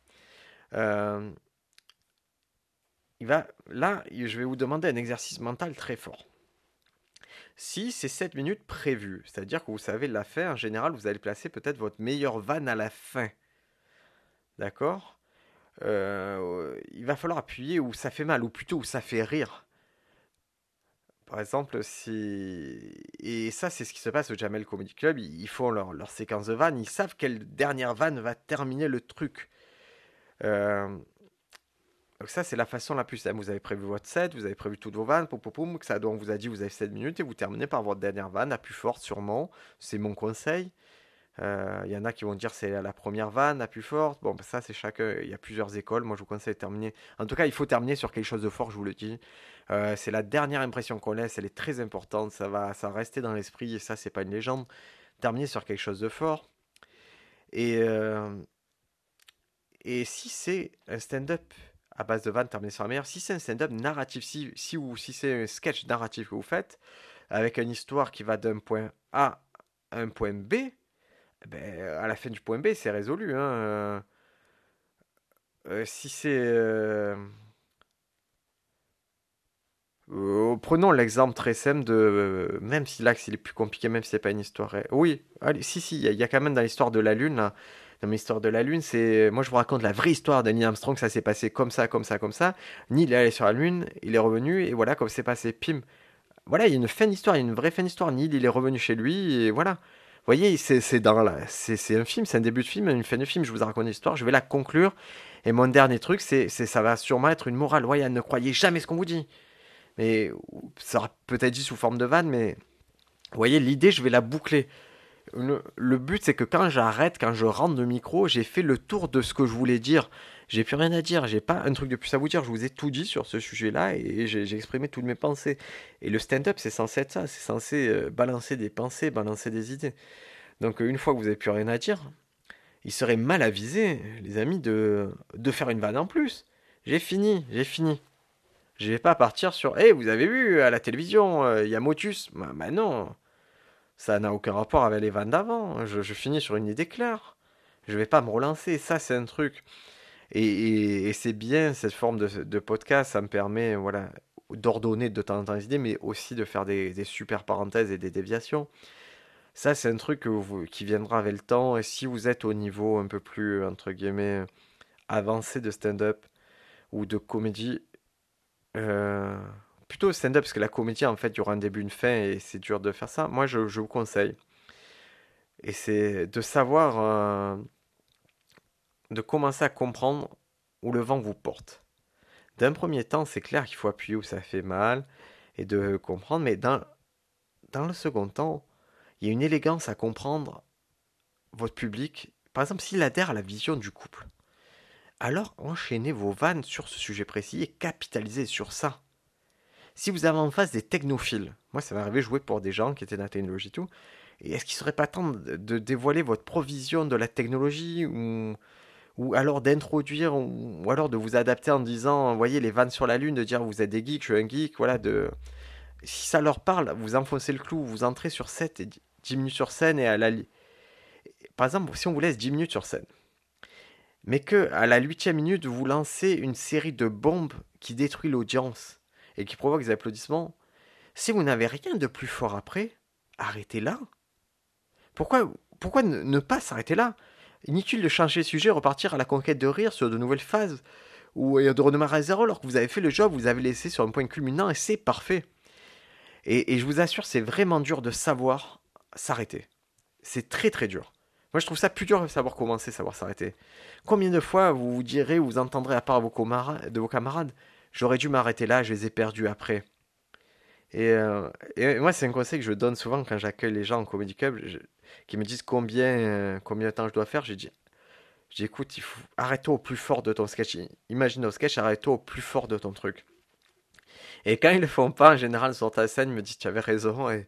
Euh, 0.75 1.31
Là, 3.71 4.05
je 4.11 4.39
vais 4.39 4.45
vous 4.45 4.57
demander 4.57 4.89
un 4.89 4.97
exercice 4.97 5.41
mental 5.41 5.77
très 5.77 5.97
fort. 5.97 6.27
Si 7.57 7.93
c'est 7.93 8.09
7 8.09 8.35
minutes 8.35 8.67
prévues, 8.67 9.23
c'est-à-dire 9.27 9.65
que 9.65 9.71
vous 9.71 9.79
savez 9.79 10.09
la 10.09 10.25
fin, 10.25 10.53
en 10.53 10.57
général, 10.57 10.93
vous 10.93 11.07
allez 11.07 11.19
placer 11.19 11.49
peut-être 11.49 11.79
votre 11.79 12.01
meilleure 12.01 12.41
vanne 12.41 12.69
à 12.69 12.75
la 12.75 12.91
fin. 12.91 13.29
D'accord? 14.59 15.19
Euh, 15.83 16.79
Il 16.93 17.07
va 17.07 17.17
falloir 17.17 17.39
appuyer 17.39 17.81
où 17.81 17.93
ça 17.93 18.11
fait 18.11 18.25
mal, 18.25 18.45
ou 18.45 18.49
plutôt 18.51 18.79
où 18.79 18.85
ça 18.85 19.01
fait 19.01 19.23
rire. 19.23 19.65
Par 21.27 21.41
exemple, 21.41 21.83
si. 21.83 22.93
Et 23.21 23.51
ça, 23.51 23.71
c'est 23.71 23.85
ce 23.87 23.95
qui 23.95 24.01
se 24.01 24.11
passe 24.11 24.31
au 24.31 24.35
Jamel 24.35 24.67
Comedy 24.67 24.95
Club. 24.95 25.19
Ils 25.19 25.49
font 25.49 25.71
leur, 25.71 26.11
séquence 26.11 26.47
de 26.47 26.53
vannes. 26.53 26.79
Ils 26.79 26.89
savent 26.89 27.17
quelle 27.17 27.49
dernière 27.55 27.95
vanne 27.95 28.21
va 28.21 28.35
terminer 28.35 28.87
le 28.87 29.01
truc. 29.01 29.49
Euh, 30.45 30.89
donc 32.21 32.29
ça, 32.29 32.45
c'est 32.45 32.55
la 32.55 32.67
façon 32.67 32.95
la 32.95 33.05
plus 33.05 33.17
simple. 33.17 33.37
Vous 33.37 33.51
avez 33.51 33.61
prévu 33.61 33.85
votre 33.85 34.07
set, 34.07 34.35
vous 34.35 34.45
avez 34.45 34.55
prévu 34.55 34.79
toutes 34.79 34.95
vos 34.95 35.05
vannes, 35.05 35.27
poum, 35.27 35.79
que 35.79 35.87
ça 35.87 35.99
donc 35.99 36.21
vous 36.21 36.31
a 36.31 36.37
dit 36.37 36.49
vous 36.49 36.61
avez 36.61 36.71
7 36.71 36.93
minutes 36.93 37.19
et 37.19 37.23
vous 37.23 37.35
terminez 37.35 37.67
par 37.67 37.83
votre 37.83 37.99
dernière 37.99 38.29
vanne, 38.29 38.51
la 38.51 38.59
plus 38.59 38.75
forte 38.75 39.03
sûrement. 39.03 39.51
C'est 39.81 39.99
mon 39.99 40.15
conseil. 40.15 40.71
Il 41.39 41.45
euh, 41.45 41.87
y 41.87 41.97
en 41.97 42.05
a 42.05 42.13
qui 42.13 42.25
vont 42.25 42.35
dire 42.35 42.53
c'est 42.53 42.83
la 42.83 42.93
première 42.93 43.31
vanne 43.31 43.59
la 43.59 43.67
plus 43.67 43.83
forte. 43.83 44.23
Bon, 44.23 44.35
ben 44.35 44.43
ça 44.43 44.61
c'est 44.61 44.75
chacun. 44.75 45.17
Il 45.23 45.29
y 45.29 45.35
a 45.35 45.39
plusieurs 45.39 45.77
écoles. 45.77 46.05
Moi, 46.05 46.17
je 46.17 46.21
vous 46.21 46.27
conseille 46.27 46.55
de 46.55 46.59
terminer. 46.59 46.95
En 47.19 47.27
tout 47.27 47.35
cas, 47.35 47.47
il 47.47 47.53
faut 47.53 47.67
terminer 47.67 47.97
sur 47.97 48.13
quelque 48.13 48.25
chose 48.25 48.43
de 48.43 48.51
fort. 48.51 48.71
Je 48.71 48.77
vous 48.77 48.85
le 48.85 48.95
dis. 48.95 49.19
Euh, 49.71 49.97
c'est 49.97 50.11
la 50.11 50.23
dernière 50.23 50.61
impression 50.61 50.99
qu'on 50.99 51.13
laisse. 51.13 51.39
Elle 51.39 51.47
est 51.47 51.55
très 51.55 51.81
importante. 51.81 52.33
Ça 52.33 52.49
va, 52.49 52.75
ça 52.75 52.91
rester 52.91 53.23
dans 53.23 53.33
l'esprit. 53.33 53.75
Et 53.75 53.79
ça, 53.79 53.97
c'est 53.97 54.11
pas 54.11 54.23
une 54.23 54.31
légende. 54.31 54.67
Terminer 55.21 55.47
sur 55.47 55.65
quelque 55.65 55.81
chose 55.81 56.01
de 56.01 56.09
fort. 56.09 56.51
Et 57.53 57.79
euh, 57.79 58.37
et 59.85 60.05
si 60.05 60.29
c'est 60.29 60.73
un 60.87 60.99
stand-up 60.99 61.43
à 61.97 62.05
base 62.05 62.23
de 62.23 62.31
vannes 62.31 62.49
terminé 62.49 62.71
sur 62.71 62.85
la 62.85 62.89
meilleure. 62.89 63.07
Si 63.07 63.21
c'est 63.21 63.35
un 63.35 63.39
stand-up 63.39 63.71
narratif, 63.71 64.25
si, 64.25 64.53
si, 64.57 64.77
ou 64.77 64.97
si 64.97 65.13
c'est 65.13 65.43
un 65.43 65.47
sketch 65.47 65.87
narratif 65.87 66.31
que 66.31 66.35
vous 66.35 66.43
faites, 66.43 66.79
avec 67.31 67.59
une 67.59 67.71
histoire 67.71 68.11
qui 68.11 68.23
va 68.23 68.37
d'un 68.37 68.59
point 68.59 68.93
A 69.13 69.43
à 69.91 70.01
un 70.01 70.09
point 70.09 70.33
B, 70.33 70.55
ben, 71.49 71.81
à 72.01 72.07
la 72.07 72.17
fin 72.17 72.31
du 72.31 72.41
point 72.41 72.59
B, 72.59 72.69
c'est 72.75 72.91
résolu. 72.91 73.35
Hein. 73.35 73.41
Euh, 73.41 74.01
euh, 75.69 75.85
si 75.85 76.09
c'est... 76.09 76.29
Euh, 76.31 77.17
prenons 80.61 80.93
l'exemple 80.93 81.35
très 81.35 81.55
simple 81.55 81.85
de... 81.85 82.59
même 82.61 82.87
si 82.87 83.03
l'axe 83.03 83.29
est 83.29 83.37
plus 83.37 83.55
compliqué, 83.55 83.89
même 83.89 84.03
si 84.03 84.11
c'est 84.11 84.19
pas 84.19 84.31
une 84.31 84.41
histoire... 84.41 84.75
Oui, 84.91 85.23
allez, 85.41 85.63
si, 85.63 85.81
si, 85.81 86.01
il 86.03 86.13
y, 86.13 86.23
a 86.23 86.29
quand 86.29 86.41
même 86.41 86.55
dans 86.55 86.63
l'histoire 86.63 86.91
de 86.91 87.01
la 87.01 87.15
Lune, 87.15 87.37
là, 87.37 87.55
dans 88.03 88.09
l'histoire 88.09 88.41
de 88.41 88.49
la 88.49 88.63
Lune, 88.63 88.83
c'est. 88.83 89.31
Moi, 89.31 89.43
je 89.45 89.51
vous 89.51 89.57
raconte 89.57 89.83
la 89.83 89.93
vraie 89.93 90.11
histoire 90.11 90.43
de 90.43 90.51
Neil 90.51 90.65
Armstrong, 90.65 90.99
ça 90.99 91.09
s'est 91.09 91.23
passé 91.23 91.51
comme 91.51 91.71
ça, 91.71 91.87
comme 91.89 92.05
ça, 92.05 92.19
comme 92.19 92.33
ça. 92.33 92.57
Neil 92.91 93.13
est 93.13 93.17
allé 93.17 93.31
sur 93.31 93.45
la 93.45 93.53
Lune, 93.53 93.87
il 94.03 94.15
est 94.15 94.19
revenu, 94.19 94.65
et 94.65 94.73
voilà, 94.75 94.97
comme 94.97 95.09
c'est 95.09 95.23
passé, 95.23 95.53
pim. 95.53 95.81
Voilà, 96.47 96.67
il 96.67 96.71
y 96.71 96.75
a 96.75 96.77
une 96.77 96.89
fin 96.89 97.07
d'histoire, 97.07 97.37
il 97.37 97.41
y 97.41 97.43
a 97.43 97.47
une 97.47 97.55
vraie 97.55 97.71
fin 97.71 97.85
d'histoire. 97.85 98.11
Neil, 98.11 98.31
il 98.33 98.45
est 98.45 98.49
revenu 98.49 98.79
chez 98.79 98.97
lui, 98.97 99.45
et 99.45 99.51
voilà. 99.53 99.79
Voyez, 100.27 100.57
c'est 100.57 101.01
dans 101.01 101.23
la... 101.23 101.47
c'est 101.49 101.97
un 101.97 102.05
film, 102.05 102.27
c'est 102.27 102.39
un 102.39 102.43
début 102.43 102.63
de 102.63 102.69
film, 102.69 102.89
une 102.89 103.03
fin 103.03 103.17
de 103.17 103.25
film. 103.25 103.45
Je 103.45 103.51
vous 103.51 103.61
ai 103.61 103.65
raconté 103.65 103.89
l'histoire, 103.89 104.17
je 104.17 104.25
vais 104.25 104.31
la 104.31 104.41
conclure. 104.41 104.95
Et 105.45 105.53
mon 105.53 105.67
dernier 105.67 105.99
truc, 105.99 106.21
c'est 106.21 106.49
ça 106.49 106.83
va 106.83 106.97
sûrement 106.97 107.29
être 107.29 107.49
une 107.49 107.57
morale 107.57 107.83
loyale. 107.83 108.13
Ne 108.13 108.21
croyez 108.21 108.53
jamais 108.53 108.81
ce 108.81 108.87
qu'on 108.87 108.97
vous 108.97 109.05
dit. 109.05 109.27
Mais 109.99 110.31
ça 110.77 110.99
sera 110.99 111.17
peut-être 111.27 111.53
dit 111.53 111.63
sous 111.63 111.77
forme 111.77 111.99
de 111.99 112.05
vanne, 112.05 112.29
mais 112.29 112.57
vous 113.33 113.37
voyez, 113.37 113.61
l'idée, 113.61 113.91
je 113.91 114.03
vais 114.03 114.11
la 114.11 114.21
boucler 114.21 114.69
le, 115.35 115.99
but, 115.99 116.23
c'est 116.25 116.35
que 116.35 116.45
quand 116.45 116.69
j'arrête, 116.69 117.17
quand 117.19 117.33
je 117.33 117.47
rentre 117.47 117.75
de 117.75 117.85
micro, 117.85 118.29
j'ai 118.29 118.45
fait 118.45 118.63
le 118.63 118.79
tour 118.79 119.09
de 119.09 119.23
ce 119.23 119.35
que 119.35 119.47
je 119.47 119.53
voulais 119.53 119.79
dire. 119.79 120.11
J'ai 120.49 120.65
plus 120.65 120.77
rien 120.77 120.93
à 120.93 121.03
dire, 121.03 121.27
j'ai 121.27 121.41
pas 121.41 121.63
un 121.65 121.73
truc 121.73 121.89
de 121.89 121.97
plus 121.97 122.13
à 122.15 122.19
vous 122.19 122.29
dire. 122.29 122.45
Je 122.45 122.51
vous 122.51 122.65
ai 122.65 122.71
tout 122.71 122.91
dit 122.91 123.07
sur 123.07 123.27
ce 123.27 123.41
sujet-là 123.41 123.95
et 123.95 124.27
j'ai 124.27 124.57
exprimé 124.57 124.89
toutes 124.89 125.05
mes 125.05 125.15
pensées. 125.15 125.59
Et 126.01 126.11
le 126.11 126.19
stand-up, 126.19 126.59
c'est 126.59 126.71
censé 126.71 127.01
être 127.01 127.13
ça, 127.13 127.27
c'est 127.27 127.41
censé 127.41 127.89
euh, 127.89 128.11
balancer 128.11 128.57
des 128.57 128.71
pensées, 128.71 129.11
balancer 129.11 129.51
des 129.51 129.73
idées. 129.73 129.95
Donc 130.61 130.81
une 130.81 130.99
fois 130.99 131.15
que 131.15 131.19
vous 131.19 131.27
avez 131.27 131.37
plus 131.37 131.51
rien 131.51 131.69
à 131.69 131.79
dire, 131.79 132.11
il 132.85 132.93
serait 132.93 133.17
mal 133.17 133.43
avisé, 133.43 134.01
les 134.23 134.39
amis, 134.39 134.59
de, 134.59 135.13
de 135.35 135.51
faire 135.51 135.71
une 135.71 135.81
vanne 135.81 135.97
en 135.97 136.07
plus. 136.07 136.45
J'ai 136.85 136.99
fini, 136.99 137.47
j'ai 137.51 137.65
fini. 137.65 138.01
Je 138.77 138.91
vais 138.91 138.99
pas 138.99 139.15
partir 139.15 139.55
sur, 139.55 139.79
hé, 139.79 139.93
vous 139.93 140.09
avez 140.09 140.27
vu 140.27 140.61
à 140.61 140.71
la 140.71 140.81
télévision, 140.81 141.45
euh, 141.45 141.65
il 141.65 141.71
y 141.71 141.77
a 141.77 141.81
Motus. 141.81 142.31
Bah, 142.33 142.51
bah 142.55 142.71
non. 142.71 143.15
Ça 143.97 144.19
n'a 144.19 144.33
aucun 144.33 144.53
rapport 144.53 144.83
avec 144.85 145.01
les 145.01 145.11
vannes 145.11 145.31
d'avant. 145.31 145.87
Je, 145.87 146.03
finis 146.13 146.41
sur 146.41 146.57
une 146.57 146.67
idée 146.67 146.87
claire. 146.87 147.37
Je 147.87 147.97
vais 147.97 148.07
pas 148.07 148.21
me 148.21 148.31
relancer. 148.31 148.79
Ça, 148.79 148.99
c'est 148.99 149.15
un 149.15 149.25
truc. 149.27 149.63
Et, 150.33 151.13
c'est 151.13 151.33
bien 151.35 151.75
cette 151.75 151.93
forme 151.93 152.19
de, 152.19 152.59
podcast. 152.59 153.13
Ça 153.13 153.21
me 153.21 153.29
permet 153.29 153.77
voilà, 153.77 154.11
d'ordonner 154.51 155.11
de 155.11 155.23
temps 155.23 155.39
en 155.39 155.45
temps 155.45 155.55
les 155.55 155.65
idées, 155.65 155.79
mais 155.79 155.99
aussi 156.01 156.35
de 156.35 156.45
faire 156.45 156.65
des, 156.65 157.05
super 157.05 157.45
parenthèses 157.45 157.91
et 157.93 157.99
des 157.99 158.11
déviations. 158.11 158.69
Ça, 159.55 159.75
c'est 159.75 159.91
un 159.91 159.97
truc 159.97 160.27
qui 160.71 160.85
viendra 160.85 161.19
avec 161.19 161.33
le 161.33 161.41
temps. 161.41 161.77
Et 161.77 161.83
si 161.83 162.07
vous 162.07 162.29
êtes 162.29 162.45
au 162.45 162.55
niveau 162.55 162.99
un 162.99 163.07
peu 163.07 163.21
plus, 163.21 163.65
entre 163.65 163.93
guillemets, 163.93 164.45
avancé 165.09 165.61
de 165.61 165.71
stand-up 165.71 166.27
ou 166.93 167.07
de 167.07 167.19
comédie, 167.19 167.83
euh, 168.77 169.39
plutôt 169.89 170.13
stand-up, 170.13 170.43
parce 170.45 170.53
que 170.53 170.61
la 170.61 170.69
comédie, 170.69 171.07
en 171.07 171.17
fait, 171.17 171.29
il 171.29 171.39
y 171.39 171.41
aura 171.41 171.53
un 171.53 171.57
début, 171.59 171.81
une 171.81 171.91
fin, 171.91 172.15
et 172.23 172.39
c'est 172.39 172.59
dur 172.59 172.81
de 172.81 172.93
faire 172.93 173.09
ça. 173.09 173.29
Moi, 173.29 173.47
je, 173.47 173.59
vous 173.59 173.87
conseille. 173.87 174.37
Et 175.63 175.73
c'est 175.73 176.27
de 176.27 176.41
savoir, 176.41 176.99
euh, 176.99 177.57
de 179.13 179.21
commencer 179.21 179.65
à 179.65 179.69
comprendre 179.69 180.37
où 180.83 180.93
le 180.93 181.01
vent 181.01 181.21
vous 181.21 181.35
porte. 181.35 181.85
D'un 182.59 182.73
premier 182.73 183.05
temps, 183.05 183.25
c'est 183.25 183.41
clair 183.41 183.65
qu'il 183.67 183.77
faut 183.77 183.89
appuyer 183.89 184.17
où 184.17 184.23
ça 184.23 184.41
fait 184.41 184.63
mal, 184.63 185.07
et 185.57 185.65
de 185.65 185.97
comprendre, 185.97 186.45
mais 186.45 186.57
dans, 186.57 186.81
dans 187.71 187.87
le 187.87 187.93
second 187.93 188.29
temps, 188.29 188.65
il 189.21 189.29
y 189.29 189.31
a 189.31 189.33
une 189.33 189.43
élégance 189.43 189.89
à 189.89 189.95
comprendre 189.95 190.63
votre 191.53 191.75
public. 191.75 192.33
Par 192.53 192.63
exemple, 192.63 192.83
s'il 192.83 193.03
adhère 193.03 193.31
à 193.31 193.35
la 193.35 193.43
vision 193.43 193.77
du 193.77 193.91
couple, 193.91 194.27
alors 195.21 195.55
enchaînez 195.59 196.13
vos 196.13 196.33
vannes 196.33 196.65
sur 196.65 196.89
ce 196.89 196.99
sujet 196.99 197.25
précis 197.25 197.63
et 197.63 197.69
capitalisez 197.69 198.47
sur 198.47 198.73
ça 198.73 199.03
si 199.95 200.11
vous 200.11 200.25
avez 200.27 200.39
en 200.39 200.51
face 200.51 200.73
des 200.73 200.83
technophiles, 200.83 201.55
moi 201.73 201.83
ça 201.83 201.95
m'est 201.95 202.01
arrivé 202.01 202.21
de 202.21 202.25
jouer 202.25 202.41
pour 202.41 202.61
des 202.61 202.73
gens 202.73 202.95
qui 202.95 203.05
étaient 203.05 203.17
dans 203.17 203.25
la 203.25 203.29
technologie 203.29 203.69
et 203.69 203.73
tout, 203.73 203.89
et 204.41 204.53
est-ce 204.53 204.65
qu'il 204.65 204.75
serait 204.75 204.93
pas 204.93 205.07
temps 205.07 205.31
de 205.31 205.79
dévoiler 205.79 206.23
votre 206.23 206.45
provision 206.45 207.05
de 207.05 207.17
la 207.17 207.29
technologie 207.29 208.07
ou, 208.07 208.57
ou 209.19 209.35
alors 209.35 209.61
d'introduire 209.61 210.35
ou, 210.35 210.91
alors 210.91 211.09
de 211.09 211.17
vous 211.17 211.37
adapter 211.37 211.71
en 211.71 211.81
disant, 211.81 212.37
voyez 212.37 212.61
les 212.61 212.71
vannes 212.71 212.91
sur 212.91 213.07
la 213.07 213.19
lune, 213.19 213.35
de 213.35 213.45
dire 213.45 213.63
vous 213.63 213.83
êtes 213.83 213.91
des 213.91 214.05
geeks, 214.05 214.23
je 214.23 214.35
suis 214.35 214.43
un 214.43 214.49
geek, 214.49 214.77
voilà, 214.79 214.99
de 214.99 215.31
si 216.03 216.27
ça 216.27 216.41
leur 216.41 216.61
parle, 216.61 216.95
vous 216.99 217.15
enfoncez 217.15 217.53
le 217.53 217.59
clou, 217.59 217.85
vous 217.85 218.05
entrez 218.05 218.31
sur 218.31 218.49
7 218.49 218.81
et 218.81 218.89
10 219.23 219.37
minutes 219.37 219.55
sur 219.55 219.71
scène 219.71 219.99
et 219.99 220.07
à 220.07 220.17
la 220.17 220.31
par 221.57 221.67
exemple, 221.67 221.97
si 221.97 222.09
on 222.09 222.13
vous 222.13 222.21
laisse 222.21 222.39
10 222.39 222.51
minutes 222.51 222.71
sur 222.71 222.87
scène, 222.87 223.05
mais 224.25 224.41
que 224.41 224.71
à 224.73 224.87
la 224.87 224.99
huitième 224.99 225.37
minute 225.37 225.67
vous 225.67 225.85
lancez 225.85 226.33
une 226.33 226.55
série 226.55 226.93
de 226.93 227.09
bombes 227.09 227.53
qui 227.81 227.95
détruit 227.95 228.31
l'audience 228.31 229.01
et 229.37 229.45
qui 229.45 229.57
provoque 229.57 229.83
des 229.83 229.91
applaudissements, 229.91 230.57
si 231.15 231.33
vous 231.33 231.43
n'avez 231.43 231.67
rien 231.67 231.97
de 231.97 232.07
plus 232.07 232.27
fort 232.27 232.55
après, 232.57 232.93
arrêtez 233.39 233.81
là. 233.81 233.99
Pourquoi, 235.15 235.53
pourquoi 235.79 236.03
ne, 236.03 236.39
pas 236.39 236.61
s'arrêter 236.61 236.95
là? 236.95 237.17
Inutile 237.67 238.03
de 238.03 238.09
changer 238.09 238.41
de 238.41 238.47
sujet, 238.47 238.71
repartir 238.71 239.15
à 239.15 239.17
la 239.17 239.25
conquête 239.25 239.59
de 239.59 239.67
rire 239.67 239.93
sur 239.93 240.11
de 240.11 240.19
nouvelles 240.19 240.41
phases, 240.41 240.83
ou 241.35 241.61
de 241.61 241.81
redémarrer 241.81 242.19
à 242.19 242.23
zéro 242.23 242.45
alors 242.45 242.61
que 242.61 242.67
vous 242.67 242.77
avez 242.77 242.89
fait 242.89 243.01
le 243.01 243.11
job, 243.11 243.33
vous 243.33 243.47
avez 243.47 243.63
laissé 243.63 243.89
sur 243.89 244.05
un 244.05 244.11
point 244.11 244.27
culminant 244.27 244.69
et 244.69 244.75
c'est 244.75 244.97
parfait. 244.97 245.45
Et, 246.45 246.75
et, 246.75 246.79
je 246.79 246.85
vous 246.85 247.01
assure, 247.01 247.25
c'est 247.25 247.41
vraiment 247.41 247.81
dur 247.81 248.03
de 248.03 248.11
savoir 248.11 248.81
s'arrêter. 249.15 249.69
C'est 250.23 250.49
très 250.49 250.71
très 250.71 250.89
dur. 250.89 251.13
Moi, 251.53 251.61
je 251.61 251.67
trouve 251.67 251.79
ça 251.79 251.91
plus 251.91 252.07
dur 252.07 252.23
de 252.23 252.27
savoir 252.29 252.55
commencer, 252.55 252.91
savoir 252.91 253.15
s'arrêter. 253.15 253.55
Combien 254.07 254.31
de 254.31 254.41
fois 254.41 254.73
vous 254.73 254.95
vous 254.95 255.03
direz, 255.03 255.39
vous 255.39 255.59
entendrez 255.59 255.95
à 255.95 256.01
part 256.01 256.21
vos 256.21 256.31
de 256.31 257.01
vos 257.01 257.09
camarades, 257.09 257.53
j'aurais 257.93 258.19
dû 258.19 258.29
m'arrêter 258.29 258.67
là, 258.67 258.83
je 258.83 258.93
les 258.95 259.07
ai 259.07 259.11
perdus 259.11 259.47
après. 259.47 259.85
Et, 260.93 261.11
euh, 261.11 261.49
moi, 262.01 262.13
c'est 262.13 262.27
un 262.27 262.33
conseil 262.33 262.59
que 262.59 262.65
je 262.65 262.73
donne 262.73 262.97
souvent 262.97 263.23
quand 263.25 263.39
j'accueille 263.39 263.73
les 263.73 263.85
gens 263.85 264.01
en 264.01 264.05
Comedy 264.05 264.35
Club, 264.35 264.61
qui 265.27 265.37
me 265.37 265.45
disent 265.45 265.63
combien, 265.63 266.19
euh, 266.19 266.61
combien 266.61 266.89
de 266.89 266.93
temps 266.93 267.09
je 267.09 267.13
dois 267.13 267.27
faire. 267.27 267.45
J'ai 267.45 267.57
dit, 267.57 267.71
il 268.59 268.69
faut 268.69 269.23
arrête-toi 269.37 269.75
au 269.75 269.79
plus 269.79 269.97
fort 269.97 270.23
de 270.23 270.33
ton 270.33 270.47
sketch. 270.47 270.77
Imagine 271.09 271.47
au 271.47 271.51
sketch, 271.51 271.79
arrête-toi 271.79 272.15
au 272.15 272.19
plus 272.19 272.43
fort 272.43 272.69
de 272.69 272.79
ton 272.79 272.93
truc. 272.93 273.25
Et 274.45 274.57
quand 274.57 274.71
ils 274.71 274.81
le 274.81 274.87
font 274.87 275.13
pas, 275.13 275.33
en 275.35 275.37
général, 275.37 275.75
sur 275.75 275.91
ta 275.91 276.09
scène, 276.09 276.31
ils 276.31 276.35
me 276.35 276.43
disent 276.43 276.59
tu 276.59 276.69
avais 276.69 276.81
raison. 276.81 277.31
Et, 277.31 277.47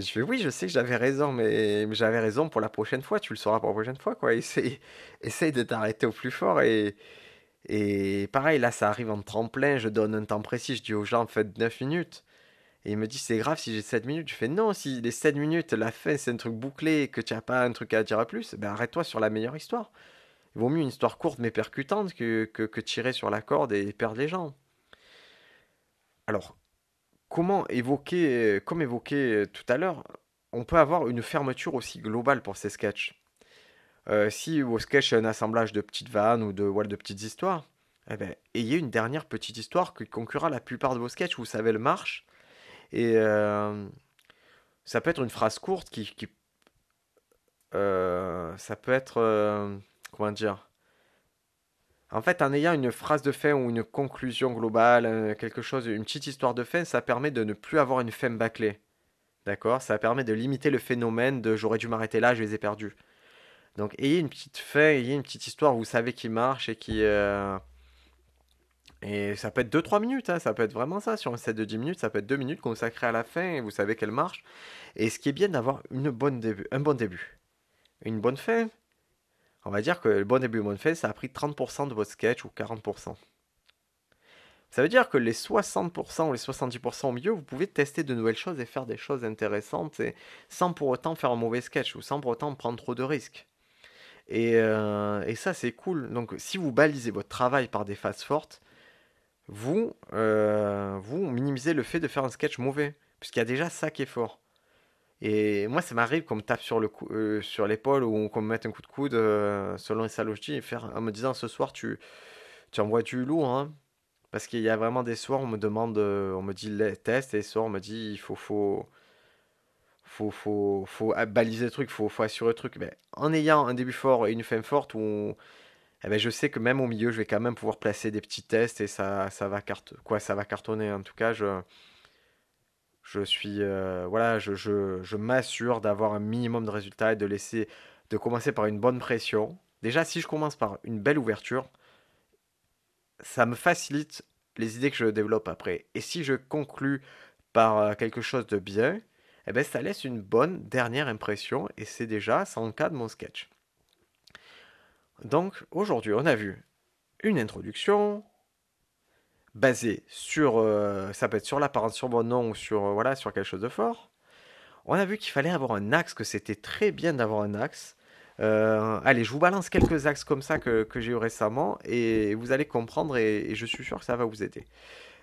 je 0.00 0.10
fais 0.10 0.22
oui, 0.22 0.40
je 0.42 0.48
sais 0.50 0.66
que 0.66 0.72
j'avais 0.72 0.96
raison, 0.96 1.32
mais, 1.32 1.92
j'avais 1.94 2.20
raison 2.20 2.48
pour 2.48 2.60
la 2.60 2.68
prochaine 2.68 3.02
fois. 3.02 3.20
Tu 3.20 3.32
le 3.32 3.38
sauras 3.38 3.60
pour 3.60 3.68
la 3.68 3.74
prochaine 3.74 3.96
fois, 3.98 4.14
quoi. 4.14 4.34
Essaye, 4.34 4.80
essaye 5.20 5.52
de 5.52 5.62
t'arrêter 5.62 6.06
au 6.06 6.12
plus 6.12 6.30
fort. 6.30 6.62
Et, 6.62 6.96
et 7.68 8.26
pareil, 8.28 8.58
là, 8.58 8.70
ça 8.72 8.88
arrive 8.88 9.10
en 9.10 9.22
tremplin. 9.22 9.78
Je 9.78 9.88
donne 9.88 10.14
un 10.14 10.24
temps 10.24 10.42
précis. 10.42 10.76
Je 10.76 10.82
dis 10.82 10.94
aux 10.94 11.04
gens, 11.04 11.26
faites 11.26 11.58
9 11.58 11.80
minutes. 11.82 12.24
Et 12.84 12.92
il 12.92 12.98
me 12.98 13.06
dit, 13.06 13.18
c'est 13.18 13.38
grave 13.38 13.58
si 13.58 13.74
j'ai 13.74 13.82
7 13.82 14.06
minutes. 14.06 14.28
Je 14.28 14.34
fais, 14.34 14.48
non, 14.48 14.72
si 14.72 15.00
les 15.00 15.10
7 15.10 15.36
minutes, 15.36 15.72
la 15.72 15.92
fin, 15.92 16.16
c'est 16.16 16.30
un 16.30 16.36
truc 16.36 16.54
bouclé, 16.54 17.08
que 17.08 17.20
tu 17.20 17.34
n'as 17.34 17.42
pas 17.42 17.62
un 17.64 17.72
truc 17.72 17.92
à 17.94 18.02
dire 18.02 18.18
à 18.18 18.26
plus, 18.26 18.54
ben 18.54 18.70
arrête-toi 18.70 19.04
sur 19.04 19.20
la 19.20 19.30
meilleure 19.30 19.56
histoire. 19.56 19.92
Il 20.56 20.60
vaut 20.60 20.68
mieux 20.68 20.80
une 20.82 20.88
histoire 20.88 21.18
courte 21.18 21.38
mais 21.38 21.50
percutante 21.50 22.14
que, 22.14 22.44
que, 22.44 22.80
tirer 22.80 23.12
sur 23.12 23.30
la 23.30 23.42
corde 23.42 23.72
et 23.72 23.92
perdre 23.92 24.16
les 24.16 24.28
gens. 24.28 24.54
Alors, 26.26 26.56
comment 27.28 27.66
évoquer, 27.68 28.60
comme 28.64 28.82
évoqué 28.82 29.44
tout 29.52 29.64
à 29.68 29.76
l'heure, 29.76 30.04
on 30.52 30.64
peut 30.64 30.78
avoir 30.78 31.08
une 31.08 31.22
fermeture 31.22 31.74
aussi 31.74 32.00
globale 32.00 32.42
pour 32.42 32.56
ces 32.56 32.70
sketchs. 32.70 33.20
Euh, 34.08 34.30
si 34.30 34.62
vos 34.62 34.78
sketchs 34.78 35.12
un 35.12 35.24
assemblage 35.24 35.72
de 35.72 35.80
petites 35.80 36.08
vannes 36.08 36.42
ou 36.42 36.52
de, 36.52 36.64
de 36.64 36.96
petites 36.96 37.22
histoires, 37.22 37.68
eh 38.10 38.16
ben, 38.16 38.34
ayez 38.54 38.78
une 38.78 38.90
dernière 38.90 39.26
petite 39.26 39.56
histoire 39.56 39.94
qui 39.94 40.06
conclura 40.06 40.50
la 40.50 40.60
plupart 40.60 40.94
de 40.94 40.98
vos 40.98 41.08
sketchs. 41.08 41.36
Vous 41.36 41.44
savez 41.44 41.72
le 41.72 41.78
marche. 41.78 42.26
Et 42.92 43.16
euh, 43.16 43.86
ça 44.84 45.00
peut 45.00 45.10
être 45.10 45.22
une 45.22 45.30
phrase 45.30 45.58
courte 45.58 45.90
qui. 45.90 46.14
Euh, 47.74 48.56
ça 48.56 48.76
peut 48.76 48.92
être 48.92 49.80
comment 50.12 50.32
dire? 50.32 50.70
En 52.12 52.22
fait, 52.22 52.42
en 52.42 52.52
ayant 52.52 52.72
une 52.72 52.90
phrase 52.90 53.22
de 53.22 53.30
fin 53.30 53.52
ou 53.52 53.70
une 53.70 53.84
conclusion 53.84 54.52
globale, 54.52 55.06
euh, 55.06 55.34
quelque 55.34 55.62
chose, 55.62 55.86
une 55.86 56.04
petite 56.04 56.26
histoire 56.26 56.54
de 56.54 56.64
fin, 56.64 56.84
ça 56.84 57.00
permet 57.02 57.30
de 57.30 57.44
ne 57.44 57.52
plus 57.52 57.78
avoir 57.78 58.00
une 58.00 58.10
fin 58.10 58.30
bâclée. 58.30 58.80
D'accord? 59.46 59.80
Ça 59.80 59.98
permet 59.98 60.24
de 60.24 60.32
limiter 60.32 60.70
le 60.70 60.78
phénomène 60.78 61.40
de 61.40 61.56
j'aurais 61.56 61.78
dû 61.78 61.88
m'arrêter 61.88 62.20
là, 62.20 62.34
je 62.34 62.42
les 62.42 62.54
ai 62.54 62.58
perdus. 62.58 62.96
Donc, 63.76 63.94
ayez 63.98 64.18
une 64.18 64.28
petite 64.28 64.58
fin, 64.58 64.80
ayez 64.80 65.14
une 65.14 65.22
petite 65.22 65.46
histoire, 65.46 65.74
vous 65.74 65.84
savez 65.84 66.12
qui 66.12 66.28
marche 66.28 66.68
et 66.68 66.76
qui. 66.76 67.04
Euh, 67.04 67.58
et 69.02 69.34
ça 69.36 69.50
peut 69.50 69.62
être 69.62 69.72
2-3 69.72 70.00
minutes, 70.00 70.28
hein, 70.30 70.38
ça 70.38 70.52
peut 70.52 70.62
être 70.62 70.72
vraiment 70.72 71.00
ça. 71.00 71.16
Sur 71.16 71.32
un 71.32 71.36
set 71.36 71.56
de 71.56 71.64
10 71.64 71.78
minutes, 71.78 72.00
ça 72.00 72.10
peut 72.10 72.18
être 72.18 72.26
2 72.26 72.36
minutes 72.36 72.60
consacrées 72.60 73.06
à 73.06 73.12
la 73.12 73.24
fin 73.24 73.42
et 73.42 73.60
vous 73.60 73.70
savez 73.70 73.96
qu'elle 73.96 74.10
marche. 74.10 74.44
Et 74.96 75.08
ce 75.10 75.18
qui 75.18 75.28
est 75.30 75.32
bien 75.32 75.48
d'avoir 75.48 75.82
une 75.90 76.10
bonne 76.10 76.40
début, 76.40 76.66
un 76.70 76.80
bon 76.80 76.94
début. 76.94 77.38
Une 78.04 78.20
bonne 78.20 78.36
fin, 78.36 78.68
on 79.64 79.70
va 79.70 79.82
dire 79.82 80.00
que 80.00 80.08
le 80.08 80.24
bon 80.24 80.40
début 80.40 80.58
de 80.58 80.62
bonne 80.62 80.78
fin, 80.78 80.94
ça 80.94 81.08
a 81.08 81.12
pris 81.12 81.28
30% 81.28 81.88
de 81.88 81.94
votre 81.94 82.10
sketch 82.10 82.44
ou 82.44 82.50
40%. 82.56 83.16
Ça 84.70 84.82
veut 84.82 84.88
dire 84.88 85.08
que 85.08 85.18
les 85.18 85.32
60% 85.32 86.28
ou 86.28 86.32
les 86.32 86.38
70% 86.38 87.08
au 87.08 87.12
milieu, 87.12 87.32
vous 87.32 87.42
pouvez 87.42 87.66
tester 87.66 88.04
de 88.04 88.14
nouvelles 88.14 88.36
choses 88.36 88.60
et 88.60 88.66
faire 88.66 88.86
des 88.86 88.96
choses 88.96 89.24
intéressantes 89.24 90.00
sans 90.48 90.72
pour 90.72 90.88
autant 90.88 91.16
faire 91.16 91.32
un 91.32 91.36
mauvais 91.36 91.60
sketch 91.60 91.96
ou 91.96 92.02
sans 92.02 92.20
pour 92.20 92.30
autant 92.30 92.54
prendre 92.54 92.76
trop 92.76 92.94
de 92.94 93.02
risques. 93.02 93.46
Et, 94.28 94.54
euh, 94.56 95.34
ça, 95.34 95.54
c'est 95.54 95.72
cool. 95.72 96.10
Donc, 96.12 96.34
si 96.38 96.56
vous 96.56 96.70
balisez 96.70 97.10
votre 97.10 97.28
travail 97.28 97.66
par 97.66 97.84
des 97.84 97.96
phases 97.96 98.22
fortes, 98.22 98.62
vous, 99.50 99.96
euh, 100.12 100.98
vous 101.02 101.28
minimisez 101.28 101.74
le 101.74 101.82
fait 101.82 102.00
de 102.00 102.08
faire 102.08 102.24
un 102.24 102.30
sketch 102.30 102.58
mauvais, 102.58 102.94
puisqu'il 103.18 103.40
y 103.40 103.42
a 103.42 103.46
déjà 103.46 103.68
ça 103.68 103.90
qui 103.90 104.02
est 104.02 104.06
fort. 104.06 104.40
Et 105.22 105.66
moi, 105.66 105.82
ça 105.82 105.94
m'arrive 105.94 106.24
qu'on 106.24 106.36
me 106.36 106.40
tape 106.40 106.62
sur, 106.62 106.80
le 106.80 106.90
euh, 107.10 107.42
sur 107.42 107.66
l'épaule 107.66 108.04
ou 108.04 108.28
qu'on 108.28 108.42
me 108.42 108.48
mette 108.48 108.64
un 108.64 108.70
coup 108.70 108.80
de 108.80 108.86
coude 108.86 109.14
euh, 109.14 109.76
selon 109.76 110.04
les 110.04 110.08
salogis 110.08 110.54
et 110.54 110.60
faire, 110.62 110.90
en 110.94 111.00
me 111.00 111.10
disant 111.10 111.34
ce 111.34 111.48
soir, 111.48 111.72
tu, 111.72 111.98
tu 112.70 112.80
envoies 112.80 113.02
du 113.02 113.24
lourd. 113.24 113.48
Hein. 113.48 113.74
Parce 114.30 114.46
qu'il 114.46 114.60
y 114.60 114.68
a 114.68 114.76
vraiment 114.76 115.02
des 115.02 115.16
soirs, 115.16 115.40
on 115.40 115.46
me 115.48 115.58
demande, 115.58 115.98
on 115.98 116.42
me 116.42 116.52
dit 116.54 116.70
les 116.70 116.96
tests, 116.96 117.34
et 117.34 117.38
des 117.38 117.42
soirs, 117.42 117.64
on 117.66 117.70
me 117.70 117.80
dit 117.80 118.12
il 118.12 118.18
faut, 118.18 118.36
faut, 118.36 118.88
faut, 120.04 120.30
faut, 120.30 120.84
faut 120.86 121.14
baliser 121.26 121.64
le 121.64 121.70
truc, 121.72 121.90
faut, 121.90 122.08
faut 122.08 122.22
assurer 122.22 122.50
le 122.50 122.54
truc. 122.54 122.76
Mais 122.78 122.96
en 123.14 123.32
ayant 123.32 123.66
un 123.66 123.74
début 123.74 123.92
fort 123.92 124.28
et 124.28 124.32
une 124.32 124.44
fin 124.44 124.62
forte, 124.62 124.94
où 124.94 125.34
eh 126.04 126.08
ben, 126.08 126.18
je 126.18 126.30
sais 126.30 126.50
que 126.50 126.58
même 126.58 126.80
au 126.80 126.86
milieu, 126.86 127.10
je 127.10 127.18
vais 127.18 127.26
quand 127.26 127.40
même 127.40 127.54
pouvoir 127.54 127.78
placer 127.78 128.10
des 128.10 128.20
petits 128.20 128.42
tests 128.42 128.80
et 128.80 128.86
ça, 128.86 129.30
ça, 129.30 129.48
va. 129.48 129.60
Quoi, 130.04 130.20
ça 130.20 130.34
va 130.34 130.44
cartonner. 130.44 130.92
En 130.92 131.02
tout 131.02 131.14
cas, 131.14 131.32
je 131.32 131.60
je 133.02 133.22
suis 133.22 133.62
euh, 133.62 134.06
voilà, 134.08 134.38
je, 134.38 134.54
je, 134.54 135.16
m'assure 135.16 135.80
d'avoir 135.80 136.12
un 136.14 136.20
minimum 136.20 136.64
de 136.64 136.70
résultats 136.70 137.12
et 137.12 137.16
de 137.16 137.26
laisser 137.26 137.68
de 138.10 138.16
commencer 138.16 138.52
par 138.52 138.66
une 138.66 138.78
bonne 138.78 138.98
pression. 138.98 139.58
Déjà, 139.82 140.04
si 140.04 140.20
je 140.20 140.28
commence 140.28 140.56
par 140.56 140.78
une 140.84 141.00
belle 141.00 141.18
ouverture, 141.18 141.68
ça 143.20 143.46
me 143.46 143.54
facilite 143.54 144.22
les 144.56 144.76
idées 144.76 144.90
que 144.90 144.96
je 144.96 145.06
développe 145.06 145.48
après. 145.48 145.86
Et 145.94 146.00
si 146.00 146.24
je 146.24 146.34
conclus 146.34 147.02
par 147.52 147.78
euh, 147.78 147.94
quelque 147.94 148.20
chose 148.20 148.46
de 148.46 148.58
bien, 148.58 149.00
eh 149.46 149.52
ben, 149.52 149.64
ça 149.64 149.82
laisse 149.82 150.04
une 150.04 150.20
bonne 150.20 150.68
dernière 150.68 151.08
impression 151.08 151.68
et 151.76 151.84
c'est 151.84 152.06
déjà 152.06 152.44
100 152.44 152.72
cas 152.72 152.90
de 152.90 152.94
mon 152.96 153.08
sketch. 153.08 153.50
Donc 155.24 155.64
aujourd'hui, 155.70 156.12
on 156.14 156.26
a 156.26 156.34
vu 156.34 156.64
une 157.22 157.38
introduction, 157.38 158.24
basé 159.54 160.04
sur, 160.08 160.58
euh, 160.58 161.12
ça 161.12 161.28
peut 161.28 161.36
être 161.38 161.46
sur 161.46 161.60
l'apparence, 161.60 161.94
sur 161.94 162.08
mon 162.08 162.22
nom 162.22 162.50
ou 162.50 162.54
sur, 162.54 162.84
euh, 162.84 162.92
voilà, 162.92 163.16
sur 163.16 163.32
quelque 163.32 163.44
chose 163.44 163.60
de 163.60 163.68
fort. 163.68 164.10
On 164.86 164.94
a 164.94 165.04
vu 165.04 165.18
qu'il 165.18 165.32
fallait 165.32 165.50
avoir 165.50 165.72
un 165.72 165.92
axe, 165.92 166.14
que 166.14 166.24
c'était 166.24 166.54
très 166.54 166.92
bien 166.92 167.14
d'avoir 167.14 167.42
un 167.42 167.54
axe. 167.54 167.96
Euh, 168.40 169.00
allez, 169.04 169.24
je 169.24 169.30
vous 169.32 169.38
balance 169.38 169.68
quelques 169.68 170.06
axes 170.06 170.24
comme 170.24 170.42
ça 170.42 170.58
que, 170.58 170.86
j'ai 170.96 171.12
eu 171.12 171.16
récemment 171.16 171.78
et 171.84 172.34
vous 172.34 172.52
allez 172.52 172.64
comprendre 172.64 173.16
et, 173.18 173.54
je 173.54 173.66
suis 173.66 173.84
sûr 173.84 173.98
que 173.98 174.04
ça 174.04 174.16
va 174.16 174.24
vous 174.24 174.42
aider. 174.42 174.66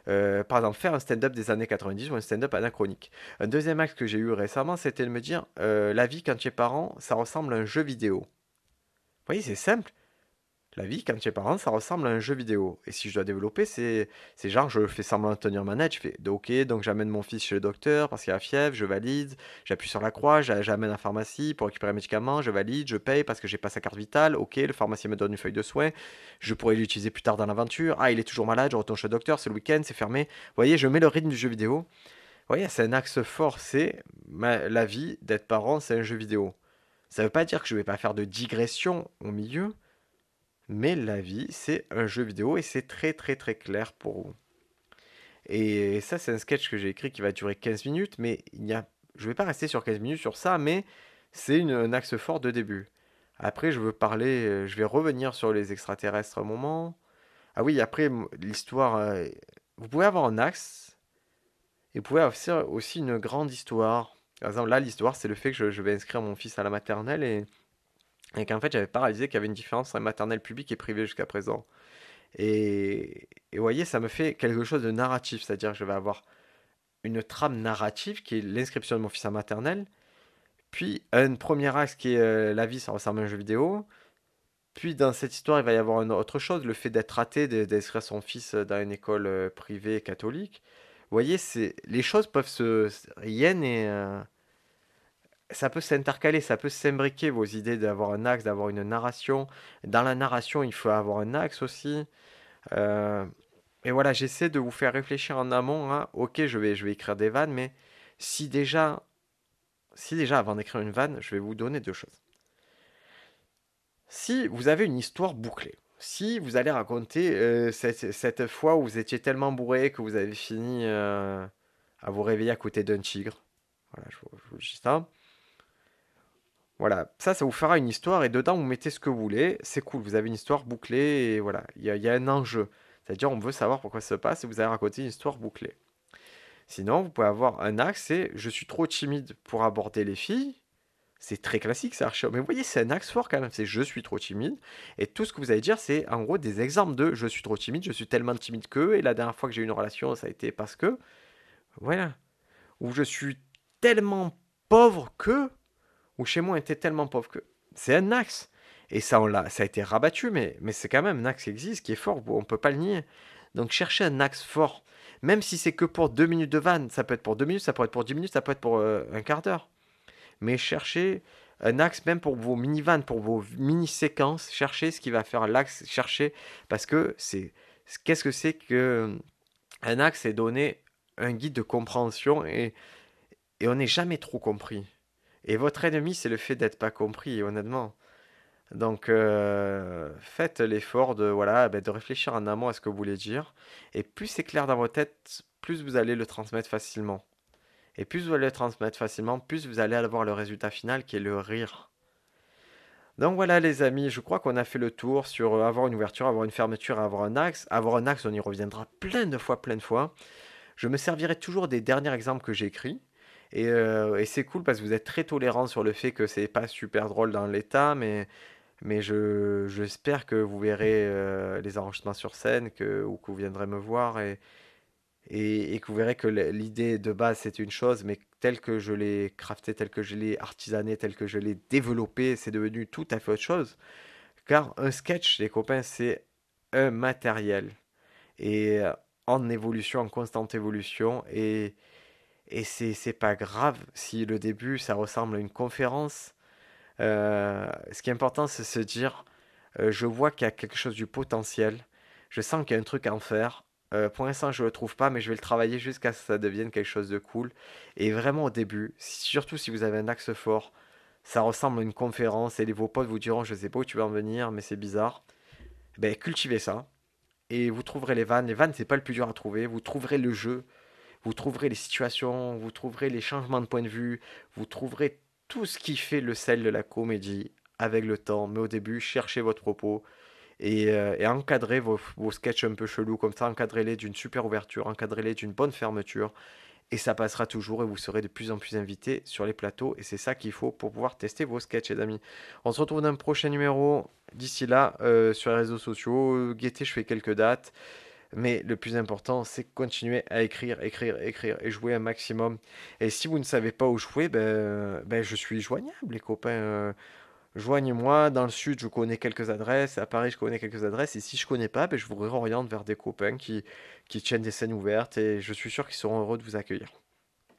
par 0.06 0.60
exemple, 0.60 0.78
faire 0.78 0.94
un 0.94 1.00
stand-up 1.00 1.34
des 1.34 1.52
années 1.52 1.68
90 1.68 2.12
ou 2.12 2.16
un 2.16 2.22
stand-up 2.22 2.54
anachronique. 2.54 3.12
Un 3.40 3.48
deuxième 3.48 3.80
axe 3.80 3.94
que 3.94 4.06
j'ai 4.08 4.20
eu 4.20 4.32
récemment, 4.32 4.78
c'était 4.78 5.04
de 5.06 5.10
me 5.10 5.22
dire, 5.22 5.46
la 5.58 6.08
vie 6.08 6.24
quand 6.24 6.36
tu 6.36 6.48
es 6.50 6.52
parent, 6.52 6.96
ça 7.00 7.16
ressemble 7.16 7.54
à 7.54 7.58
un 7.58 7.66
jeu 7.66 7.82
vidéo. 7.82 8.28
Voyez, 9.28 9.42
c'est 9.42 9.56
simple. 9.56 9.92
La 10.78 10.86
vie, 10.86 11.04
quand 11.04 11.18
tu 11.18 11.28
es 11.28 11.32
parent, 11.32 11.58
ça 11.58 11.72
ressemble 11.72 12.06
à 12.08 12.12
un 12.12 12.20
jeu 12.20 12.36
vidéo. 12.36 12.80
Et 12.86 12.92
si 12.92 13.10
je 13.10 13.16
dois 13.16 13.24
développer, 13.24 13.66
c'est 13.66 14.08
genre, 14.46 14.70
je 14.70 14.86
fais 14.86 15.02
semblant 15.02 15.32
de 15.32 15.36
tenir 15.36 15.66
manette, 15.66 15.96
je 15.96 16.00
fais 16.00 16.16
OK, 16.28 16.52
donc 16.66 16.84
j'amène 16.84 17.10
mon 17.10 17.24
fils 17.24 17.44
chez 17.44 17.56
le 17.56 17.62
docteur 17.62 18.10
parce 18.10 18.24
qu'il 18.24 18.32
a 18.32 18.40
fièvre, 18.40 18.76
je 18.76 18.86
valide, 18.86 19.34
j'appuie 19.66 19.90
sur 19.90 20.00
la 20.00 20.12
croix, 20.12 20.42
j'amène 20.42 20.92
à 20.92 20.94
la 20.94 20.98
pharmacie 20.98 21.56
pour 21.56 21.66
récupérer 21.68 21.90
un 21.90 21.94
médicament, 21.94 22.44
je 22.44 22.52
valide, 22.52 22.88
je 22.88 22.98
paye 22.98 23.24
parce 23.24 23.40
que 23.40 23.48
j'ai 23.48 23.58
pas 23.58 23.70
sa 23.70 23.82
carte 23.82 23.98
vitale, 23.98 24.36
OK, 24.36 24.58
le 24.58 24.72
pharmacien 24.72 25.10
me 25.10 25.16
donne 25.16 25.32
une 25.32 25.38
feuille 25.38 25.52
de 25.52 25.64
soins, 25.64 25.90
je 26.40 26.54
pourrais 26.54 26.76
l'utiliser 26.76 27.10
plus 27.10 27.24
tard 27.24 27.38
dans 27.38 27.48
l'aventure, 27.48 27.96
ah, 28.00 28.12
il 28.12 28.20
est 28.20 28.24
toujours 28.24 28.46
malade, 28.46 28.72
je 28.72 28.78
retourne 28.78 28.98
chez 28.98 29.08
le 29.08 29.12
docteur, 29.14 29.40
c'est 29.40 29.50
le 29.50 29.56
week-end, 29.56 29.82
c'est 29.84 29.96
fermé. 29.96 30.26
Vous 30.26 30.58
voyez, 30.58 30.78
je 30.78 30.88
mets 30.88 31.00
le 31.00 31.08
rythme 31.08 31.30
du 31.30 31.38
jeu 31.38 31.50
vidéo. 31.50 31.80
Vous 31.80 32.54
voyez, 32.56 32.68
c'est 32.70 32.84
un 32.84 32.94
axe 32.94 33.24
fort, 33.24 33.60
c'est 33.60 34.04
la 34.32 34.86
vie 34.86 35.18
d'être 35.24 35.48
parent, 35.48 35.80
c'est 35.80 35.98
un 35.98 36.04
jeu 36.04 36.16
vidéo. 36.16 36.54
Ça 37.10 37.24
veut 37.24 37.30
pas 37.30 37.46
dire 37.46 37.62
que 37.62 37.68
je 37.68 37.76
vais 37.76 37.84
pas 37.84 37.98
faire 37.98 38.14
de 38.14 38.26
digression 38.26 39.10
au 39.20 39.32
milieu, 39.32 39.76
mais 40.70 40.96
la 40.96 41.22
vie, 41.22 41.48
c'est 41.50 41.86
un 41.92 42.08
jeu 42.08 42.24
vidéo 42.24 42.58
et 42.58 42.62
c'est 42.62 42.88
très 42.88 43.14
très 43.14 43.36
très 43.36 43.56
clair 43.56 43.94
pour 43.94 44.22
vous. 44.22 44.36
Et 45.48 46.02
ça, 46.02 46.18
c'est 46.18 46.34
un 46.34 46.38
sketch 46.38 46.70
que 46.70 46.78
j'ai 46.78 46.90
écrit 46.90 47.12
qui 47.12 47.22
va 47.22 47.32
durer 47.32 47.56
15 47.56 47.86
minutes, 47.86 48.20
mais 48.20 48.40
il 48.52 48.72
a... 48.74 48.86
je 49.16 49.24
ne 49.26 49.30
vais 49.30 49.36
pas 49.36 49.46
rester 49.46 49.68
sur 49.68 49.84
15 49.84 50.00
minutes 50.00 50.20
sur 50.20 50.36
ça, 50.36 50.58
mais 50.58 50.86
c'est 51.32 51.62
un 51.62 51.94
axe 51.94 52.18
fort 52.18 52.40
de 52.42 52.52
début. 52.52 52.90
Après, 53.40 53.72
je 53.72 53.80
veux 53.80 53.94
parler, 53.94 54.68
je 54.68 54.76
vais 54.76 54.84
revenir 54.84 55.34
sur 55.36 55.54
les 55.54 55.72
extraterrestres 55.72 56.38
un 56.40 56.44
moment. 56.44 56.98
Ah 57.56 57.64
oui, 57.64 57.80
après, 57.82 58.10
l'histoire, 58.40 58.98
euh, 58.98 59.26
vous 59.78 59.88
pouvez 59.88 60.06
avoir 60.06 60.26
un 60.26 60.38
axe, 60.38 60.98
et 61.94 62.00
vous 62.00 62.04
pouvez 62.04 62.22
avoir 62.22 62.70
aussi 62.70 63.00
une 63.00 63.18
grande 63.18 63.52
histoire. 63.52 64.17
Par 64.42 64.50
exemple, 64.50 64.70
là, 64.70 64.80
l'histoire, 64.80 65.16
c'est 65.16 65.28
le 65.28 65.36
fait 65.36 65.52
que 65.52 65.72
je 65.72 65.82
vais 65.82 65.94
inscrire 65.94 66.22
mon 66.22 66.36
fils 66.36 66.60
à 66.60 66.64
la 66.64 66.70
maternelle 66.70 67.24
et 68.36 68.46
qu'en 68.46 68.60
fait, 68.60 68.72
j'avais 68.72 68.88
pas 68.88 69.02
réalisé 69.02 69.28
qu'il 69.28 69.36
y 69.36 69.38
avait 69.38 69.48
une 69.48 69.54
différence 69.54 69.90
entre 69.90 70.00
maternelle 70.02 70.42
publique 70.42 70.72
et 70.72 70.76
privée 70.76 71.06
jusqu'à 71.06 71.26
présent. 71.26 71.66
Et, 72.38 73.30
vous 73.54 73.62
voyez, 73.62 73.86
ça 73.86 74.00
me 74.00 74.08
fait 74.08 74.36
quelque 74.36 74.64
chose 74.64 74.84
de 74.84 74.92
narratif, 74.92 75.44
c'est-à-dire 75.44 75.72
que 75.72 75.78
je 75.78 75.86
vais 75.86 75.94
avoir 75.94 76.24
une 77.04 77.24
trame 77.24 77.62
narrative 77.62 78.24
qui 78.24 78.40
est 78.40 78.42
l'inscription 78.42 78.98
de 78.98 79.02
mon 79.02 79.10
fils 79.10 79.26
à 79.26 79.32
maternelle, 79.32 79.86
puis 80.72 81.04
un 81.14 81.36
premier 81.36 81.76
axe 81.76 81.96
qui 81.96 82.16
est 82.16 82.20
euh, 82.20 82.54
la 82.54 82.66
vie, 82.66 82.80
ça 82.80 82.92
ressemble 82.92 83.22
à 83.22 83.24
un 83.24 83.28
jeu 83.28 83.38
vidéo, 83.38 83.88
puis 84.74 84.96
dans 84.96 85.14
cette 85.14 85.34
histoire, 85.34 85.60
il 85.60 85.66
va 85.66 85.74
y 85.74 85.78
avoir 85.78 86.02
une 86.04 86.12
autre 86.12 86.40
chose, 86.40 86.66
le 86.66 86.74
fait 86.74 86.90
d'être 86.90 87.12
raté, 87.12 87.48
d'inscrire 87.48 88.04
son 88.04 88.22
fils 88.22 88.56
dans 88.56 88.82
une 88.82 88.92
école 88.92 89.28
euh, 89.28 89.50
privée 89.50 90.02
catholique. 90.02 90.62
Voyez, 91.10 91.38
les 91.86 92.02
choses 92.02 92.28
peuvent 92.28 92.48
se 92.48 92.90
rien 93.16 93.62
et 93.62 93.88
euh, 93.88 94.22
ça 95.52 95.70
peut 95.70 95.82
s'intercaler, 95.82 96.42
ça 96.42 96.58
peut 96.58 96.70
s'imbriquer 96.70 97.30
vos 97.30 97.46
idées 97.46 97.78
d'avoir 97.78 98.12
un 98.12 98.26
axe, 98.26 98.44
d'avoir 98.44 98.70
une 98.70 98.84
narration. 98.84 99.48
Dans 99.86 100.04
la 100.04 100.16
narration, 100.16 100.64
il 100.64 100.74
faut 100.74 100.90
avoir 100.90 101.20
un 101.20 101.34
axe 101.34 101.62
aussi. 101.62 102.06
Euh, 102.74 103.26
et 103.86 103.92
voilà, 103.92 104.12
j'essaie 104.12 104.50
de 104.50 104.60
vous 104.60 104.72
faire 104.72 104.94
réfléchir 104.94 105.38
en 105.38 105.52
amont. 105.52 105.92
Hein. 105.94 106.10
Ok, 106.14 106.46
je 106.46 106.60
vais, 106.60 106.76
je 106.76 106.86
vais 106.86 106.92
écrire 106.92 107.16
des 107.16 107.30
vannes, 107.30 107.54
mais 107.54 107.72
si 108.18 108.50
déjà, 108.50 109.04
si 109.96 110.16
déjà 110.16 110.40
avant 110.40 110.56
d'écrire 110.56 110.82
une 110.82 110.92
vanne, 110.92 111.18
je 111.22 111.36
vais 111.36 111.40
vous 111.40 111.56
donner 111.56 111.80
deux 111.80 111.94
choses. 111.94 112.22
Si 114.10 114.48
vous 114.48 114.68
avez 114.68 114.86
une 114.86 114.98
histoire 114.98 115.34
bouclée, 115.34 115.78
si 116.00 116.40
vous 116.40 116.58
allez 116.58 116.72
raconter 116.72 117.72
cette, 117.72 118.12
cette 118.12 118.48
fois 118.48 118.76
où 118.76 118.84
vous 118.84 118.98
étiez 118.98 119.20
tellement 119.20 119.52
bourré 119.52 119.92
que 119.92 120.02
vous 120.02 120.16
avez 120.16 120.34
fini 120.34 120.86
à 120.86 121.50
vous 122.12 122.24
réveiller 122.24 122.52
à 122.52 122.56
côté 122.56 122.84
d'un 122.84 123.00
tigre. 123.00 123.44
Voilà, 123.94 124.10
je, 124.10 124.58
dis 124.58 124.80
ça. 124.82 125.08
Voilà, 126.80 127.12
ça, 127.18 127.34
ça 127.34 127.46
vous 127.46 127.52
fera 127.52 127.78
une 127.78 127.88
histoire 127.88 128.24
et 128.24 128.30
dedans 128.30 128.56
vous 128.56 128.64
mettez 128.64 128.90
ce 128.90 129.00
que 129.00 129.10
vous 129.10 129.18
voulez. 129.18 129.58
C'est 129.62 129.82
cool, 129.82 130.02
vous 130.02 130.16
avez 130.16 130.28
une 130.28 130.36
histoire 130.36 130.64
bouclée 130.64 131.34
et 131.34 131.40
voilà, 131.40 131.64
il 131.76 131.84
y 131.84 132.00
y 132.00 132.10
a 132.10 132.14
un 132.14 132.28
enjeu. 132.28 132.70
C'est-à-dire, 133.06 133.32
on 133.32 133.40
veut 133.40 133.52
savoir 133.52 133.80
pourquoi 133.82 134.02
ça 134.02 134.10
se 134.10 134.16
passe 134.16 134.44
et 134.44 134.48
vous 134.48 134.60
allez 134.60 134.70
raconter 134.70 135.02
une 135.02 135.08
histoire 135.08 135.38
bouclée. 135.38 135.76
Sinon, 136.68 137.04
vous 137.04 137.10
pouvez 137.10 137.28
avoir 137.28 137.62
un 137.62 137.80
axe, 137.80 138.04
c'est 138.04 138.32
je 138.36 138.50
suis 138.50 138.66
trop 138.66 138.86
timide 138.86 139.34
pour 139.46 139.64
aborder 139.64 140.04
les 140.04 140.16
filles. 140.16 140.56
C'est 141.20 141.42
très 141.42 141.60
classique, 141.60 141.96
c'est 141.96 142.04
archi. 142.04 142.26
Mais 142.32 142.40
vous 142.40 142.46
voyez, 142.46 142.64
c'est 142.64 142.82
un 142.82 142.92
axe 142.92 143.12
fort 143.12 143.28
quand 143.30 143.40
même. 143.40 143.50
C'est 143.52 143.66
je 143.66 143.82
suis 143.82 144.04
trop 144.04 144.20
timide. 144.20 144.56
Et 144.98 145.08
tout 145.08 145.26
ce 145.26 145.34
que 145.34 145.42
vous 145.42 145.52
allez 145.52 145.62
dire, 145.62 145.80
c'est 145.80 146.08
en 146.10 146.24
gros 146.24 146.38
des 146.38 146.62
exemples 146.62 146.96
de 146.96 147.14
je 147.16 147.28
suis 147.28 147.42
trop 147.42 147.58
timide, 147.58 147.84
je 147.84 147.92
suis 147.92 148.08
tellement 148.08 148.36
timide 148.36 148.68
que. 148.68 148.94
Et 148.94 149.02
la 149.02 149.14
dernière 149.14 149.36
fois 149.36 149.50
que 149.50 149.56
j'ai 149.56 149.62
eu 149.62 149.66
une 149.66 149.72
relation, 149.72 150.16
ça 150.16 150.28
a 150.28 150.30
été 150.30 150.52
parce 150.52 150.76
que. 150.76 150.98
Voilà. 151.82 152.16
Ou 152.80 152.92
je 152.92 153.04
suis 153.04 153.38
tellement 153.82 154.38
pauvre 154.70 155.14
que. 155.18 155.50
Ou 156.18 156.26
chez 156.26 156.42
moi, 156.42 156.58
était 156.58 156.76
tellement 156.76 157.08
pauvre 157.08 157.30
que. 157.30 157.44
C'est 157.76 157.96
un 157.96 158.12
axe. 158.12 158.50
Et 158.90 159.02
ça, 159.02 159.20
on 159.22 159.26
l'a, 159.28 159.50
ça 159.50 159.64
a 159.64 159.66
été 159.66 159.84
rabattu, 159.84 160.32
mais, 160.32 160.58
mais 160.62 160.72
c'est 160.72 160.88
quand 160.88 161.02
même 161.02 161.20
un 161.20 161.26
axe 161.26 161.44
qui 161.44 161.50
existe, 161.50 161.86
qui 161.86 161.92
est 161.92 161.96
fort. 161.96 162.22
On 162.28 162.40
ne 162.40 162.46
peut 162.46 162.58
pas 162.58 162.72
le 162.72 162.78
nier. 162.78 163.06
Donc 163.56 163.72
cherchez 163.72 164.04
un 164.04 164.20
axe 164.20 164.44
fort. 164.44 164.84
Même 165.22 165.42
si 165.42 165.58
c'est 165.58 165.74
que 165.74 165.86
pour 165.86 166.10
deux 166.10 166.28
minutes 166.28 166.52
de 166.52 166.60
vanne, 166.60 166.90
ça 166.90 167.04
peut 167.04 167.16
être 167.16 167.24
pour 167.24 167.36
deux 167.36 167.46
minutes, 167.46 167.64
ça 167.64 167.74
peut 167.74 167.84
être 167.84 167.92
pour 167.92 168.04
dix 168.06 168.14
minutes, 168.14 168.34
ça 168.34 168.42
peut 168.42 168.52
être 168.52 168.62
pour 168.62 168.78
euh, 168.78 169.04
un 169.14 169.22
quart 169.22 169.42
d'heure. 169.42 169.70
Mais 170.42 170.58
cherchez 170.58 171.24
un 171.60 171.80
axe 171.80 172.06
même 172.06 172.20
pour 172.20 172.36
vos 172.36 172.56
mini-vannes, 172.56 173.04
pour 173.04 173.20
vos 173.20 173.44
mini-séquences. 173.58 174.52
Cherchez 174.52 174.92
ce 174.92 175.02
qui 175.02 175.12
va 175.12 175.24
faire 175.24 175.48
l'axe. 175.48 175.84
Cherchez, 175.88 176.34
parce 176.70 176.86
que 176.86 177.16
c'est... 177.18 177.54
Qu'est-ce 178.04 178.24
que 178.24 178.32
c'est 178.32 178.54
que... 178.54 179.18
Un 179.82 180.00
axe, 180.00 180.22
c'est 180.22 180.34
donner 180.34 180.82
un 181.18 181.34
guide 181.34 181.54
de 181.54 181.62
compréhension 181.62 182.46
et, 182.46 182.74
et 183.60 183.68
on 183.68 183.76
n'est 183.76 183.88
jamais 183.88 184.18
trop 184.18 184.40
compris. 184.40 184.86
Et 185.46 185.58
votre 185.58 185.86
ennemi, 185.86 186.14
c'est 186.14 186.30
le 186.30 186.38
fait 186.38 186.56
d'être 186.56 186.78
pas 186.78 186.92
compris, 186.92 187.42
honnêtement. 187.42 187.96
Donc, 188.72 189.08
euh, 189.08 190.14
faites 190.20 190.60
l'effort 190.60 191.16
de, 191.16 191.26
voilà, 191.26 191.70
ben, 191.70 191.82
de 191.82 191.90
réfléchir 191.90 192.34
en 192.34 192.48
amont 192.48 192.68
à 192.68 192.74
ce 192.74 192.82
que 192.82 192.90
vous 192.90 192.98
voulez 192.98 193.16
dire. 193.16 193.54
Et 193.94 194.04
plus 194.04 194.28
c'est 194.28 194.44
clair 194.44 194.68
dans 194.68 194.76
votre 194.76 194.94
tête, 194.94 195.44
plus 195.62 195.84
vous 195.84 195.96
allez 195.96 196.16
le 196.16 196.26
transmettre 196.26 196.70
facilement. 196.70 197.24
Et 197.98 198.06
plus 198.06 198.28
vous 198.28 198.34
allez 198.34 198.46
le 198.46 198.52
transmettre 198.52 198.98
facilement, 198.98 199.40
plus 199.40 199.68
vous 199.68 199.80
allez 199.80 199.96
avoir 199.96 200.24
le 200.24 200.34
résultat 200.34 200.70
final 200.70 201.04
qui 201.04 201.16
est 201.16 201.20
le 201.20 201.38
rire. 201.40 201.90
Donc 203.18 203.36
voilà 203.36 203.60
les 203.60 203.82
amis, 203.82 204.12
je 204.12 204.22
crois 204.22 204.40
qu'on 204.40 204.58
a 204.58 204.64
fait 204.64 204.78
le 204.78 204.92
tour 204.92 205.26
sur 205.26 205.56
euh, 205.56 205.68
avoir 205.68 205.88
une 205.88 205.96
ouverture, 205.96 206.28
avoir 206.28 206.44
une 206.44 206.52
fermeture, 206.52 207.00
avoir 207.00 207.24
un 207.24 207.36
axe. 207.36 207.66
Avoir 207.72 207.96
un 207.96 208.06
axe, 208.06 208.26
on 208.26 208.34
y 208.34 208.40
reviendra 208.40 208.86
plein 209.00 209.26
de 209.26 209.38
fois, 209.40 209.62
plein 209.62 209.76
de 209.76 209.82
fois. 209.82 210.14
Je 210.76 210.88
me 210.88 210.98
servirai 210.98 211.36
toujours 211.36 211.68
des 211.68 211.82
derniers 211.82 212.14
exemples 212.14 212.44
que. 212.44 212.54
Et, 213.54 213.68
euh, 213.68 214.18
et 214.18 214.26
c'est 214.26 214.44
cool 214.44 214.64
parce 214.64 214.80
que 214.80 214.84
vous 214.84 214.94
êtes 214.94 215.06
très 215.06 215.24
tolérant 215.24 215.66
sur 215.66 215.84
le 215.84 215.94
fait 215.94 216.12
que 216.12 216.28
c'est 216.28 216.48
pas 216.48 216.68
super 216.68 217.10
drôle 217.10 217.32
dans 217.32 217.48
l'état, 217.48 217.96
mais 217.96 218.28
mais 218.84 219.02
je, 219.02 219.66
j'espère 219.68 220.28
que 220.28 220.36
vous 220.36 220.60
verrez 220.60 221.04
euh, 221.06 221.62
les 221.62 221.80
enregistrements 221.80 222.14
sur 222.14 222.36
scène 222.36 222.70
que, 222.70 223.04
ou 223.04 223.18
que 223.18 223.32
vous 223.32 223.38
viendrez 223.38 223.66
me 223.66 223.78
voir 223.78 224.18
et, 225.30 225.80
que 225.80 225.88
vous 225.88 225.96
verrez 225.96 226.16
que 226.16 226.28
l'idée 226.28 226.98
de 227.00 227.12
base 227.12 227.40
c'est 227.40 227.60
une 227.60 227.72
chose, 227.72 228.04
mais 228.04 228.20
telle 228.40 228.60
que 228.62 228.80
je 228.80 228.94
l'ai 228.94 229.34
crafté, 229.38 229.74
telle 229.74 229.90
que 229.90 230.02
je 230.04 230.16
l'ai 230.16 230.40
artisané, 230.40 230.98
telle 230.98 231.16
que 231.16 231.28
je 231.28 231.40
l'ai 231.40 231.58
développé, 231.70 232.36
c'est 232.36 232.52
devenu 232.52 232.88
tout 232.88 233.08
à 233.12 233.20
fait 233.20 233.34
autre 233.34 233.42
chose. 233.42 233.78
Car 234.46 234.74
un 234.78 234.92
sketch, 234.92 235.40
les 235.40 235.50
copains, 235.50 235.84
c'est 235.84 236.24
un 236.74 236.92
matériel. 236.92 237.72
Et 238.40 238.80
euh, 238.80 238.94
en 239.28 239.50
évolution, 239.50 240.02
en 240.02 240.10
constante 240.10 240.56
évolution. 240.56 241.24
Et, 241.32 241.76
et 242.50 242.64
c'est 242.64 243.14
pas 243.14 243.36
grave 243.36 243.78
si 243.94 244.26
le 244.26 244.40
début 244.40 244.80
ça 244.80 244.96
ressemble 244.96 245.38
à 245.38 245.40
une 245.40 245.50
conférence 245.50 246.34
euh, 247.00 247.70
ce 247.92 248.02
qui 248.02 248.10
est 248.10 248.14
important, 248.14 248.48
c'est 248.48 248.64
se 248.64 248.80
dire, 248.80 249.26
euh, 249.80 249.92
je 249.92 250.06
vois 250.06 250.32
qu'il 250.32 250.46
y 250.46 250.48
a 250.48 250.52
quelque 250.52 250.78
chose 250.78 250.96
du 250.96 251.08
potentiel, 251.08 251.86
je 252.30 252.42
sens 252.42 252.66
qu'il 252.66 252.76
y 252.76 252.78
a 252.78 252.82
un 252.82 252.84
truc 252.84 253.08
à 253.08 253.14
en 253.14 253.20
faire. 253.20 253.64
Euh, 253.94 254.10
pour 254.10 254.26
l'instant, 254.26 254.52
je 254.52 254.64
ne 254.64 254.68
le 254.68 254.72
trouve 254.72 254.96
pas, 254.96 255.10
mais 255.10 255.22
je 255.22 255.30
vais 255.30 255.36
le 255.36 255.42
travailler 255.42 255.80
jusqu'à 255.80 256.12
ce 256.12 256.20
que 256.20 256.26
ça 256.26 256.38
devienne 256.38 256.72
quelque 256.72 256.86
chose 256.86 257.10
de 257.10 257.20
cool. 257.20 257.52
Et 257.96 258.12
vraiment 258.12 258.46
au 258.46 258.50
début, 258.50 258.94
surtout 258.98 259.58
si 259.58 259.72
vous 259.72 259.84
avez 259.84 259.98
un 259.98 260.08
axe 260.08 260.34
fort, 260.34 260.74
ça 261.24 261.42
ressemble 261.42 261.80
à 261.80 261.84
une 261.84 261.94
conférence 261.94 262.60
et 262.60 262.66
les, 262.66 262.74
vos 262.74 262.88
potes 262.88 263.08
vous 263.08 263.20
diront, 263.20 263.44
je 263.44 263.56
sais 263.56 263.70
pas 263.70 263.80
où 263.80 263.86
tu 263.86 263.98
vas 263.98 264.06
en 264.06 264.10
venir, 264.10 264.52
mais 264.52 264.62
c'est 264.62 264.76
bizarre. 264.76 265.24
Ben, 265.98 266.16
cultivez 266.16 266.60
ça. 266.60 266.90
Et 267.50 267.70
vous 267.70 267.84
trouverez 267.84 268.16
les 268.16 268.24
vannes. 268.24 268.48
Les 268.48 268.54
vannes, 268.54 268.74
c'est 268.74 268.86
pas 268.86 268.98
le 268.98 269.04
plus 269.04 269.14
dur 269.14 269.28
à 269.28 269.34
trouver. 269.34 269.66
Vous 269.66 269.80
trouverez 269.80 270.18
le 270.18 270.32
jeu. 270.34 270.66
Vous 271.24 271.34
trouverez 271.34 271.70
les 271.70 271.76
situations. 271.76 272.58
Vous 272.58 272.72
trouverez 272.72 273.10
les 273.10 273.22
changements 273.22 273.62
de 273.62 273.66
point 273.66 273.82
de 273.82 273.88
vue. 273.88 274.22
Vous 274.56 274.66
trouverez 274.66 275.20
tout 275.48 275.66
ce 275.66 275.80
qui 275.80 275.98
fait 275.98 276.22
le 276.22 276.34
sel 276.34 276.64
de 276.64 276.70
la 276.70 276.84
comédie 276.84 277.52
avec 277.80 278.06
le 278.06 278.18
temps. 278.18 278.48
Mais 278.48 278.60
au 278.60 278.68
début, 278.68 279.00
cherchez 279.00 279.42
votre 279.42 279.62
propos 279.62 280.04
et, 280.60 280.92
euh, 280.92 281.16
et 281.20 281.28
encadrez 281.28 281.80
vos, 281.80 282.00
vos 282.18 282.32
sketchs 282.32 282.64
un 282.64 282.74
peu 282.74 282.86
chelous 282.88 283.18
comme 283.18 283.34
ça. 283.34 283.48
Encadrez-les 283.50 283.96
d'une 283.96 284.16
super 284.16 284.46
ouverture, 284.46 284.88
encadrez-les 284.88 285.36
d'une 285.36 285.52
bonne 285.52 285.72
fermeture. 285.72 286.34
Et 286.90 286.98
ça 286.98 287.14
passera 287.14 287.46
toujours 287.46 287.84
et 287.84 287.86
vous 287.86 287.98
serez 287.98 288.22
de 288.22 288.30
plus 288.30 288.50
en 288.50 288.58
plus 288.58 288.78
invité 288.78 289.22
sur 289.26 289.46
les 289.46 289.52
plateaux. 289.52 289.94
Et 289.98 290.04
c'est 290.04 290.18
ça 290.18 290.36
qu'il 290.36 290.54
faut 290.54 290.72
pour 290.72 290.94
pouvoir 290.94 291.18
tester 291.18 291.44
vos 291.44 291.60
sketchs, 291.60 291.90
les 291.92 292.00
amis. 292.00 292.22
On 292.64 292.72
se 292.72 292.80
retrouve 292.80 293.02
dans 293.02 293.10
un 293.10 293.16
prochain 293.16 293.50
numéro. 293.50 294.10
D'ici 294.34 294.66
là, 294.68 294.96
euh, 295.02 295.34
sur 295.34 295.52
les 295.52 295.58
réseaux 295.58 295.78
sociaux, 295.78 296.54
guettez, 296.54 296.86
je 296.86 296.94
fais 296.94 297.04
quelques 297.04 297.34
dates. 297.34 297.74
Mais 298.36 298.62
le 298.66 298.76
plus 298.76 298.96
important, 298.96 299.44
c'est 299.44 299.66
continuer 299.74 300.24
à 300.30 300.44
écrire, 300.44 300.82
écrire, 300.82 301.22
écrire 301.22 301.58
et 301.62 301.72
jouer 301.72 301.94
un 301.94 302.00
maximum. 302.00 302.58
Et 303.00 303.10
si 303.10 303.28
vous 303.28 303.40
ne 303.40 303.44
savez 303.44 303.72
pas 303.72 303.88
où 303.88 303.98
jouer, 303.98 304.30
ben, 304.30 305.02
ben 305.06 305.24
je 305.24 305.36
suis 305.36 305.62
joignable, 305.62 306.14
les 306.14 306.20
copains. 306.20 306.50
Euh, 306.50 306.94
Joignez-moi. 307.58 308.30
Dans 308.30 308.44
le 308.44 308.52
sud, 308.52 308.80
je 308.80 308.88
connais 308.88 309.18
quelques 309.18 309.50
adresses. 309.50 309.98
À 309.98 310.06
Paris, 310.06 310.32
je 310.32 310.38
connais 310.38 310.60
quelques 310.60 310.84
adresses. 310.84 311.16
Et 311.16 311.20
si 311.20 311.38
je 311.38 311.48
connais 311.48 311.68
pas, 311.68 311.88
ben, 311.88 311.98
je 311.98 312.06
vous 312.06 312.16
réoriente 312.16 312.70
vers 312.70 312.84
des 312.84 312.96
copains 312.96 313.36
qui, 313.38 313.64
qui 314.08 314.22
tiennent 314.22 314.44
des 314.44 314.52
scènes 314.52 314.74
ouvertes. 314.74 315.18
Et 315.18 315.42
je 315.42 315.54
suis 315.54 315.72
sûr 315.72 315.88
qu'ils 315.88 315.96
seront 315.98 316.20
heureux 316.22 316.38
de 316.38 316.44
vous 316.44 316.56
accueillir. 316.56 316.88